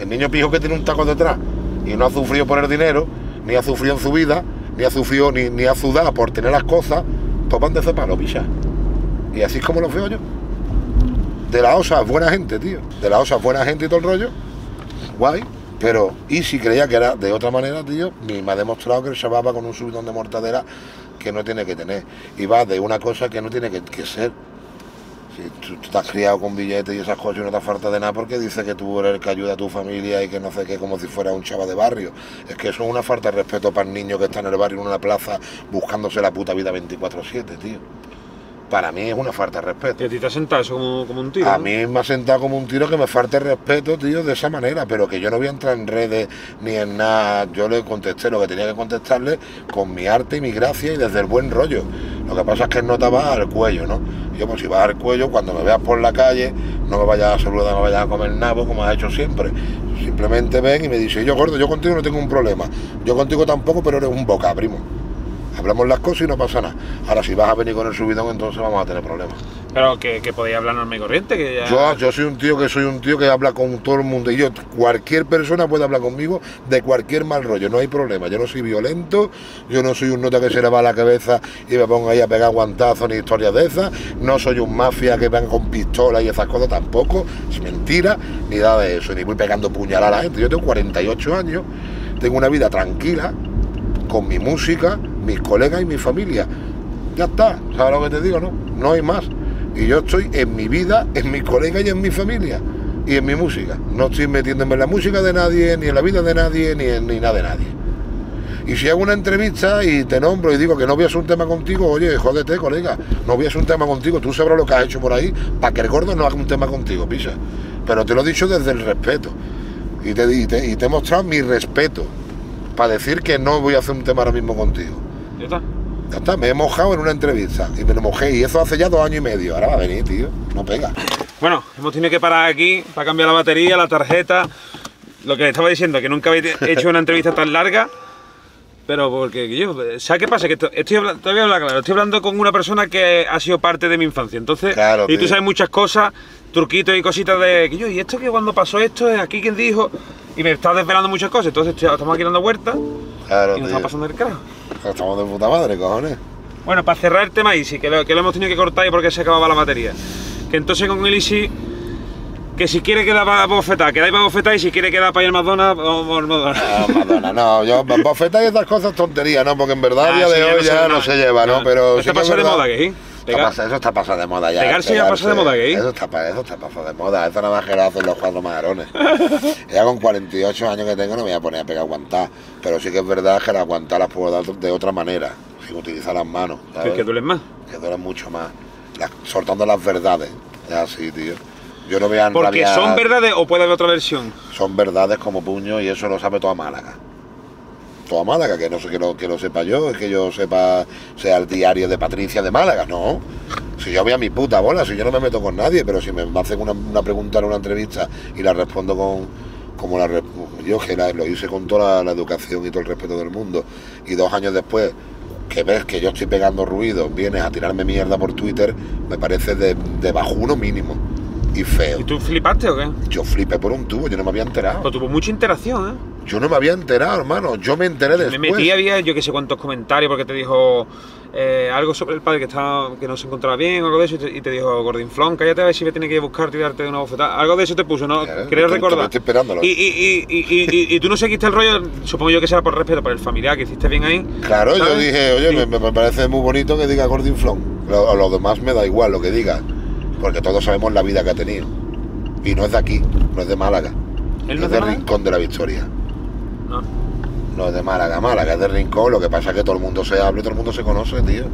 [0.00, 1.36] El niño pijo que tiene un taco detrás
[1.84, 3.06] y no ha sufrido por el dinero,
[3.46, 4.42] ni ha sufrido en su vida,
[4.76, 7.04] ni ha sufrido ni, ni ha sudado por tener las cosas,
[7.48, 8.44] pues van de ese palo, picha.
[9.34, 10.18] Y así es como los veo yo.
[11.50, 12.80] De la OSA es buena gente, tío.
[13.00, 14.30] De la OSA es buena gente y todo el rollo.
[15.18, 15.44] Guay.
[15.78, 19.16] Pero, y si creía que era de otra manera, tío, me ha demostrado que el
[19.16, 20.64] chaval va con un subidón de mortadera
[21.18, 22.04] que no tiene que tener.
[22.38, 24.32] Y va de una cosa que no tiene que ser.
[25.36, 25.50] Si
[25.90, 28.38] tú, has criado con billetes y esas cosas y no te falta de nada porque
[28.38, 30.78] dice que tú eres el que ayuda a tu familia y que no sé qué,
[30.78, 32.12] como si fuera un chaval de barrio.
[32.48, 34.56] Es que eso es una falta de respeto para el niño que está en el
[34.56, 35.40] barrio en una plaza
[35.72, 37.78] buscándose la puta vida 24-7, tío.
[38.74, 40.02] Para mí es una falta de respeto.
[40.02, 41.48] Y a ti te has sentado eso como, como un tiro.
[41.48, 41.62] A ¿no?
[41.62, 44.84] mí me ha sentado como un tiro que me falte respeto, tío, de esa manera,
[44.84, 46.26] pero que yo no voy a entrar en redes
[46.60, 47.46] ni en nada.
[47.52, 49.38] Yo le contesté lo que tenía que contestarle
[49.72, 51.84] con mi arte y mi gracia y desde el buen rollo.
[52.26, 54.00] Lo que pasa es que el nota va al cuello, ¿no?
[54.36, 56.52] Yo, pues si vas al cuello, cuando me veas por la calle,
[56.88, 59.52] no me vayas a saludar, no me vayas a comer nabo como has hecho siempre.
[60.00, 62.64] Simplemente ven y me dice, yo gordo, yo contigo no tengo un problema.
[63.04, 65.03] Yo contigo tampoco, pero eres un boca, primo.
[65.58, 66.74] Hablamos las cosas y no pasa nada.
[67.08, 69.36] Ahora, si vas a venir con el subidón, entonces vamos a tener problemas.
[69.72, 71.66] Pero que, que podéis hablar normal y corriente, que ya...
[71.66, 74.30] Yo, yo soy un tío que soy un tío que habla con todo el mundo
[74.30, 78.28] y yo cualquier persona puede hablar conmigo de cualquier mal rollo, no hay problema.
[78.28, 79.32] Yo no soy violento,
[79.68, 82.08] yo no soy un nota que se le va a la cabeza y me pongo
[82.08, 83.90] ahí a pegar guantazos ni historias de esas,
[84.20, 88.16] no soy un mafia que venga con pistola y esas cosas tampoco, es mentira,
[88.48, 90.40] ni nada de eso, ni voy pegando puñalada a la gente.
[90.40, 91.62] Yo tengo 48 años,
[92.20, 93.34] tengo una vida tranquila,
[94.08, 96.46] con mi música, mis colegas y mi familia.
[97.16, 98.40] Ya está, ¿sabes lo que te digo?
[98.40, 99.24] No, no hay más.
[99.74, 102.60] Y yo estoy en mi vida, en mis colegas y en mi familia.
[103.06, 103.78] Y en mi música.
[103.92, 106.84] No estoy metiéndome en la música de nadie, ni en la vida de nadie, ni
[106.84, 107.84] en ni nada de nadie.
[108.66, 111.18] Y si hago una entrevista y te nombro y digo que no voy a hacer
[111.18, 112.96] un tema contigo, oye, jódete, colega,
[113.26, 115.34] no voy a hacer un tema contigo, tú sabrás lo que has hecho por ahí
[115.60, 117.32] para que el gordo no haga un tema contigo, pisa.
[117.86, 119.30] Pero te lo he dicho desde el respeto.
[120.02, 122.06] Y te, he mostrado mi respeto
[122.76, 125.00] para decir que no voy a hacer un tema ahora mismo contigo.
[125.38, 125.60] Ya está.
[126.10, 128.76] Ya está, me he mojado en una entrevista y me lo mojé y eso hace
[128.76, 129.54] ya dos años y medio.
[129.54, 130.28] Ahora va a venir, tío.
[130.54, 130.92] No pega.
[131.40, 134.46] Bueno, hemos tenido que parar aquí para cambiar la batería, la tarjeta.
[135.24, 137.88] Lo que estaba diciendo, que nunca habéis hecho una entrevista tan larga.
[138.86, 140.46] Pero porque yo, ¿sabes qué pasa?
[140.46, 143.26] Que esto- estoy hablando, te voy a hablar claro, estoy hablando con una persona que
[143.28, 144.36] ha sido parte de mi infancia.
[144.36, 145.28] Entonces, Claro, y tú tío.
[145.28, 146.12] sabes muchas cosas,
[146.52, 149.90] truquitos y cositas de que yo, y esto que cuando pasó esto, aquí quién dijo,
[150.36, 151.46] y me estás desvelando muchas cosas.
[151.46, 152.74] Entonces, estamos aquí dando vueltas
[153.26, 154.38] Claro, y nos está pasando el carajo.
[154.84, 156.18] Estamos de puta madre, cojones.
[156.64, 158.90] Bueno, para cerrar el tema Easy, que lo, que lo hemos tenido que cortar y
[158.90, 159.92] porque se acababa la batería.
[160.50, 161.50] Que entonces con el Easy,
[162.56, 165.28] que si quiere quedar para bofetar, quedáis para bofetar y si quiere quedar para ir
[165.28, 166.62] al McDonald's, vamos al McDonald's.
[166.88, 169.56] No, Madonna, no, yo bofetas y estas cosas tonterías, ¿no?
[169.56, 171.46] Porque en verdad a Ah, día sí, de ya hoy no ya no se lleva,
[171.46, 171.58] ¿no?
[171.58, 171.64] No.
[171.64, 172.18] Pero Está sí.
[172.18, 172.24] Está
[173.26, 174.60] Eso está pasado de moda ya.
[174.60, 175.72] Pegarse ya pasa de moda, ¿qué?
[175.72, 177.26] Eso está, eso está pasado de moda.
[177.26, 178.88] Eso nada más que lo hacen los cuatro marones.
[179.72, 182.28] ya con 48 años que tengo no me voy a poner a pegar aguantar.
[182.62, 185.32] Pero sí que es verdad que las aguantar las puedo dar de otra manera,
[185.66, 186.60] sin utilizar las manos.
[186.72, 186.92] Que, ¿sabes?
[186.94, 187.40] que duelen más.
[187.70, 188.48] que duelen mucho más.
[188.98, 190.30] Las- soltando las verdades.
[190.68, 191.34] Es así, tío.
[191.88, 194.32] Yo no voy a Porque enrabiar- son verdades o puede haber otra versión.
[194.52, 196.94] son verdades como puño y eso lo sabe toda Málaga.
[198.14, 200.86] Toda Málaga, que no sé que lo, que lo sepa yo, es que yo sepa,
[201.16, 203.18] sea el diario de Patricia de Málaga, no.
[203.76, 206.00] Si yo voy a mi puta bola, si yo no me meto con nadie, pero
[206.00, 209.26] si me hacen una, una pregunta en una entrevista y la respondo con
[209.76, 210.08] como la
[210.64, 213.64] yo que lo hice con toda la, la educación y todo el respeto del mundo,
[214.06, 214.92] y dos años después
[215.48, 218.76] que ves que yo estoy pegando ruido, vienes a tirarme mierda por Twitter,
[219.10, 220.94] me parece de, de bajuno mínimo
[221.54, 222.00] y feo.
[222.00, 222.88] ¿Y tú flipaste o qué?
[223.08, 224.82] Yo flipé por un tubo, yo no me había enterado.
[224.82, 225.94] Pues tuvo mucha interacción, ¿eh?
[226.26, 227.56] Yo no me había enterado, hermano.
[227.56, 228.40] Yo me enteré después.
[228.40, 230.86] Me metí, había yo que sé cuántos comentarios porque te dijo
[231.34, 234.06] eh, algo sobre el padre que estaba que no se encontraba bien o algo de
[234.06, 236.50] eso y te, y te dijo Gordinflón, cállate a ver si me tiene que buscar
[236.50, 237.38] tirarte de una bofetada.
[237.38, 238.24] Algo de eso te puso, ¿no?
[238.24, 239.04] Claro, Creo recordar.
[239.04, 239.62] estoy esperándolo.
[239.62, 242.46] Y, y, y, y, y- y- y tú no seguiste el rollo, supongo yo que
[242.46, 244.26] será por respeto por el familiar, que hiciste bien ahí.
[244.46, 245.56] Claro, yo dije, oye, Sí.
[245.56, 247.58] me, me parece muy bonito que diga Gordon Flon.
[247.90, 249.60] Lo, a lo demás me da igual lo que diga.
[250.24, 251.66] Porque todos sabemos la vida que ha tenido.
[252.42, 253.02] Y no es de aquí,
[253.34, 253.92] no es de Málaga.
[254.48, 254.96] ¿Él no es es de Málaga?
[254.96, 255.86] Rincón de la Victoria.
[256.66, 256.80] No.
[257.54, 259.12] No es de Málaga, Málaga es de Rincón.
[259.12, 260.82] Lo que pasa es que todo el mundo se habla y todo el mundo se
[260.82, 261.44] conoce, tío.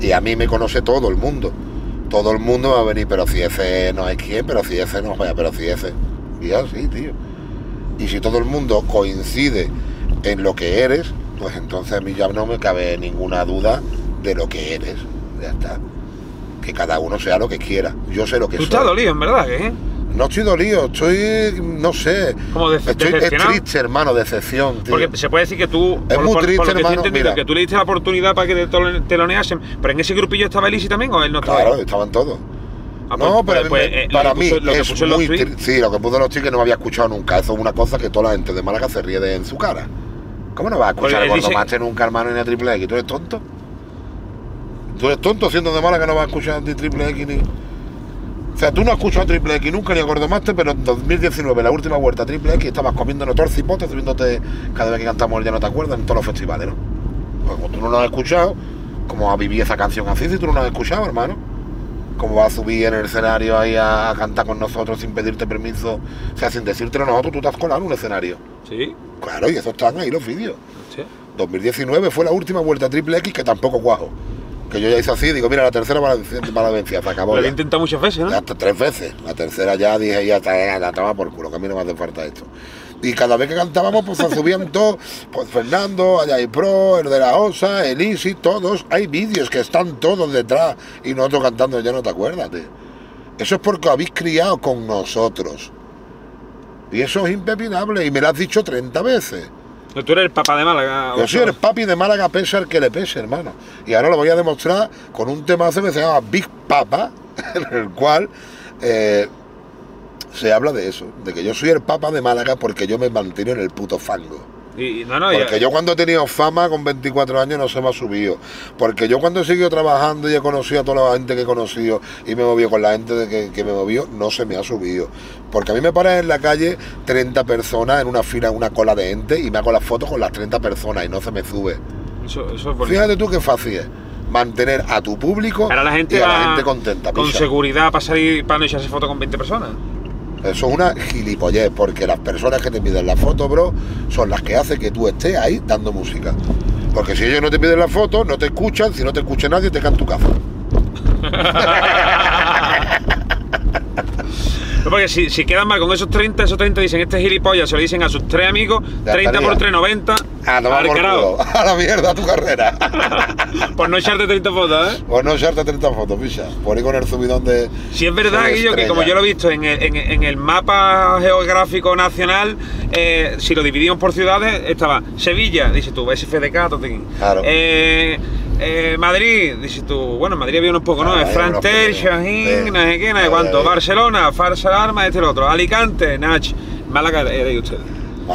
[0.00, 1.50] Y a mí me conoce todo el mundo.
[2.10, 5.02] Todo el mundo va a venir, pero si ese no hay quien, pero si ese
[5.02, 5.92] no vaya, pero si ese.
[6.40, 7.10] Y así, tío.
[7.98, 9.68] Y si todo el mundo coincide
[10.22, 13.82] en lo que eres, pues entonces a mí ya no me cabe ninguna duda
[14.22, 14.94] de lo que eres.
[15.40, 15.80] Ya está.
[16.62, 17.94] Que cada uno sea lo que quiera.
[18.10, 18.70] Yo sé lo que Tú soy.
[18.72, 19.72] estás dolido, en verdad, ¿eh?
[20.14, 22.36] No estoy dolido, estoy, no sé.
[22.52, 24.90] Como de- estoy es triste, hermano, decepción, tío.
[24.98, 27.34] Porque se puede decir que tú, Es muy triste, hermano, mira.
[27.34, 30.68] que tú le diste la oportunidad para que te teloneasen, pero en ese grupillo estaba
[30.68, 31.80] Elisi también o él no estaba Claro, ahí?
[31.80, 32.38] estaban todos.
[33.08, 35.26] Ah, no, pues- pero mí pues, me- eh, para mí puso- que es en muy
[35.28, 37.38] tweets- tri- Sí, lo que puso en los tweets que no me había escuchado nunca.
[37.38, 39.56] Eso es una cosa que toda la gente de Málaga se ríe de en su
[39.56, 39.86] cara.
[40.54, 42.86] ¿Cómo no vas a escuchar a Gordo dice- nunca, hermano, ni a Triple X?
[42.88, 43.40] ¿Tú eres tonto?
[45.02, 47.34] ¿Tú eres tonto siendo de Málaga no vas a escuchar ni Triple X ni...?
[47.34, 50.84] O sea, tú no has escuchado Triple X nunca ni a Gordo Master, pero en
[50.84, 54.40] 2019, la última vuelta Triple X, estabas comiendo torcipotes, subiéndote
[54.72, 56.76] cada vez que cantamos el Ya no te acuerdas en todos los festivales, ¿no?
[57.44, 58.54] Pues como tú no lo has escuchado,
[59.08, 61.34] ¿cómo va a vivir esa canción así si tú no lo has escuchado, hermano?
[62.16, 65.48] ¿Cómo vas a subir en el escenario ahí a, a cantar con nosotros sin pedirte
[65.48, 65.98] permiso?
[66.32, 68.36] O sea, sin decírtelo nosotros, tú te has colado en un escenario.
[68.68, 70.54] Sí, Claro, y eso están ahí los vídeos.
[70.94, 71.02] sí.
[71.36, 74.10] 2019 fue la última vuelta Triple X que tampoco cuajo.
[74.72, 77.36] Que yo ya hice así, digo, mira, la tercera para la vencida, se acabó.
[77.36, 78.34] Lo he intentado muchas veces, ¿no?
[78.34, 79.12] Hasta tres veces.
[79.22, 81.94] La tercera ya dije, ya está, toma por culo, que a mí no me hace
[81.94, 82.46] falta esto.
[83.02, 84.96] Y cada vez que cantábamos, pues se subían todos,
[85.30, 88.86] pues Fernando, Ayay Pro, el de la OSA, el Easy, todos.
[88.88, 92.64] Hay vídeos que están todos detrás y nosotros cantando, ya no te acuerdas, tío.
[93.38, 95.70] Eso es porque habéis criado con nosotros.
[96.90, 99.50] Y eso es impepinable y me lo has dicho 30 veces.
[99.94, 101.14] No, Tú eres el papá de Málaga.
[101.16, 103.52] Yo soy el papi de Málaga, pese al que le pese, hermano.
[103.86, 107.10] Y ahora lo voy a demostrar con un temazo que se llama Big Papa,
[107.54, 108.28] en el cual
[108.80, 109.28] eh,
[110.34, 113.10] se habla de eso, de que yo soy el papa de Málaga porque yo me
[113.10, 114.51] mantengo en el puto fango.
[114.76, 117.68] Y, y no, no, ya- Porque yo cuando he tenido fama con 24 años no
[117.68, 118.38] se me ha subido.
[118.78, 121.44] Porque yo cuando he seguido trabajando y he conocido a toda la gente que he
[121.44, 124.46] conocido y me he movido con la gente de que, que me movió, no se
[124.46, 125.08] me ha subido.
[125.50, 128.70] Porque a mí me paran en la calle 30 personas en una fila, en una
[128.70, 131.30] cola de gente y me hago las fotos con las 30 personas y no se
[131.30, 131.76] me sube.
[132.24, 132.88] eso, eso es.
[132.88, 133.86] Fíjate tú qué fácil es.
[134.30, 137.12] Mantener a tu público Ahora la gente y a la gente contenta.
[137.12, 137.36] con picha.
[137.36, 139.68] seguridad para salir para no echarse foto con 20 personas.
[140.44, 143.72] Eso es una gilipollez, porque las personas que te piden la foto, bro,
[144.08, 146.34] son las que hacen que tú estés ahí dando música.
[146.94, 149.48] Porque si ellos no te piden la foto, no te escuchan, si no te escucha
[149.48, 150.26] nadie, te caen tu casa.
[154.84, 157.76] No, porque si, si quedan mal con esos 30, esos 30 dicen este gilipollas, se
[157.76, 159.58] lo dicen a sus tres amigos, Ya 30 por estaría.
[159.58, 160.14] 3, 90.
[160.46, 161.36] A por carajo.
[161.36, 161.46] culo.
[161.54, 162.76] A la mierda tu carrera.
[163.76, 165.02] Por no echarte 30 fotos, ¿eh?
[165.08, 166.44] Por no echarte 30 fotos, picha.
[166.64, 167.68] Por ir con el subidón de.
[167.92, 170.36] Si es verdad, Guillo, que como yo lo he visto en el, en- en el
[170.36, 172.56] mapa geográfico nacional,
[172.92, 177.04] eh, si lo dividimos por ciudades, estaba Sevilla, dices tú, SFDK, Totequín.
[177.18, 177.42] Claro.
[177.44, 178.18] Eh,
[178.60, 181.14] eh, Madrid, dices tú, bueno, en Madrid había unos pocos, ¿no?
[181.28, 182.02] Fronter, pocos.
[182.02, 183.62] Shahin, no sé qué, no sé cuánto.
[183.64, 185.48] Barcelona, Farsa Arma, este y el otro.
[185.48, 186.46] Alicante, Nach.
[186.90, 187.80] Málaga de ustedes.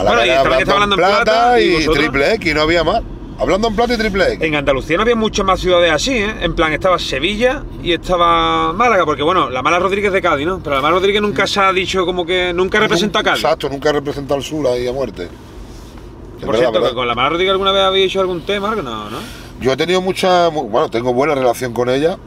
[0.03, 3.01] Bueno, y hablando en plata, plata y, vosotros- triple X, no había más.
[3.39, 4.39] Hablando en plata y triple X.
[4.41, 6.33] En Andalucía no había muchas más ciudades así, ¿eh?
[6.41, 10.59] En plan, estaba Sevilla y estaba Málaga, porque bueno, la Mala Rodríguez de Cádiz, ¿no?
[10.63, 13.43] Pero la Mala Rodríguez nunca se ha dicho como que nunca representa a Cádiz.
[13.43, 15.23] Exacto, nunca representa al sur ahí a muerte.
[15.25, 15.29] Es
[16.45, 16.89] Por verdad, cierto, verdad.
[16.89, 19.17] que con la Mala Rodríguez alguna vez habéis hecho algún tema, no, ¿no?
[19.61, 20.49] Yo he tenido mucha.
[20.49, 22.17] mu- Bueno, tengo buena relación con ella.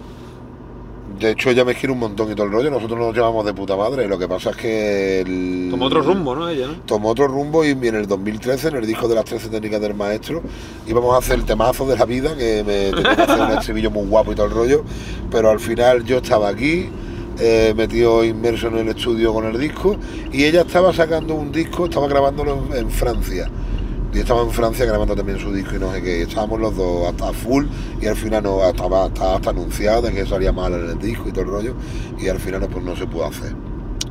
[1.21, 2.71] De hecho, ella me gira un montón y todo el rollo.
[2.71, 4.09] Nosotros nos llevamos de puta madre.
[4.09, 5.21] Lo que pasa es que.
[5.21, 6.49] el- Tomó otro rumbo, ¿no?
[6.49, 6.73] Ella, ¿no?
[6.87, 9.95] Tomó otro rumbo y en el 2013, en el disco de las 13 técnicas del
[9.95, 10.43] maestro,
[10.89, 13.91] íbamos a hacer el temazo de la vida, que me tenía que hacer un estribillo
[13.91, 14.83] muy guapo y todo el rollo.
[15.31, 16.89] Pero al final yo estaba aquí,
[17.39, 19.97] eh, metido inmerso en el estudio con el disco,
[20.33, 23.51] y ella estaba sacando un disco, estaba grabándolo en, en Francia.
[24.13, 26.23] Y estaba en Francia grabando también su disco y no sé qué.
[26.23, 27.67] Estábamos los dos hasta full
[28.01, 31.33] y al final no estaba hasta anunciado de que salía mal en el disco y
[31.33, 31.75] todo el rollo.
[32.19, 33.55] Y al final no, pues no se pudo hacer.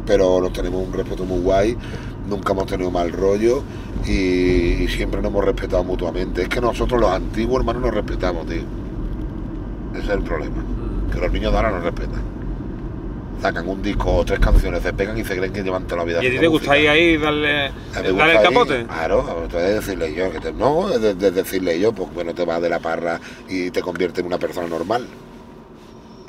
[0.06, 1.78] Pero nos tenemos un respeto muy guay,
[2.30, 3.62] nunca hemos tenido mal rollo
[4.08, 6.44] y, y siempre nos hemos respetado mutuamente.
[6.44, 8.64] Es que nosotros los antiguos hermanos nos respetamos, tío.
[9.94, 10.64] Ese es el problema.
[11.12, 12.39] Que los niños de ahora nos respetan.
[13.42, 16.04] Sacan un disco o tres canciones, se pegan y se creen que llevan toda la
[16.04, 16.24] vida.
[16.24, 16.92] ¿Y a ti te gusta música.
[16.92, 18.86] ahí darle, darle el capote?
[18.86, 22.70] Claro, entonces decirle yo, que te- no, de decirle yo, pues bueno, te vas de
[22.70, 25.08] la parra y te convierte en una persona normal.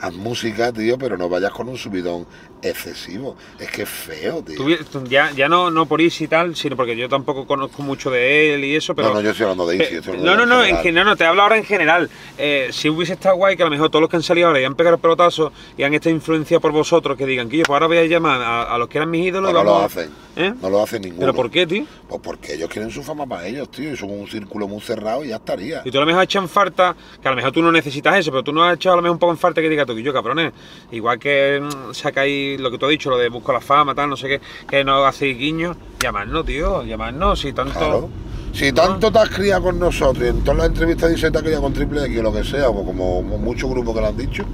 [0.00, 2.26] Haz música, tío, pero no vayas con un subidón
[2.62, 3.36] excesivo.
[3.58, 4.56] Es que es feo, tío.
[4.90, 8.10] Tú ya, ya no, no por Isi y tal, sino porque yo tampoco conozco mucho
[8.10, 9.08] de él y eso, pero...
[9.08, 9.94] no, no, yo estoy hablando de Isi.
[9.94, 10.82] Eh, estoy no, hablando no, no, en general.
[10.82, 12.10] general, no, te hablo ahora en general.
[12.38, 14.60] Eh, si hubiese estado guay que a lo mejor todos los que han salido ahora
[14.60, 17.64] y han pegado el pelotazo y han estado influenciados por vosotros, que digan que yo,
[17.64, 19.64] pues ahora voy a llamar a, a los que eran mis ídolos No, y no
[19.64, 20.10] lo hacen.
[20.40, 20.54] ¿Eh?
[20.60, 21.20] No lo hacen ninguno.
[21.20, 21.84] ¿Pero por qué, tío?
[22.08, 23.92] Pues porque ellos quieren su fama para ellos, tío.
[23.92, 25.82] Y son un círculo muy cerrado y ya estaría.
[25.84, 28.30] Y tú a lo mejor echan falta, que a lo mejor tú no necesitas eso,
[28.30, 29.94] pero tú no has echado a lo mejor un poco en falta que digas tú,
[29.94, 30.52] que yo, cabrones,
[30.90, 34.08] igual que mm, sacáis lo que tú has dicho, lo de busco la fama, tal,
[34.08, 37.78] no sé qué, que no hacéis guiños, llamadnos, tío, llamadnos, si tanto...
[37.78, 38.10] Claro.
[38.52, 41.38] Si tanto te has criado con nosotros y en todas las entrevistas dice que te
[41.38, 44.06] has criado con Triple X o lo que sea, o como muchos grupos que lo
[44.08, 44.44] han dicho,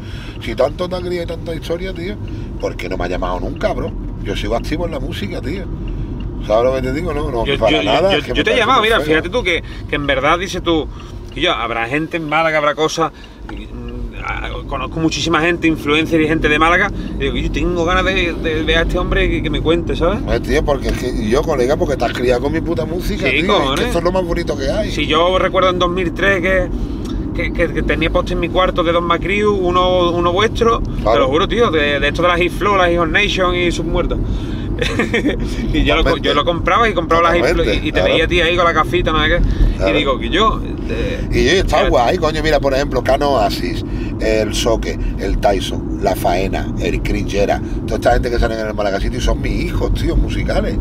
[0.43, 2.15] si tanto te has criado y tanta historia, tío,
[2.61, 4.06] ¿por qué no me ha llamado nunca, bro?
[4.27, 5.65] Yo sigo activo en la música, tío.
[6.47, 7.15] ¿Sabes lo que te digo?
[7.15, 8.11] No, no, Yo, para yo- nada.
[8.13, 10.39] yo- es que yo me te he llamado, mira, fíjate tú que, que en verdad
[10.39, 10.87] dices tú,
[11.33, 13.13] que yo, habrá gente en Málaga, habrá cosas,
[13.73, 18.33] mm, conozco muchísima gente, influencer y gente de Málaga, y digo, yo tengo ganas de,
[18.33, 20.19] de ver a este hombre que, que me cuente, ¿sabes?
[20.25, 23.29] Pues, tío, porque es que yo, colega, porque te has criado con mi puta música,
[23.31, 23.47] Sí, tío.
[23.49, 23.81] cojones.
[23.81, 24.91] que esto es lo más bonito que hay.
[24.91, 26.69] Si yo recuerdo en 2003 que,
[27.37, 31.03] que, que- que tenía post en mi cuarto de Don Macriu, uno, uno vuestro, te
[31.03, 31.21] Claro.
[31.21, 33.71] lo juro, tío, de, de esto de las Hit Flow, las Hit on Nation y
[33.71, 34.19] sus muertos.
[35.73, 38.13] y yo lo, yo lo compraba y compraba las Hit Flow y, y te Totalmente,
[38.13, 39.41] veía a ti ahí con la cafita, no sé qué.
[39.77, 39.91] Claro.
[39.95, 40.61] Y digo que yo.
[40.89, 43.85] eh, Y está fíjate, guay, coño, mira, por ejemplo, Cano Oasis,
[44.21, 48.67] el Soque, el Tyson, La Faena, el Chris Gera, toda esta gente que salen en
[48.69, 50.77] el Málaga City son mis hijos, tío, musicales.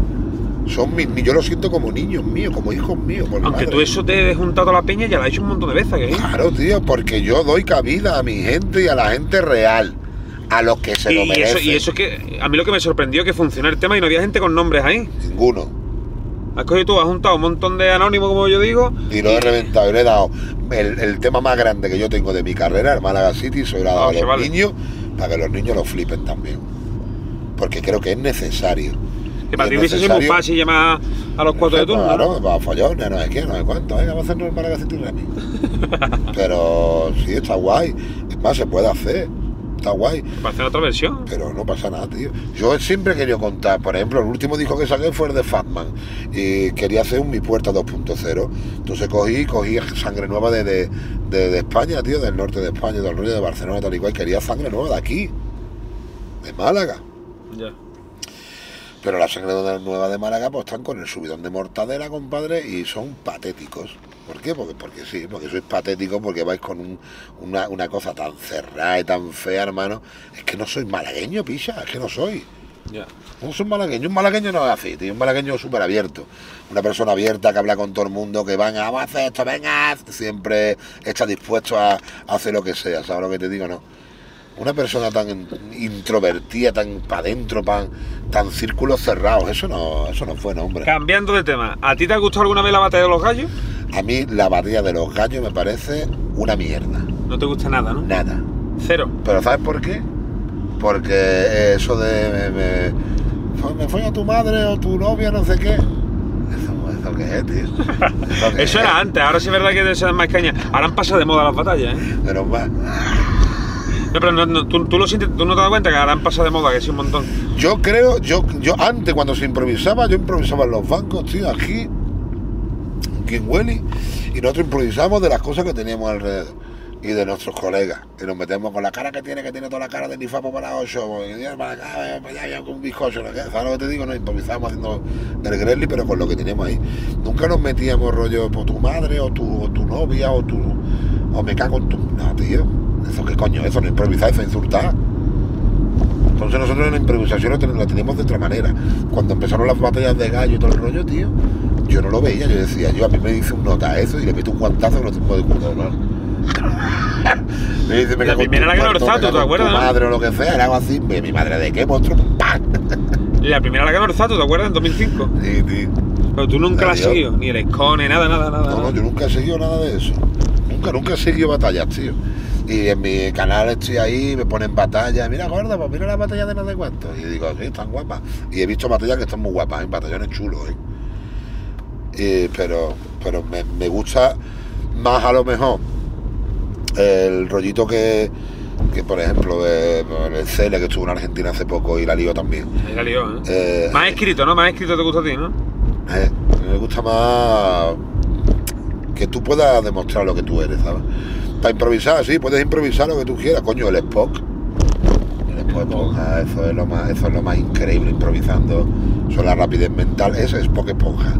[0.67, 3.27] Son mis, yo lo siento como niños míos, como hijos míos.
[3.31, 3.67] Aunque madre.
[3.67, 5.75] tú eso te he juntado a la peña, ya lo has hecho un montón de
[5.75, 6.09] veces, ¿eh?
[6.17, 9.93] Claro, tío, porque yo doy cabida a mi gente y a la gente real,
[10.49, 11.57] a los que se Y, lo y merecen.
[11.57, 13.99] eso, y eso que a mí lo que me sorprendió que funcionó el tema y
[13.99, 15.07] no había gente con nombres ahí.
[15.29, 15.69] Ninguno.
[16.55, 18.91] Has cogido tú, has juntado un montón de anónimos, como yo digo.
[19.11, 20.31] Y lo he reventado y le he dado
[20.71, 23.73] el, el tema más grande que yo tengo de mi carrera, el Málaga City, se
[23.73, 24.71] lo he dado Ah, a los niños
[25.17, 26.59] para que los niños lo flipen también.
[27.57, 28.93] Porque creo que es necesario.
[29.49, 30.99] Que para ti es hubiese sido muy fácil llamar
[31.37, 32.03] a los cuatro de turno.
[32.03, 32.15] ¿no?
[32.15, 33.95] Claro, para follones, no sé qué, no sé cuánto.
[33.95, 35.27] Venga, vamos a hacernos Málaga City Remix.
[36.35, 37.93] Pero sí, está guay.
[38.29, 39.27] Es más, se puede hacer.
[39.77, 40.21] Está guay.
[40.41, 41.25] Para hacer otra versión.
[41.29, 42.31] Pero no pasa nada, tío.
[42.55, 45.43] Yo siempre he querido contar, por ejemplo, el último disco que saqué fue el de
[45.43, 45.87] Fatman.
[46.33, 48.49] Y quería hacer un Mi Puerta 2.0.
[48.77, 50.89] Entonces cogí, cogí sangre nueva de, de,
[51.29, 54.13] de- de España, tío, del norte de España, del rollo de Barcelona, tal y cual.
[54.13, 55.29] Quería sangre nueva de aquí,
[56.43, 56.95] de Málaga.
[59.05, 62.83] Pero la sangre nueva de Málaga pues están con el subidón de mortadela, compadre, y
[62.85, 63.95] son patéticos.
[64.25, 64.55] ¿Por qué?
[64.55, 66.99] Porque, porque sí, porque sois patéticos, porque vais con un-
[67.39, 70.01] una, una cosa tan cerrada y tan fea, hermano.
[70.35, 72.43] Es que no soy malagueño, picha, es que no soy.
[72.91, 73.05] Ya.
[73.41, 76.25] No soy malagueño, un malagueño no es así, tío, un malagueño súper abierto.
[76.71, 79.21] Una persona abierta que habla con todo el mundo, que van a vamos a hacer
[79.27, 83.37] esto, venga, haz", siempre está dispuesto a, a hacer lo que sea, ¿sabes lo que
[83.39, 83.67] te digo?
[83.67, 83.81] No.
[84.57, 87.89] Una persona tan in- introvertida, tan para adentro, tan,
[88.31, 90.85] tan círculos cerrados, eso no, eso no fue, no, hombre.
[90.85, 93.51] Cambiando de tema, ¿a ti te ha gustado alguna vez la batalla de los gallos?
[93.93, 96.99] A mí la batalla de los gallos me parece una mierda.
[97.27, 98.01] No te gusta nada, ¿no?
[98.01, 98.39] Nada.
[98.79, 99.09] Cero.
[99.25, 100.01] Pero ¿sabes por qué?
[100.79, 105.43] Porque eso de me, me, fue- me fue a tu madre o tu novia, no
[105.43, 105.73] sé qué.
[105.75, 107.63] Eso, qué es, tío.
[108.29, 108.83] Eso, qué Eso es.
[108.85, 110.53] era antes, ahora sí es verdad que se dan más caña.
[110.71, 112.17] Ahora han pasado de moda las batallas, ¿eh?
[112.23, 112.71] Menos mal.
[114.15, 116.89] No, pero tú, no te das cuenta que ahora han pasado de moda, que sí
[116.89, 117.25] un montón.
[117.57, 121.89] Yo creo, yo, yo antes cuando se improvisaba, yo improvisaba en los bancos, tío, aquí,
[123.21, 123.81] aquí en Welly,
[124.33, 126.55] y nosotros improvisamos de las cosas que teníamos alrededor
[127.01, 127.99] y de nuestros colegas.
[128.21, 130.49] Y nos metemos con la cara que tiene, que tiene toda la cara de Nifapo
[130.49, 133.33] para ocho, y de para acá, para allá, con un bizcocho, ¿no?
[133.33, 134.05] ¿sabes lo que te digo?
[134.05, 135.03] Nos improvisábamos haciendo
[135.43, 136.79] el Grelly, pero con lo que teníamos ahí.
[137.21, 140.57] Nunca nos metíamos rollo por tu madre, o tu, o tu novia, o tu.
[141.33, 141.97] o me cago en tu.
[141.97, 142.65] No, tío.
[143.09, 144.93] Eso qué coño, eso no improvisar, eso es insultar.
[146.33, 148.73] Entonces nosotros en la improvisación la ten- la teníamos de otra manera.
[149.11, 151.29] Cuando empezaron las batallas de gallo y todo el rollo, tío,
[151.87, 154.25] yo no lo veía, yo decía, yo a mí me dice un nota eso y
[154.25, 156.15] le meto un guantazo que no tengo de culo, ¿no?
[157.87, 159.77] me dice, me La primera la que cago ¿te acuerdas, no?
[159.77, 162.61] madre o lo que sea, hago así, mi madre de qué, monstruo, ¡pam!
[163.41, 164.67] La primera la ganó Orzato, ¿te acuerdas?
[164.69, 165.29] En 2005.
[165.43, 165.89] Sí, tío.
[166.35, 168.71] Pero tú nunca la has seguido, ni el Escone, nada, nada, nada.
[168.71, 170.13] No, no, yo nunca he seguido nada de eso.
[170.67, 172.13] Nunca, nunca he seguido batallas, tío.
[172.67, 175.29] Y en mi canal estoy ahí, me ponen batallas.
[175.29, 177.07] Mira, gorda, pues mira la batalla de no sé cuánto.
[177.15, 178.21] Y digo, sí, están guapas.
[178.51, 179.87] Y he visto batallas que están muy guapas, ¿eh?
[179.89, 180.75] batallones chulos, ¿eh?
[182.17, 182.93] Y- pero
[183.23, 184.35] pero me, me gusta
[184.97, 185.79] más a lo mejor
[186.97, 188.31] el rollito que,
[188.93, 192.67] que por ejemplo, el Cele que estuvo en Argentina hace poco y la lío también.
[192.95, 193.41] La lió, ¿eh?
[193.47, 194.55] Eh, Más escrito, ¿no?
[194.55, 195.47] Más escrito te gusta a ti, ¿no?
[196.15, 196.29] Eh,
[196.71, 197.95] me gusta más
[199.15, 201.01] que tú puedas demostrar lo que tú eres, ¿sabes?
[201.65, 204.39] Para improvisar, sí, puedes improvisar lo que tú quieras, coño, el Spock.
[205.49, 208.87] El Spock Esponja, eso es lo más, eso es lo más increíble improvisando.
[209.33, 211.33] Son la rapidez mental, eso es Spock Esponja.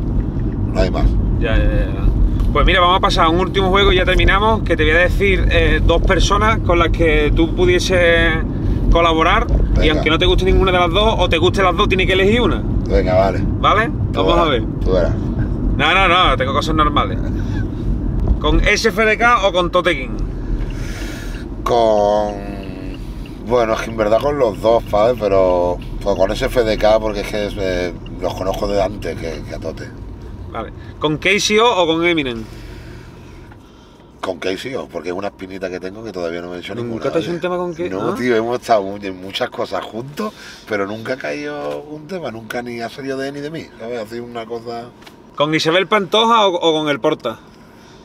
[0.73, 1.05] No hay más.
[1.39, 2.51] Ya, ya, ya.
[2.51, 4.63] Pues mira, vamos a pasar a un último juego y ya terminamos.
[4.63, 8.31] Que te voy a decir eh, dos personas con las que tú pudieses
[8.91, 9.45] colaborar.
[9.79, 12.07] Y aunque no te guste ninguna de las dos, o te guste las dos, tienes
[12.07, 12.63] que elegir una.
[12.89, 13.43] Venga, vale.
[13.59, 13.91] ¿Vale?
[14.11, 14.63] Tú Vamos a ver.
[14.83, 15.13] Tú verás.
[15.77, 17.19] No, no, no, tengo cosas normales.
[18.45, 20.11] ¿Con SFDK o con Totekin?
[21.63, 22.35] Con.
[23.47, 25.17] Bueno, es que en verdad con los dos, ¿sabes?
[25.19, 27.91] Pero pues con ese FDK porque es que es, eh,
[28.21, 29.89] los conozco de antes que, que a Tote.
[30.51, 30.71] Vale.
[30.99, 32.43] ¿Con KCO o con Eminem?
[34.21, 36.75] Con Casey, o porque es una espinita que tengo que todavía no me he hecho
[36.75, 37.11] ¿Nunca ninguna.
[37.11, 37.89] te has un tema con Casey?
[37.89, 38.15] No, ¿Ah?
[38.15, 40.31] tío, hemos estado en muchas cosas juntos,
[40.69, 43.65] pero nunca ha caído un tema, nunca ni ha salido de él ni de mí,
[43.79, 44.03] ¿sabes?
[44.03, 44.89] Ha sido una cosa...
[45.35, 47.39] ¿Con Isabel Pantoja o, o con el Porta?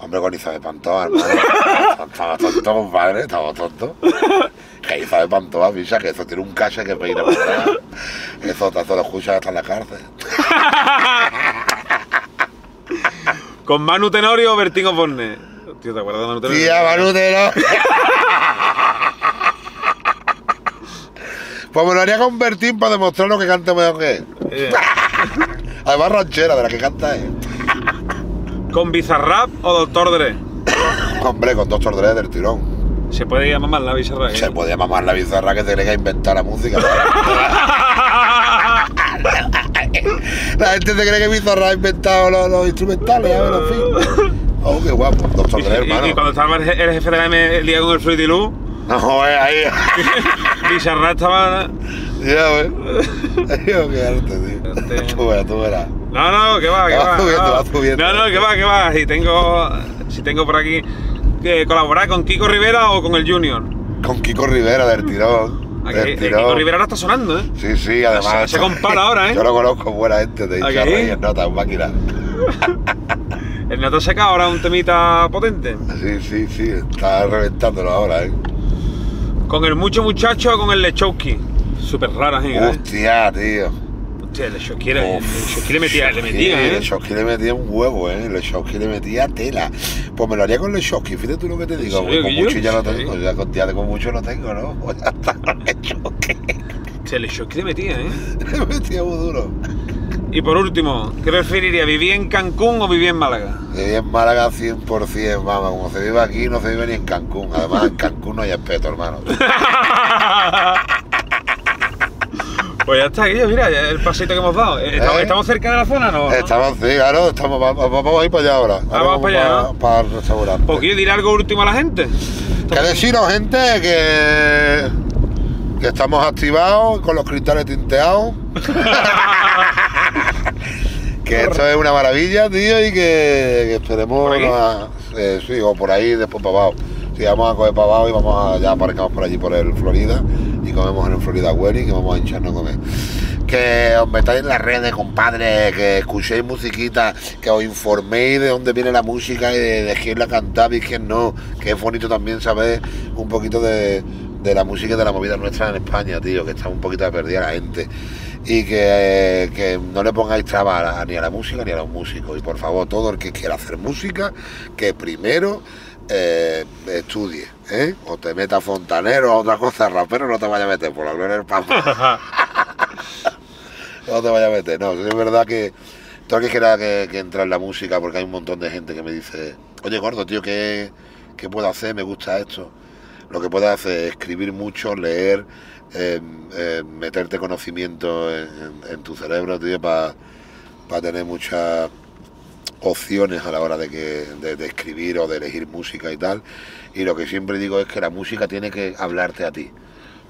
[0.00, 1.24] Hombre, con Isabel Pantoja, hermano.
[2.10, 3.90] Estamos tontos, compadre, estamos tontos.
[4.86, 7.68] Que Isabel Pantoja, picha, que eso tiene un cache que peina para atrás.
[8.42, 9.98] Eso, eso lo escuchas hasta en la cárcel.
[13.64, 15.36] ¿Con Manu Tenorio o Bertín Osborne?
[15.82, 16.62] Tío, ¿te acuerdas de Manu Tenorio?
[16.64, 17.52] Tía, Manutero.
[21.72, 24.26] Pues me lo haría con Bertín para demostrar lo que canta mejor que él.
[24.50, 24.72] Eh,
[25.84, 27.30] Además ranchera, de la que canta él.
[28.72, 30.34] ¿Con Bizarrap o Doctor Dre?
[31.22, 32.80] Hombre, con Doctor Dre del tirón.
[33.10, 34.30] Se puede llamar más la Bizarrap.
[34.30, 34.36] ¿eh?
[34.36, 36.78] Se podía mamar la bizarra que tiene que inventar la música.
[40.58, 44.40] la gente se cree que Bizarra ha inventado los, los instrumentales, ves, en fin.
[44.62, 45.26] Oh, qué guapo.
[45.34, 46.06] Doctor Dre, hermano.
[46.06, 48.26] y cuando estaba el je- el jefe de la M el día con el Fruity
[48.26, 48.52] Loop,
[48.88, 49.54] No, eh, ahí.
[50.74, 51.68] Bizarrap estaba...
[52.24, 52.58] ya
[54.08, 54.72] arte, tío.
[54.74, 55.86] Este- Tú verás, tú verás.
[56.12, 57.52] No, no, que va, que Va subiendo, no.
[57.52, 58.04] va subiendo.
[58.04, 58.92] No, no, que va, que va.
[58.92, 59.68] Si tengo,
[60.08, 60.82] si tengo por aquí
[61.42, 63.62] que colaborar con Kiko Rivera o con el Junior.
[64.04, 65.82] Con Kiko Rivera del tirón.
[65.86, 66.40] Aquí, Del eh, tirón.
[66.40, 67.42] Kiko Rivera ahora está sonando, ¿eh?
[67.56, 68.42] Sí, sí, además.
[68.50, 69.34] Se- se compara ahora, ¿eh?
[69.36, 70.94] Yo lo conozco, buena gente, te he ¿A dicho que sí?
[70.94, 71.90] reír, nota, un máquina.
[73.70, 75.76] El Nato Seca ahora un temita potente.
[76.00, 78.32] Sí, sí, sí, está reventándolo ahora, ¿eh?
[79.46, 81.38] Con el mucho muchacho o con el Lechowski.
[81.82, 82.58] Súper rara, ¿eh?
[82.60, 83.70] Hostia, tío.
[84.22, 84.92] Hostia, el el Lechowski
[85.72, 86.72] le metía, le metía, ¿eh?
[86.74, 88.28] Lechowski le metía un huevo, ¿eh?
[88.28, 89.70] Lechowski le metía tela.
[90.16, 92.02] Pues me lo haría con Lechowski, fíjate tú lo que te digo.
[92.02, 92.90] porque con mucho ya lo Sí.
[92.96, 94.74] tengo, ya con, ya con mucho lo tengo, ¿no?
[94.74, 96.36] Pues ya está con Lechowski.
[97.02, 98.06] Hostia, el Lechowski le metía, ¿eh?
[98.52, 99.50] Le metía muy duro.
[100.32, 101.84] Y por último, ¿qué preferiría?
[101.84, 103.58] ¿Vivir en Cancún o vivir en Málaga?
[103.74, 105.70] Viví en Málaga 100%, mamá.
[105.70, 107.50] Como se vive aquí, no se vive ni en Cancún.
[107.52, 109.18] Además, en Cancún no hay espeto, hermano.
[112.86, 114.78] Pues ya está, Guillo, mira, el paseito que hemos dado.
[114.78, 115.22] Eh, ¿Estamos, ¿Eh?
[115.22, 116.32] estamos cerca de la zona, no?
[116.32, 118.74] Estamos, sí, claro, estamos, vamos, vamos a ir para allá ahora.
[118.90, 119.74] Ahora vamos para allá, ¿no?
[119.74, 120.64] Para el restaurante.
[120.66, 122.08] Pues diré algo último a la gente.
[122.72, 124.88] Que deciros, gente, que
[125.80, 128.34] que estamos activados con los cristales tinteados.
[131.24, 134.44] que esto es una maravilla, tío, y que, que esperemos ¿Por aquí?
[134.46, 136.74] a- eh, sí, o por ahí después para abajo.
[137.16, 139.72] Sí, vamos a coger para abajo y vamos a, ya aparcamos por allí por el
[139.74, 140.22] Florida
[140.72, 142.78] comemos en el Florida Wedding y vamos a hincharnos a comer.
[143.46, 148.72] Que os metáis en las redes, compadre, que escuchéis musiquita, que os informéis de dónde
[148.72, 151.34] viene la música y de, quién la cantaba y quién no.
[151.60, 152.80] Que es bonito también saber
[153.16, 154.02] un poquito de,
[154.42, 157.10] de la música y de la movida nuestra en España, tío, que está un poquito
[157.10, 157.88] perdida la gente.
[158.44, 162.38] Y que, que no le pongáis trabas ni a la música ni a los músicos.
[162.38, 164.32] Y por favor, todo el que quiera hacer música,
[164.76, 165.62] que primero
[166.10, 167.94] eh, estudie, ¿eh?
[168.06, 171.12] O te meta fontanero o otra cosa, rapero, no te vaya a meter, por la
[171.14, 172.20] gloria del Papa.
[174.06, 175.72] no te vaya a meter, no, es verdad que
[176.30, 178.94] el que quiera que, que entre en la música, porque hay un montón de gente
[178.94, 180.92] que me dice, oye gordo, tío, ¿qué,
[181.36, 181.94] qué puedo hacer?
[181.94, 182.70] Me gusta esto.
[183.30, 185.44] Lo que puedes hacer es escribir mucho, leer,
[185.94, 186.20] eh,
[186.54, 188.48] eh, meterte conocimiento en,
[188.84, 190.14] en- en tu cerebro, tío, para
[191.02, 191.90] tener muchas
[192.82, 196.42] opciones a la hora de, que, de, de escribir o de elegir música y tal.
[196.94, 199.70] Y lo que siempre digo es que la música tiene que hablarte a ti.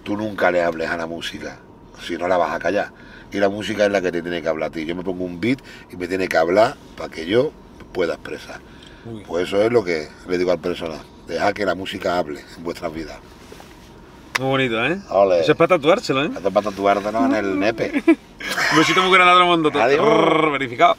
[0.03, 1.59] Tú nunca le hables a la música,
[2.03, 2.93] si no la vas a callar.
[3.33, 4.85] Y la música es la que te tiene que hablar a ti.
[4.85, 5.61] Yo me pongo un beat
[5.93, 7.53] y me tiene que hablar para que yo
[7.93, 8.61] pueda expresar.
[9.27, 11.01] Pues eso es lo que le digo al personal.
[11.27, 13.19] Deja que la música hable en vuestras vidas.
[14.41, 14.99] Muy bonito, ¿eh?
[15.11, 15.41] Ole.
[15.41, 16.31] Eso es para tatuárselo, ¿eh?
[16.35, 18.03] Haz para tatuártelo en el nepe.
[18.77, 19.71] Besito muy grande todo mundo.
[19.75, 20.05] Adiós.
[20.05, 20.97] Rrr, Verificado.